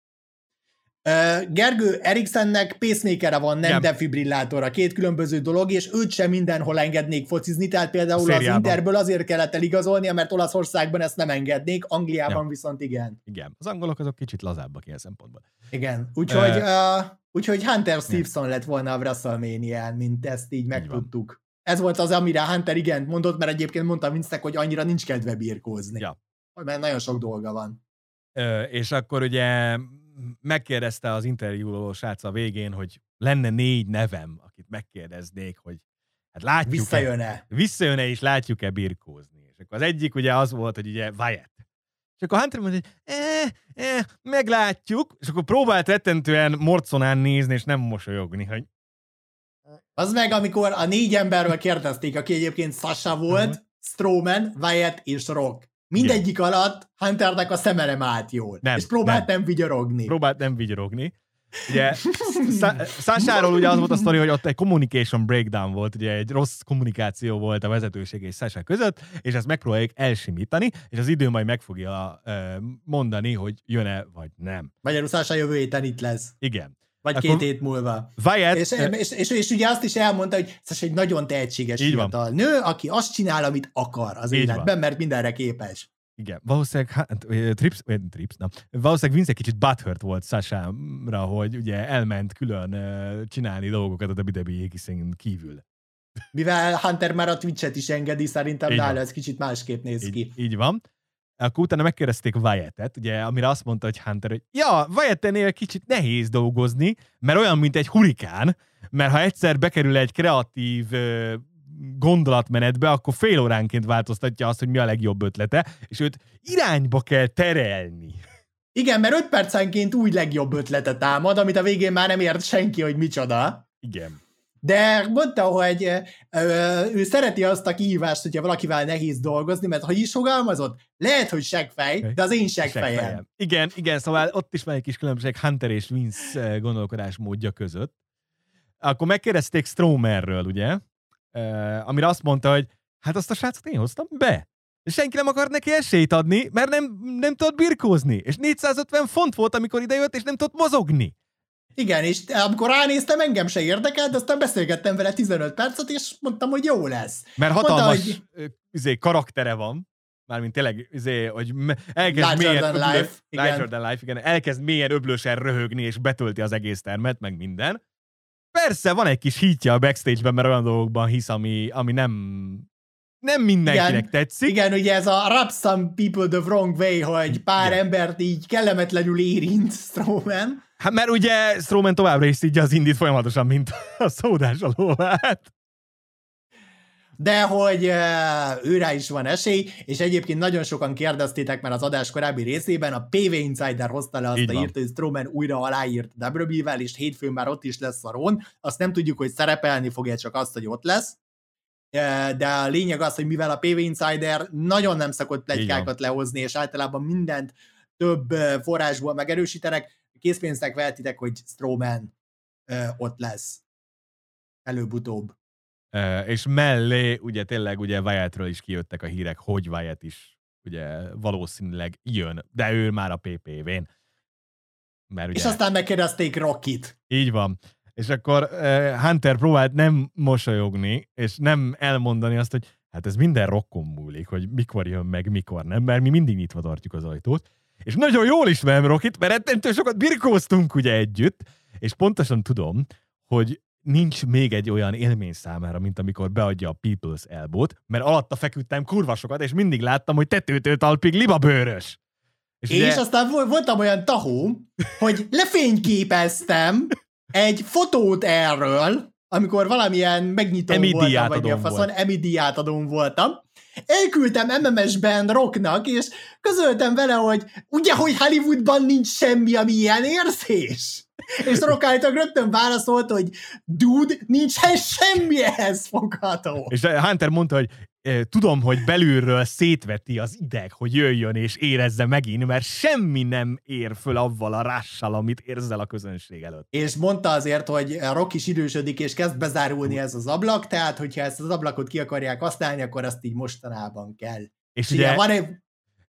Uh, 1.10 1.52
Gergő 1.54 2.00
Eriksennek 2.02 2.78
pacemakerre 2.78 3.38
van, 3.38 3.58
nem 3.58 3.70
Igen. 3.70 3.82
defibrillátora. 3.82 4.70
Két 4.70 4.94
különböző 4.94 5.40
dolog, 5.40 5.72
és 5.72 5.90
őt 5.94 6.12
sem 6.12 6.30
mindenhol 6.30 6.80
engednék 6.80 7.28
focizni, 7.28 7.68
tehát 7.68 7.90
például 7.92 8.32
az. 8.32 8.42
Interből 8.42 8.96
azért 8.96 9.24
kellett 9.24 9.56
eligazolnia, 9.56 10.14
mert 10.14 10.32
Olaszországban 10.32 11.02
ezt 11.02 11.16
nem 11.16 11.30
engednék, 11.30 11.86
Angliában 11.86 12.48
viszont 12.48 12.82
igen. 12.82 13.22
Igen. 13.26 13.56
Az 13.60 13.68
angolok 13.68 14.00
azok 14.00 14.16
kicsit 14.16 14.42
lazábbak 14.42 14.86
ilyen 14.86 14.98
szempontból. 14.98 15.42
Igen, 15.70 16.10
úgyhogy, 16.14 16.50
Ö, 16.56 16.98
uh, 16.98 17.06
úgyhogy 17.32 17.64
Hunter 17.66 18.02
Stevenson 18.02 18.48
lett 18.48 18.64
volna 18.64 18.94
a 18.94 18.98
wrestlemania 18.98 19.94
mint 19.98 20.26
ezt 20.26 20.54
így 20.54 20.66
megtudtuk. 20.66 21.42
Ez 21.64 21.80
volt 21.80 21.98
az, 21.98 22.12
amire 22.12 22.46
Hunter 22.46 22.78
igen 22.78 23.04
mondott, 23.04 23.38
mert 23.38 23.52
egyébként 23.52 23.86
mondta 23.86 24.12
Vince-nek, 24.12 24.42
hogy 24.42 24.56
annyira 24.56 24.84
nincs 24.84 25.06
kedve 25.06 25.36
birkózni. 25.36 26.00
Ja. 26.00 26.22
Mert 26.54 26.80
nagyon 26.80 27.00
sok 27.00 27.18
dolga 27.20 27.54
van. 27.54 27.86
Ö, 28.34 28.62
és 28.62 28.92
akkor 28.92 29.22
ugye 29.22 29.78
megkérdezte 30.42 31.12
az 31.12 31.24
interjúoló 31.24 31.94
srác 31.94 32.24
a 32.24 32.32
végén, 32.32 32.74
hogy 32.74 33.02
lenne 33.18 33.50
négy 33.50 33.88
nevem, 33.88 34.40
akit 34.46 34.70
megkérdeznék, 34.70 35.58
hogy 35.58 35.78
hát 36.32 36.44
látjuk 36.44 36.74
Visszajön-e? 36.74 37.46
visszajön-e 37.48 38.08
és 38.08 38.20
látjuk-e 38.20 38.70
birkózni. 38.70 39.54
És 39.58 39.64
akkor 39.64 39.78
az 39.78 39.84
egyik 39.84 40.16
ugye 40.16 40.36
az 40.36 40.52
volt, 40.52 40.76
hogy 40.76 40.88
ugye 40.88 41.12
Wyatt. 41.18 41.52
És 42.16 42.22
akkor 42.22 42.40
Hunter 42.40 42.60
mondta, 42.60 42.80
hogy 42.80 43.16
eh, 43.16 43.50
eh, 43.74 44.04
meglátjuk, 44.22 45.16
és 45.20 45.28
akkor 45.28 45.44
próbált 45.44 45.88
rettentően 45.88 46.56
morconán 46.60 47.18
nézni, 47.18 47.54
és 47.54 47.64
nem 47.64 47.80
mosolyogni, 47.80 48.44
hogy 48.44 48.66
Az 49.94 50.14
meg, 50.14 50.32
amikor 50.32 50.72
a 50.72 50.86
négy 50.86 51.16
emberről 51.16 51.58
kérdezték, 51.58 52.16
aki 52.18 52.34
egyébként 52.34 52.74
Sasha 52.74 53.18
volt, 53.18 53.48
Mhm. 53.50 53.58
Strowman, 53.86 54.54
Wyatt 54.62 55.00
és 55.04 55.28
Rock. 55.28 55.72
Mindegyik 55.88 56.40
alatt 56.40 56.90
Hunternek 56.98 57.52
a 57.52 57.56
szemere 57.56 57.92
nem 57.92 58.02
állt 58.02 58.32
jól. 58.32 58.60
Nem, 58.62 58.78
és 58.78 58.86
próbált 58.86 59.28
nem, 59.28 59.44
vigyorogni. 59.44 60.06
próbált 60.06 60.38
nem 60.38 60.56
vigyorogni. 60.56 61.14
Ugye 61.70 61.94
Sasáról 63.02 63.54
ugye 63.54 63.70
az 63.70 63.78
volt 63.78 63.92
a 63.92 63.96
sztori, 63.96 64.18
hogy 64.18 64.30
ott 64.30 64.46
egy 64.46 64.56
communication 64.56 65.26
breakdown 65.26 65.72
volt, 65.72 65.96
ugye 65.96 66.12
egy 66.12 66.30
rossz 66.32 66.60
kommunikáció 66.66 67.40
volt 67.40 67.64
a 67.64 67.68
vezetőség 67.68 68.22
és 68.22 68.36
Sasha 68.36 68.64
között, 68.64 69.00
és 69.22 69.34
ezt 69.34 69.48
megpróbáljuk 69.48 69.92
elsimítani, 69.94 70.70
és 70.90 70.98
az 70.98 71.08
idő 71.08 71.30
majd 71.30 71.46
meg 71.46 71.62
fogja 71.62 72.22
mondani, 72.84 73.34
hogy 73.34 73.54
jön-e 73.66 74.06
vagy 74.14 74.30
nem. 74.36 74.72
Magyarul 74.82 75.08
Sasha 75.08 75.34
jövő 75.34 75.56
héten 75.58 75.84
itt 75.84 76.02
lesz. 76.02 76.34
Igen. 76.40 76.78
Vagy 77.04 77.16
Akkor- 77.16 77.30
két 77.30 77.40
hét 77.50 77.62
múlva. 77.62 78.12
Wyatt, 78.26 78.56
És, 78.58 78.72
ö, 78.72 78.86
és, 78.86 79.12
és, 79.12 79.30
és, 79.30 79.50
ugye 79.50 79.68
azt 79.68 79.84
is 79.84 79.96
elmondta, 79.96 80.36
hogy 80.36 80.60
Sasha 80.64 80.86
egy 80.86 80.94
nagyon 80.94 81.28
tehetséges 81.28 81.80
Így 81.82 81.96
van. 81.96 82.10
fiatal 82.10 82.30
nő, 82.30 82.60
aki 82.64 82.88
azt 82.88 83.14
csinál, 83.14 83.44
amit 83.44 83.70
akar 83.74 84.18
az 84.18 84.32
Így 84.32 84.40
életben, 84.40 84.66
van. 84.66 84.78
mert 84.78 84.98
mindenre 84.98 85.32
képes. 85.32 85.92
Igen, 86.16 86.42
valószínűleg 86.46 86.92
hát, 86.94 87.26
Trips, 87.56 87.80
Trips, 88.10 88.36
na, 88.38 88.50
valószínűleg 88.72 89.12
Vince 89.16 89.30
egy 89.32 89.36
kicsit 89.38 89.58
butthurt 89.58 90.02
volt 90.02 90.26
Sasha-ra, 90.26 91.20
hogy 91.20 91.56
ugye 91.56 91.88
elment 91.88 92.34
külön 92.34 92.76
csinálni 93.28 93.70
dolgokat 93.70 94.10
a 94.10 94.22
WWE 94.26 94.64
egészen 94.64 95.14
kívül. 95.18 95.64
Mivel 96.32 96.78
Hunter 96.78 97.14
már 97.14 97.30
a 97.30 97.38
Twitch-et 97.38 97.76
is 97.76 97.90
engedi, 97.90 98.26
szerintem 98.26 98.72
Így 98.72 98.78
nála 98.78 98.94
van. 98.94 99.02
ez 99.02 99.12
kicsit 99.12 99.38
másképp 99.38 99.84
néz 99.84 100.10
ki. 100.12 100.20
Így, 100.20 100.32
így 100.36 100.56
van. 100.56 100.82
Akkor 101.38 101.64
utána 101.64 101.84
megkérdezték 101.84 102.36
Wyatt-et, 102.36 102.98
ugye, 102.98 103.22
amire 103.22 103.48
azt 103.48 103.64
mondta, 103.64 103.86
hogy 103.86 104.00
Hunter, 104.00 104.30
hogy 104.30 104.42
ja, 104.52 104.88
Wyatt-ennél 104.96 105.54
kicsit 105.54 105.88
nehéz 105.88 106.30
dolgozni, 106.30 106.96
mert 107.20 107.40
olyan, 107.40 107.58
mint 107.58 107.76
egy 107.76 107.88
hurikán, 107.88 108.58
mert 108.90 109.12
ha 109.12 109.22
egyszer 109.22 109.60
bekerül 109.60 109.98
egy 109.98 110.12
kreatív 110.12 110.86
ö, 110.92 111.34
gondolatmenetbe, 111.98 112.92
akkor 112.92 113.14
fél 113.14 113.40
óránként 113.40 113.86
változtatja 113.86 114.48
azt, 114.48 114.60
hogy 114.60 114.70
mi 114.70 114.78
a 114.78 114.86
legjobb 114.86 115.22
ötlete, 115.22 115.66
és 115.88 116.00
őt 116.00 116.18
irányba 116.42 117.02
kell 117.02 117.28
terelni. 117.28 118.14
Igen, 118.72 119.00
mert 119.00 119.14
5 119.14 119.30
percenként 119.30 119.96
úgy 119.96 120.14
legjobb 120.14 120.54
ötletet 120.54 121.00
támad, 121.00 121.38
amit 121.38 121.58
a 121.58 121.64
végén 121.64 121.92
már 121.92 122.08
nem 122.08 122.20
ért 122.20 122.44
senki, 122.44 122.82
hogy 122.82 122.96
micsoda. 122.96 123.70
Igen. 123.80 124.23
De 124.66 125.08
mondta, 125.08 125.44
hogy 125.44 125.84
ő 126.94 127.04
szereti 127.04 127.44
azt 127.44 127.68
a 127.68 127.76
kihívást, 127.76 128.22
hogyha 128.22 128.42
valakivel 128.42 128.86
nehéz 128.86 129.20
dolgozni, 129.20 129.68
mert 129.68 129.84
ha 129.84 129.92
is 129.92 130.12
fogalmazott, 130.12 130.80
lehet, 130.98 131.30
hogy 131.30 131.44
seggfej, 131.44 132.14
de 132.14 132.24
az 132.24 132.32
én 132.32 132.48
seggfejem. 132.48 132.88
Seggfejem. 132.88 133.28
Igen, 133.36 133.72
igen, 133.76 134.00
szóval 134.00 134.30
ott 134.32 134.54
is 134.54 134.64
van 134.64 134.76
egy 134.76 134.82
kis 134.82 134.98
különbség 134.98 135.38
Hunter 135.38 135.72
és 135.72 135.90
Vince 135.90 136.58
gondolkodásmódja 136.58 137.52
között. 137.52 137.94
Akkor 138.78 139.08
megkérdezték 139.08 139.66
Stromerről, 139.66 140.46
ugye? 140.46 140.78
Amire 141.84 142.08
azt 142.08 142.24
mondta, 142.24 142.52
hogy 142.52 142.68
hát 143.00 143.16
azt 143.16 143.32
a 143.32 143.34
srácot 143.34 143.66
én 143.66 143.80
hoztam 143.80 144.08
be. 144.18 144.48
Senki 144.86 145.16
nem 145.16 145.28
akar 145.28 145.50
neki 145.50 145.72
esélyt 145.72 146.14
adni, 146.14 146.50
mert 146.52 146.70
nem, 146.70 147.00
nem 147.20 147.36
tudott 147.36 147.56
birkózni. 147.56 148.16
És 148.16 148.36
450 148.36 149.06
font 149.06 149.36
volt, 149.36 149.56
amikor 149.56 149.82
idejött, 149.82 150.16
és 150.16 150.24
nem 150.24 150.36
tudott 150.36 150.60
mozogni. 150.60 151.16
Igen, 151.76 152.04
és 152.04 152.24
amikor 152.46 152.70
ránéztem, 152.70 153.20
engem 153.20 153.48
se 153.48 153.62
érdekelt, 153.62 154.12
de 154.12 154.18
aztán 154.18 154.40
beszélgettem 154.40 154.96
vele 154.96 155.14
15 155.14 155.54
percet, 155.54 155.90
és 155.90 156.16
mondtam, 156.20 156.50
hogy 156.50 156.64
jó 156.64 156.88
lesz. 156.88 157.24
Mert 157.36 157.54
Mondta, 157.54 157.72
hatalmas 157.72 158.04
hogy- 158.04 158.22
hogy... 158.36 158.52
izé, 158.72 158.98
karaktere 158.98 159.54
van. 159.54 159.88
Mármint 160.26 160.54
tényleg, 160.54 160.88
izé, 160.92 161.26
hogy 161.26 161.54
elkezd 161.94 162.26
Larger 162.28 162.38
mélyen 162.38 162.62
than 162.62 162.76
öblö- 162.76 162.94
life, 162.94 163.10
igen. 163.30 163.46
Larger 163.46 163.68
than 163.68 163.82
life, 163.90 164.00
igen. 164.02 164.18
Elkezd 164.18 164.62
mélyen 164.62 164.92
öblösen 164.92 165.36
röhögni, 165.36 165.82
és 165.82 165.98
betölti 165.98 166.42
az 166.42 166.52
egész 166.52 166.82
termet, 166.82 167.20
meg 167.20 167.38
minden. 167.38 167.82
Persze, 168.52 168.92
van 168.94 169.08
egy 169.08 169.18
kis 169.18 169.38
hítja 169.40 169.74
a 169.74 169.80
backstage-ben, 169.80 170.34
mert 170.34 170.48
olyan 170.48 170.64
dolgokban 170.64 171.08
hisz, 171.08 171.30
ami, 171.30 171.70
ami 171.70 171.92
nem, 171.92 172.12
nem 173.20 173.42
mindenkinek 173.42 173.90
Igen. 173.90 174.10
tetszik. 174.10 174.50
Igen, 174.50 174.74
ugye 174.74 174.94
ez 174.94 175.08
a 175.08 175.28
rub 175.28 175.52
some 175.52 175.92
people 175.96 176.28
the 176.28 176.38
wrong 176.40 176.78
way, 176.78 177.02
hogy 177.02 177.40
pár 177.44 177.72
Igen. 177.72 177.86
embert 177.86 178.22
így 178.22 178.48
kellemetlenül 178.48 179.20
érint 179.20 179.72
Strowman. 179.74 180.64
Hát 180.84 180.94
mert 180.94 181.10
ugye 181.10 181.60
Strowman 181.60 181.96
továbbra 181.96 182.26
is 182.26 182.36
szidja 182.36 182.62
az 182.62 182.72
indit 182.72 182.98
folyamatosan, 182.98 183.46
mint 183.46 183.70
a 183.98 184.10
szódás 184.10 184.62
a 184.62 184.74
lóvát. 184.76 185.54
de 187.18 187.42
hogy 187.42 187.86
uh, 187.86 188.66
őrá 188.66 188.94
is 188.94 189.10
van 189.10 189.26
esély, 189.26 189.70
és 189.86 190.00
egyébként 190.00 190.40
nagyon 190.40 190.64
sokan 190.64 190.94
kérdeztétek 190.94 191.62
már 191.62 191.72
az 191.72 191.84
adás 191.84 192.12
korábbi 192.12 192.44
részében, 192.44 192.94
a 192.94 193.08
PV 193.10 193.34
Insider 193.34 193.90
hozta 193.90 194.20
le 194.20 194.30
azt 194.30 194.38
Így 194.38 194.56
a 194.56 194.62
írt, 194.62 194.74
hogy 194.74 194.88
Strowman 194.88 195.28
újra 195.28 195.60
aláírt 195.60 196.12
WWE-vel, 196.18 196.82
és 196.82 196.96
hétfőn 196.96 197.34
már 197.34 197.48
ott 197.48 197.64
is 197.64 197.80
lesz 197.80 198.04
a 198.06 198.12
Ron. 198.12 198.42
Azt 198.62 198.80
nem 198.80 198.94
tudjuk, 198.94 199.18
hogy 199.18 199.32
szerepelni 199.32 199.90
fog-e, 199.90 200.16
csak 200.16 200.36
azt, 200.36 200.54
hogy 200.54 200.68
ott 200.68 200.84
lesz. 200.84 201.18
De 202.38 202.48
a 202.48 202.68
lényeg 202.68 203.02
az, 203.02 203.16
hogy 203.16 203.26
mivel 203.26 203.52
a 203.52 203.58
PV 203.58 203.78
Insider 203.78 204.48
nagyon 204.52 204.98
nem 204.98 205.12
szokott 205.12 205.44
plegykákat 205.44 206.00
lehozni, 206.00 206.40
és 206.40 206.56
általában 206.56 207.02
mindent 207.02 207.54
több 207.98 208.34
forrásból 208.62 209.14
megerősítenek, 209.14 210.03
készpénznek 210.24 210.76
vehetitek, 210.76 211.20
hogy 211.20 211.38
Strowman 211.46 212.16
uh, 212.72 212.90
ott 212.98 213.20
lesz. 213.20 213.62
Előbb-utóbb. 214.64 215.36
és 216.26 216.46
mellé 216.48 217.18
ugye 217.18 217.44
tényleg 217.44 217.80
ugye 217.80 218.02
Wyattről 218.02 218.48
is 218.48 218.62
kijöttek 218.62 219.02
a 219.02 219.08
hírek, 219.08 219.40
hogy 219.40 219.70
Wyatt 219.70 220.04
is 220.04 220.38
ugye 220.66 221.14
valószínűleg 221.14 222.00
jön, 222.04 222.46
de 222.52 222.72
ő 222.72 222.92
már 222.92 223.12
a 223.12 223.16
PPV-n. 223.16 223.90
Mert 225.14 225.30
ugye, 225.30 225.40
és 225.40 225.46
aztán 225.46 225.72
megkérdezték 225.72 226.36
Rockit. 226.36 227.00
Így 227.08 227.32
van. 227.32 227.60
És 227.94 228.10
akkor 228.10 228.44
uh, 228.52 228.96
Hunter 228.96 229.38
próbált 229.38 229.74
nem 229.74 230.12
mosolyogni, 230.14 231.10
és 231.14 231.38
nem 231.38 231.76
elmondani 231.80 232.38
azt, 232.38 232.52
hogy 232.52 232.80
hát 232.90 233.06
ez 233.06 233.16
minden 233.16 233.48
rokkon 233.48 233.86
múlik, 233.86 234.28
hogy 234.28 234.50
mikor 234.50 234.88
jön 234.88 235.06
meg, 235.06 235.30
mikor 235.30 235.66
nem, 235.66 235.84
mert 235.84 236.02
mi 236.02 236.10
mindig 236.10 236.36
nyitva 236.36 236.62
tartjuk 236.62 236.94
az 236.94 237.04
ajtót. 237.04 237.50
És 237.84 237.96
nagyon 237.96 238.26
jól 238.26 238.48
ismerem 238.48 238.86
Rockit, 238.86 239.20
mert 239.20 239.34
ettentől 239.34 239.74
sokat 239.74 239.98
birkóztunk 239.98 240.76
ugye 240.76 240.94
együtt, 240.94 241.42
és 241.80 241.94
pontosan 241.94 242.44
tudom, 242.44 242.86
hogy 243.26 243.62
nincs 243.82 244.26
még 244.26 244.54
egy 244.54 244.70
olyan 244.70 244.94
élmény 244.94 245.34
számára, 245.34 245.80
mint 245.80 246.00
amikor 246.00 246.32
beadja 246.32 246.70
a 246.70 246.80
People's 246.88 247.30
Elbow-t, 247.30 247.76
mert 247.88 248.04
alatta 248.04 248.36
feküdtem 248.36 248.84
kurva 248.84 249.16
sokat, 249.16 249.42
és 249.42 249.54
mindig 249.54 249.82
láttam, 249.82 250.16
hogy 250.16 250.28
tetőtől 250.28 250.78
talpig 250.78 251.14
libabőrös. 251.14 252.00
És, 252.60 252.70
és 252.70 252.78
ugye... 252.78 253.00
aztán 253.00 253.30
voltam 253.30 253.80
olyan 253.80 254.06
tahó, 254.06 254.60
hogy 255.00 255.28
lefényképeztem 255.32 256.88
egy 257.32 257.62
fotót 257.62 258.24
erről, 258.24 259.14
amikor 259.28 259.68
valamilyen 259.68 260.24
megnyitó 260.24 260.76
voltam, 260.92 261.28
vagy 261.28 261.52
a 261.52 261.58
faszon, 261.58 261.90
Emi 261.90 262.40
voltam, 262.88 263.43
elküldtem 263.86 264.62
MMS-ben 264.62 265.28
Rocknak, 265.28 265.88
és 265.88 266.08
közöltem 266.42 266.96
vele, 266.96 267.14
hogy 267.14 267.44
ugye, 267.70 267.94
hogy 267.94 268.18
Hollywoodban 268.18 268.86
nincs 268.86 269.08
semmi, 269.08 269.56
ami 269.56 269.72
ilyen 269.72 270.04
érzés? 270.04 271.06
És 271.46 271.60
Rock 271.60 271.84
állítólag 271.84 272.16
rögtön 272.16 272.52
válaszolt, 272.52 273.12
hogy 273.12 273.30
dude, 273.66 274.16
nincsen 274.28 274.76
semmi 274.98 275.44
ehhez 275.44 275.88
fogható. 275.88 276.68
És 276.70 276.82
Hunter 276.82 277.30
mondta, 277.30 277.56
hogy 277.56 277.70
tudom, 278.30 278.62
hogy 278.62 278.84
belülről 278.86 279.46
szétveti 279.46 280.20
az 280.20 280.38
ideg, 280.40 280.72
hogy 280.72 280.96
jöjjön 280.96 281.36
és 281.36 281.56
érezze 281.56 282.06
megint, 282.06 282.46
mert 282.46 282.64
semmi 282.64 283.24
nem 283.24 283.60
ér 283.64 283.96
föl 283.96 284.18
avval 284.18 284.54
a 284.54 284.62
rással, 284.62 285.14
amit 285.14 285.40
érzel 285.40 285.80
a 285.80 285.86
közönség 285.86 286.44
előtt. 286.44 286.68
És 286.70 286.96
mondta 286.96 287.30
azért, 287.30 287.68
hogy 287.68 287.92
a 287.92 288.14
Rock 288.14 288.34
is 288.34 288.48
idősödik, 288.48 289.00
és 289.00 289.14
kezd 289.14 289.38
bezárulni 289.38 290.00
ez 290.00 290.16
az 290.16 290.28
ablak, 290.28 290.68
tehát 290.68 290.98
hogyha 290.98 291.22
ezt 291.22 291.40
az 291.40 291.50
ablakot 291.50 291.88
ki 291.88 292.00
akarják 292.00 292.40
használni, 292.40 292.82
akkor 292.82 293.06
azt 293.06 293.26
így 293.26 293.34
mostanában 293.34 294.16
kell. 294.16 294.42
És 294.74 294.92
ugye, 294.92 295.16
van 295.16 295.30
egy... 295.30 295.48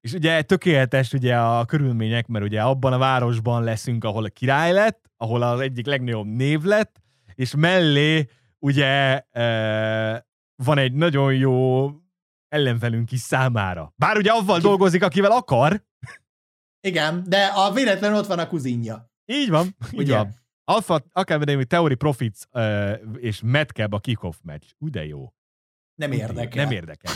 és 0.00 0.12
ugye 0.12 0.42
tökéletes 0.42 1.12
ugye 1.12 1.36
a 1.36 1.64
körülmények, 1.64 2.26
mert 2.26 2.44
ugye 2.44 2.62
abban 2.62 2.92
a 2.92 2.98
városban 2.98 3.64
leszünk, 3.64 4.04
ahol 4.04 4.24
a 4.24 4.28
király 4.28 4.72
lett, 4.72 5.10
ahol 5.16 5.42
az 5.42 5.60
egyik 5.60 5.86
legnagyobb 5.86 6.26
név 6.26 6.62
lett, 6.62 7.00
és 7.34 7.54
mellé 7.54 8.26
ugye 8.58 9.22
van 10.64 10.78
egy 10.78 10.92
nagyon 10.92 11.34
jó 11.34 11.90
ellenfelünk 12.48 13.12
is 13.12 13.20
számára. 13.20 13.92
Bár 13.96 14.16
ugye 14.16 14.30
avval 14.30 14.58
dolgozik, 14.58 15.02
akivel 15.02 15.30
akar. 15.30 15.84
Igen, 16.80 17.24
de 17.26 17.44
a 17.44 17.72
véletlen 17.72 18.14
ott 18.14 18.26
van 18.26 18.38
a 18.38 18.48
kuzinja. 18.48 19.10
Így 19.24 19.50
van, 19.50 19.76
így 19.92 19.98
ugye? 19.98 20.16
van. 20.16 20.42
Alpha 20.64 21.02
Academy 21.12 21.64
Theory 21.64 21.94
Profits 21.94 22.38
uh, 22.52 22.92
és 23.16 23.40
Metcab 23.44 23.94
a 23.94 23.98
kickoff 23.98 24.36
match. 24.42 24.72
Ugye 24.78 25.04
jó. 25.04 25.32
Nem 25.94 26.12
érdekel. 26.12 26.64
Nem 26.64 26.72
érdekel. 26.72 27.12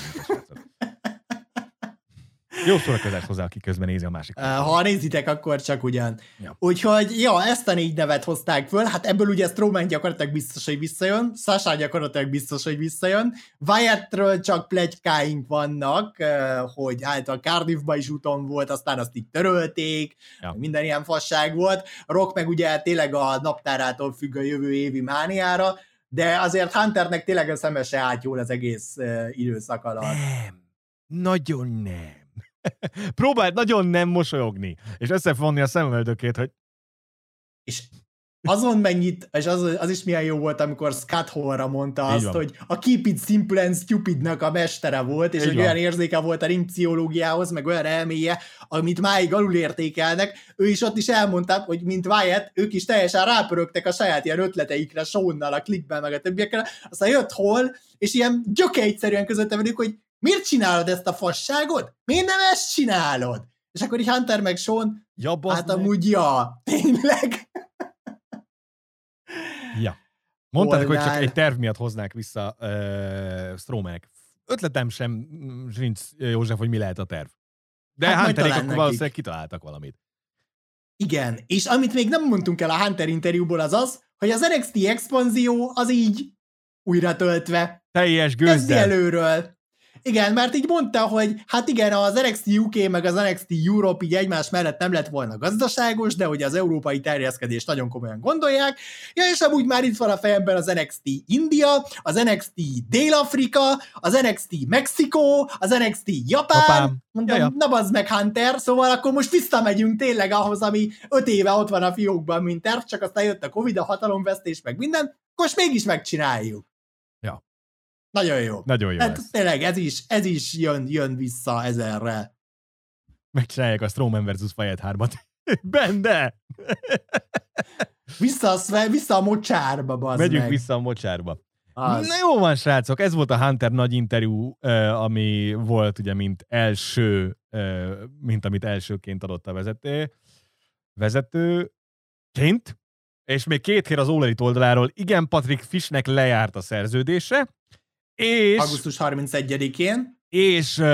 Jó 2.67 2.79
szórakozás 2.79 3.25
hozzá, 3.25 3.45
aki 3.45 3.61
közben 3.61 3.89
nézi 3.89 4.05
a 4.05 4.11
másik. 4.11 4.39
Ha 4.39 4.83
nézitek, 4.83 5.29
akkor 5.29 5.63
csak 5.63 5.83
ugyan. 5.83 6.21
Ja. 6.43 6.57
Úgyhogy, 6.59 7.21
ja, 7.21 7.45
ezt 7.45 7.69
a 7.69 7.75
négy 7.75 7.97
nevet 7.97 8.25
hozták 8.25 8.69
föl, 8.69 8.85
hát 8.85 9.07
ebből 9.07 9.29
ugye 9.29 9.49
Strowman 9.49 9.87
gyakorlatilag 9.87 10.33
biztos, 10.33 10.65
hogy 10.65 10.79
visszajön, 10.79 11.33
Sasha 11.37 11.75
gyakorlatilag 11.75 12.29
biztos, 12.29 12.65
hogy 12.65 12.79
visszajön, 12.79 13.35
Wyattről 13.67 14.41
csak 14.41 14.69
plegykáink 14.69 15.49
vannak, 15.49 16.17
hogy 16.75 17.03
állt 17.03 17.29
a 17.29 17.41
Cardiffba 17.41 17.97
is 17.97 18.09
úton 18.09 18.47
volt, 18.47 18.71
aztán 18.71 18.99
azt 18.99 19.17
így 19.17 19.27
törölték, 19.27 20.17
ja. 20.41 20.55
minden 20.59 20.85
ilyen 20.85 21.05
fasság 21.05 21.55
volt. 21.55 21.89
Rock 22.07 22.35
meg 22.35 22.49
ugye 22.49 22.79
tényleg 22.79 23.15
a 23.15 23.39
naptárától 23.43 24.13
függ 24.13 24.37
a 24.37 24.43
jövő 24.43 24.73
évi 24.73 25.01
mániára, 25.01 25.75
de 26.09 26.39
azért 26.41 26.73
Hunternek 26.73 27.25
tényleg 27.25 27.51
a 27.51 27.57
szemese 27.57 27.99
állt 27.99 28.25
jól 28.25 28.39
az 28.39 28.51
egész 28.51 28.97
időszak 29.31 29.85
alatt. 29.85 30.03
Nem, 30.03 30.63
nagyon 31.07 31.69
nem. 31.69 32.18
Próbált 33.15 33.55
nagyon 33.55 33.87
nem 33.87 34.09
mosolyogni, 34.09 34.77
és 34.99 35.11
összefonni 35.11 35.61
a 35.61 35.67
szemöldökét, 35.67 36.37
hogy... 36.37 36.51
És 37.65 37.83
azon 38.43 38.79
mennyit, 38.79 39.29
és 39.33 39.47
az, 39.47 39.63
az 39.63 39.91
is 39.91 40.05
milyen 40.05 40.23
jó 40.23 40.39
volt, 40.39 40.61
amikor 40.61 40.93
Scott 40.93 41.29
Hallra 41.29 41.69
mondta 41.69 42.07
azt, 42.07 42.27
hogy 42.27 42.57
a 42.67 42.79
Keep 42.79 43.07
It 43.07 43.25
Simple 43.25 43.63
and 43.63 43.77
Stupidnak 43.77 44.43
a 44.43 44.51
mestere 44.51 45.01
volt, 45.01 45.35
és 45.35 45.45
hogy 45.45 45.59
olyan 45.59 45.77
érzéke 45.77 46.19
volt 46.19 46.43
a 46.43 46.47
ringpszichológiához, 46.47 47.51
meg 47.51 47.67
olyan 47.67 47.85
elméje, 47.85 48.39
amit 48.69 49.01
máig 49.01 49.35
alulértékelnek. 49.35 50.39
Ő 50.57 50.69
is 50.69 50.83
ott 50.83 50.97
is 50.97 51.09
elmondta, 51.09 51.59
hogy 51.59 51.83
mint 51.83 52.07
Wyatt, 52.07 52.51
ők 52.55 52.73
is 52.73 52.85
teljesen 52.85 53.25
rápörögtek 53.25 53.87
a 53.87 53.93
saját 53.93 54.25
ilyen 54.25 54.39
ötleteikre, 54.39 55.05
Shonnal, 55.05 55.53
a 55.53 55.61
klikben, 55.61 56.01
meg 56.01 56.13
a 56.13 56.21
többiekkel. 56.21 56.67
Aztán 56.91 57.09
jött 57.09 57.33
Hall, 57.33 57.71
és 57.99 58.15
ilyen 58.15 58.43
gyökeegyszerűen 58.47 59.27
közötte 59.27 59.57
velük, 59.57 59.77
hogy 59.77 59.95
miért 60.19 60.45
csinálod 60.45 60.89
ezt 60.89 61.07
a 61.07 61.13
fasságot? 61.13 61.95
Miért 62.05 62.27
nem 62.27 62.39
ezt 62.53 62.73
csinálod? 62.73 63.49
És 63.71 63.81
akkor 63.81 64.01
így 64.01 64.09
Hunter 64.09 64.41
meg 64.41 64.57
Sean, 64.57 65.09
ja, 65.15 65.39
hát 65.49 65.67
meg. 65.67 65.77
amúgy 65.77 66.11
ja, 66.11 66.61
tényleg. 66.65 67.51
Ja. 69.81 69.97
Mondták, 70.51 70.87
hogy 70.87 70.99
csak 70.99 71.17
egy 71.17 71.33
terv 71.33 71.59
miatt 71.59 71.77
hoznák 71.77 72.13
vissza 72.13 72.57
uh, 72.61 73.57
Stromanek. 73.57 74.09
Ötletem 74.45 74.89
sem 74.89 75.29
sincs, 75.75 76.01
József, 76.17 76.59
hogy 76.59 76.69
mi 76.69 76.79
lehet 76.79 76.99
a 76.99 77.05
terv. 77.05 77.29
De 77.99 78.07
hát 78.07 78.25
Hunterék 78.25 78.53
akkor 78.53 78.75
valószínűleg 78.75 79.11
kitaláltak 79.11 79.63
valamit. 79.63 80.01
Igen, 80.97 81.41
és 81.47 81.67
amit 81.67 81.95
még 81.95 82.09
nem 82.09 82.29
mondtunk 82.29 82.61
el 82.61 82.71
a 82.71 82.85
Hunter 82.85 83.09
interjúból 83.09 83.61
az 83.61 83.73
az, 83.73 84.03
hogy 84.17 84.31
az 84.31 84.41
NXT 84.41 84.87
expanzió 84.87 85.73
az 85.75 85.91
így 85.91 86.33
újra 86.83 87.17
töltve. 87.17 87.85
Teljes 87.91 88.37
gőzzel. 88.37 88.79
előről. 88.79 89.58
Igen, 90.03 90.33
mert 90.33 90.55
így 90.55 90.67
mondta, 90.69 91.01
hogy 91.07 91.35
hát 91.47 91.69
igen, 91.69 91.93
az 91.93 92.15
NXT 92.15 92.59
UK 92.59 92.89
meg 92.91 93.05
az 93.05 93.15
NXT 93.15 93.47
Europe 93.67 94.05
így 94.05 94.15
egymás 94.15 94.51
mellett 94.51 94.79
nem 94.79 94.93
lett 94.93 95.09
volna 95.09 95.39
gazdaságos, 95.39 96.17
de 96.17 96.25
hogy 96.25 96.43
az 96.43 96.55
európai 96.55 97.01
terjeszkedést 97.01 97.67
nagyon 97.67 97.89
komolyan 97.89 98.21
gondolják. 98.21 98.79
Ja, 99.15 99.25
és 99.33 99.41
amúgy 99.41 99.65
már 99.65 99.85
itt 99.85 99.97
van 99.97 100.11
a 100.11 100.17
fejemben 100.17 100.57
az 100.57 100.67
NXT 100.67 101.03
India, 101.27 101.87
az 102.03 102.15
NXT 102.15 102.53
Dél-Afrika, 102.89 103.61
az 103.93 104.21
NXT 104.23 104.67
Mexikó, 104.67 105.51
az 105.59 105.71
NXT 105.71 106.11
Japán. 106.27 106.61
Japán. 106.61 106.97
Mondom, 107.11 107.37
ja, 107.37 107.43
ja. 107.43 107.53
na 107.57 107.69
bazd 107.69 107.93
meg 107.93 108.09
Hunter, 108.09 108.61
szóval 108.61 108.91
akkor 108.91 109.13
most 109.13 109.31
visszamegyünk 109.31 109.99
tényleg 109.99 110.33
ahhoz, 110.33 110.61
ami 110.61 110.89
öt 111.09 111.29
éve 111.29 111.53
ott 111.53 111.69
van 111.69 111.83
a 111.83 111.93
fiókban, 111.93 112.43
mint 112.43 112.63
terv, 112.63 112.81
csak 112.81 113.03
aztán 113.03 113.25
jött 113.25 113.45
a 113.45 113.49
Covid, 113.49 113.79
a 113.79 113.85
hatalomvesztés, 113.85 114.63
meg 114.63 114.77
minden, 114.77 115.17
most 115.35 115.57
mégis 115.57 115.85
megcsináljuk. 115.85 116.67
Nagyon 118.11 118.41
jó. 118.41 118.63
Nagyon 118.65 118.93
jó 118.93 118.99
hát, 118.99 119.31
Tényleg, 119.31 119.63
ez 119.63 119.77
is, 119.77 120.05
ez 120.07 120.25
is 120.25 120.55
jön, 120.55 120.85
jön 120.89 121.17
vissza 121.17 121.65
ezerre. 121.65 122.37
Megcsinálják 123.31 123.81
a 123.81 123.89
Strowman 123.89 124.25
versus 124.25 124.53
Wyatt 124.57 124.81
3-at. 124.83 125.13
Bende! 125.63 126.41
vissza, 128.19 128.51
a, 128.51 128.89
vissza 128.91 129.17
a 129.17 129.21
mocsárba, 129.21 129.97
bazd 129.97 130.19
Megyünk 130.19 130.41
meg. 130.41 130.51
vissza 130.51 130.75
a 130.75 130.79
mocsárba. 130.79 131.39
Az. 131.73 132.07
Na 132.07 132.15
jó 132.21 132.39
van, 132.39 132.55
srácok, 132.55 133.01
ez 133.01 133.15
volt 133.15 133.31
a 133.31 133.45
Hunter 133.45 133.73
nagy 133.73 133.93
interjú, 133.93 134.57
ami 134.95 135.55
volt 135.55 135.99
ugye, 135.99 136.15
mint 136.15 136.45
első, 136.49 137.37
mint 138.21 138.45
amit 138.45 138.65
elsőként 138.65 139.23
adott 139.23 139.47
a 139.47 139.53
vezető, 139.53 140.13
vezetőként, 140.95 142.79
és 143.25 143.45
még 143.45 143.61
két 143.61 143.89
hér 143.89 143.99
az 143.99 144.09
All 144.09 144.33
oldaláról, 144.43 144.91
igen, 144.95 145.29
Patrick 145.29 145.63
Fishnek 145.63 146.07
lejárt 146.07 146.57
a 146.57 146.61
szerződése, 146.61 147.49
és... 148.19 148.59
Augusztus 148.59 148.97
31-én. 148.99 150.19
És 150.29 150.79
uh, 150.79 150.87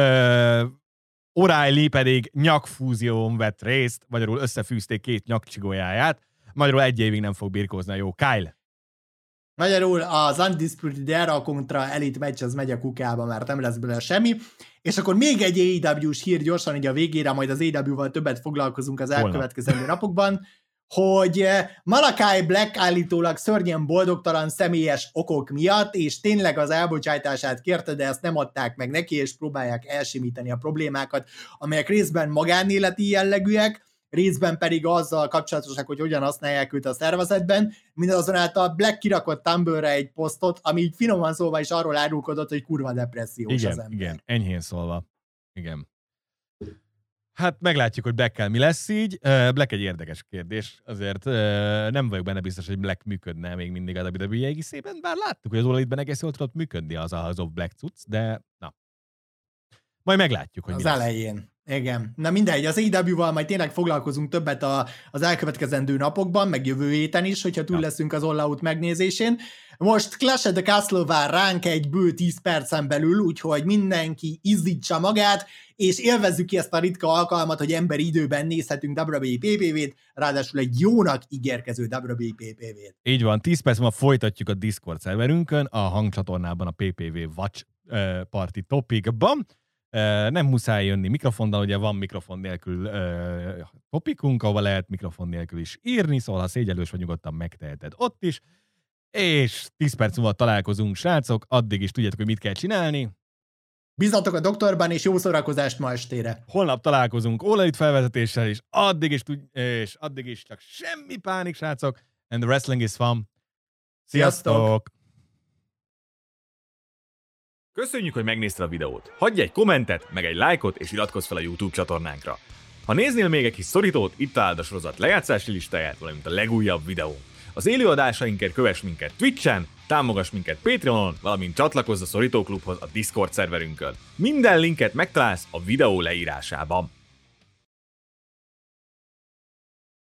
O'Reilly 1.40 1.88
pedig 1.90 2.30
nyakfúzión 2.32 3.36
vett 3.36 3.62
részt, 3.62 4.04
magyarul 4.08 4.38
összefűzték 4.38 5.00
két 5.00 5.26
nyakcsigójáját, 5.26 6.20
magyarul 6.52 6.82
egy 6.82 6.98
évig 6.98 7.20
nem 7.20 7.32
fog 7.32 7.50
birkózni 7.50 7.92
a 7.92 7.96
jó 7.96 8.12
Kyle. 8.12 8.56
Magyarul 9.54 10.00
az 10.00 10.38
Undisputed 10.38 11.08
Era 11.08 11.42
kontra 11.42 11.88
Elite 11.88 12.18
Match 12.18 12.44
az 12.44 12.54
megy 12.54 12.70
a 12.70 12.78
kukába, 12.78 13.24
mert 13.24 13.46
nem 13.46 13.60
lesz 13.60 13.76
belőle 13.76 14.00
semmi. 14.00 14.34
És 14.82 14.98
akkor 14.98 15.16
még 15.16 15.42
egy 15.42 15.82
AEW-s 15.84 16.22
hír 16.22 16.42
gyorsan 16.42 16.76
így 16.76 16.86
a 16.86 16.92
végére, 16.92 17.32
majd 17.32 17.50
az 17.50 17.60
AEW-val 17.60 18.10
többet 18.10 18.40
foglalkozunk 18.40 19.00
az 19.00 19.10
elkövetkezendő 19.10 19.86
napokban 19.86 20.46
hogy 20.88 21.40
eh, 21.40 21.68
Malakai 21.82 22.42
Black 22.42 22.76
állítólag 22.76 23.36
szörnyen 23.36 23.86
boldogtalan 23.86 24.48
személyes 24.48 25.10
okok 25.12 25.50
miatt, 25.50 25.94
és 25.94 26.20
tényleg 26.20 26.58
az 26.58 26.70
elbocsátását 26.70 27.60
kérte, 27.60 27.94
de 27.94 28.06
ezt 28.06 28.22
nem 28.22 28.36
adták 28.36 28.76
meg 28.76 28.90
neki, 28.90 29.16
és 29.16 29.36
próbálják 29.36 29.86
elsimítani 29.86 30.50
a 30.50 30.56
problémákat, 30.56 31.28
amelyek 31.58 31.88
részben 31.88 32.28
magánéleti 32.28 33.08
jellegűek, 33.08 33.84
részben 34.10 34.58
pedig 34.58 34.86
azzal 34.86 35.28
kapcsolatosak, 35.28 35.86
hogy 35.86 36.00
hogyan 36.00 36.22
használják 36.22 36.72
őt 36.72 36.86
a 36.86 36.94
szervezetben. 36.94 37.72
Mindazonáltal 37.94 38.68
Black 38.68 38.98
kirakott 38.98 39.42
tumblr 39.42 39.84
egy 39.84 40.10
posztot, 40.10 40.58
ami 40.62 40.80
így 40.80 40.94
finoman 40.96 41.34
szólva 41.34 41.60
is 41.60 41.70
arról 41.70 41.96
árulkodott, 41.96 42.48
hogy 42.48 42.62
kurva 42.62 42.92
depressziós 42.92 43.52
igen, 43.52 43.70
az 43.70 43.78
ember. 43.78 43.98
Igen, 43.98 44.22
enyhén 44.24 44.60
szólva. 44.60 45.04
Igen. 45.52 45.88
Hát 47.34 47.56
meglátjuk, 47.60 48.04
hogy 48.04 48.14
Black 48.14 48.48
mi 48.48 48.58
lesz 48.58 48.88
így. 48.88 49.18
Black 49.20 49.72
egy 49.72 49.80
érdekes 49.80 50.22
kérdés, 50.22 50.80
azért 50.84 51.24
nem 51.90 52.08
vagyok 52.08 52.24
benne 52.24 52.40
biztos, 52.40 52.66
hogy 52.66 52.78
Black 52.78 53.04
működne 53.04 53.54
még 53.54 53.70
mindig 53.70 53.96
a 53.96 54.10
WWE 54.10 54.46
egészében, 54.46 54.98
bár 55.00 55.16
láttuk, 55.16 55.50
hogy 55.52 55.60
az 55.60 55.66
All 55.66 55.98
egész 55.98 56.22
jól 56.22 56.32
tudott 56.32 56.54
működni 56.54 56.94
az 56.94 57.12
a 57.12 57.22
House 57.22 57.42
of 57.42 57.50
Black 57.50 57.72
cucc, 57.72 58.04
de 58.06 58.44
na. 58.58 58.74
Majd 60.02 60.18
meglátjuk, 60.18 60.64
hogy 60.64 60.74
az 60.74 60.86
elején. 60.86 61.34
Lesz. 61.34 61.44
Igen. 61.66 62.12
Na 62.16 62.30
mindegy, 62.30 62.66
az 62.66 62.78
AEW-val 62.78 63.32
majd 63.32 63.46
tényleg 63.46 63.72
foglalkozunk 63.72 64.30
többet 64.30 64.62
a, 64.62 64.86
az 65.10 65.22
elkövetkezendő 65.22 65.96
napokban, 65.96 66.48
meg 66.48 66.66
jövő 66.66 66.90
héten 66.90 67.24
is, 67.24 67.42
hogyha 67.42 67.64
túl 67.64 67.80
leszünk 67.80 68.12
az 68.12 68.22
All 68.22 68.40
Out 68.40 68.60
megnézésén. 68.60 69.38
Most 69.78 70.16
Clash 70.16 70.46
of 70.46 70.52
the 70.52 70.62
Castle 70.62 71.04
vár 71.04 71.30
ránk 71.30 71.64
egy 71.64 71.90
bő 71.90 72.12
10 72.12 72.40
percen 72.40 72.88
belül, 72.88 73.18
úgyhogy 73.18 73.64
mindenki 73.64 74.38
izzítsa 74.42 74.98
magát, 74.98 75.46
és 75.76 75.98
élvezzük 75.98 76.46
ki 76.46 76.58
ezt 76.58 76.72
a 76.72 76.78
ritka 76.78 77.12
alkalmat, 77.12 77.58
hogy 77.58 77.72
emberi 77.72 78.06
időben 78.06 78.46
nézhetünk 78.46 78.98
WWE 78.98 79.36
PPV-t, 79.38 79.94
ráadásul 80.14 80.60
egy 80.60 80.80
jónak 80.80 81.22
ígérkező 81.28 81.88
WWE 81.90 82.32
PPV-t. 82.36 82.96
Így 83.02 83.22
van, 83.22 83.40
10 83.40 83.60
perc 83.60 83.78
múlva 83.78 83.94
folytatjuk 83.94 84.48
a 84.48 84.54
Discord 84.54 85.00
szerverünkön, 85.00 85.64
a 85.64 85.78
hangcsatornában 85.78 86.66
a 86.66 86.70
PPV 86.70 87.16
Watch 87.36 87.64
Party 88.30 88.60
topikban. 88.66 89.46
Nem 90.30 90.46
muszáj 90.46 90.84
jönni 90.84 91.08
mikrofonnal, 91.08 91.60
ugye 91.60 91.76
van 91.76 91.96
mikrofon 91.96 92.38
nélkül 92.38 92.90
topikunk, 93.90 94.42
ahol 94.42 94.62
lehet 94.62 94.88
mikrofon 94.88 95.28
nélkül 95.28 95.58
is 95.58 95.78
írni, 95.82 96.18
szóval 96.18 96.40
ha 96.40 96.48
szégyelős 96.48 96.90
vagy 96.90 97.00
nyugodtan 97.00 97.34
megteheted 97.34 97.92
ott 97.96 98.24
is. 98.24 98.40
És 99.10 99.68
10 99.76 99.94
perc 99.94 100.16
múlva 100.16 100.32
találkozunk, 100.32 100.96
srácok, 100.96 101.44
addig 101.48 101.82
is 101.82 101.90
tudjátok, 101.90 102.18
hogy 102.18 102.26
mit 102.26 102.38
kell 102.38 102.52
csinálni. 102.52 103.10
Bizatok 103.94 104.34
a 104.34 104.40
doktorban, 104.40 104.90
és 104.90 105.04
jó 105.04 105.18
szórakozást 105.18 105.78
ma 105.78 105.92
estére. 105.92 106.44
Holnap 106.46 106.82
találkozunk 106.82 107.42
Olalit 107.42 107.76
felvezetéssel, 107.76 108.48
és 108.48 108.60
addig 108.70 109.12
is, 109.12 109.22
tud, 109.22 109.40
és 109.52 109.94
addig 109.94 110.26
is 110.26 110.42
csak 110.42 110.60
semmi 110.60 111.16
pánik, 111.16 111.54
srácok. 111.54 112.00
And 112.28 112.40
the 112.40 112.50
wrestling 112.50 112.82
is 112.82 112.92
fun. 112.92 113.28
Sziasztok! 114.04 114.54
Sziasztok! 114.54 114.93
Köszönjük, 117.74 118.14
hogy 118.14 118.24
megnézted 118.24 118.64
a 118.64 118.68
videót. 118.68 119.12
Hagyj 119.18 119.40
egy 119.40 119.52
kommentet, 119.52 120.06
meg 120.12 120.24
egy 120.24 120.34
lájkot, 120.34 120.76
és 120.76 120.92
iratkozz 120.92 121.26
fel 121.26 121.36
a 121.36 121.40
YouTube 121.40 121.74
csatornánkra. 121.74 122.38
Ha 122.86 122.92
néznél 122.92 123.28
még 123.28 123.44
egy 123.44 123.54
kis 123.54 123.64
szorítót, 123.64 124.12
itt 124.16 124.32
találd 124.32 124.58
a 124.58 124.62
sorozat 124.62 124.98
lejátszási 124.98 125.52
listáját, 125.52 125.98
valamint 125.98 126.26
a 126.26 126.30
legújabb 126.30 126.86
videó. 126.86 127.16
Az 127.52 127.66
élőadásainkért 127.66 128.52
kövess 128.52 128.80
minket 128.80 129.12
Twitch-en, 129.16 129.66
támogass 129.86 130.30
minket 130.30 130.58
Patreonon, 130.62 131.16
valamint 131.20 131.54
csatlakozz 131.54 132.02
a 132.02 132.06
Szorító 132.06 132.42
Klubhoz 132.42 132.76
a 132.80 132.88
Discord 132.92 133.32
szerverünkön. 133.32 133.94
Minden 134.16 134.58
linket 134.58 134.94
megtalálsz 134.94 135.46
a 135.50 135.62
videó 135.62 136.00
leírásában. 136.00 136.90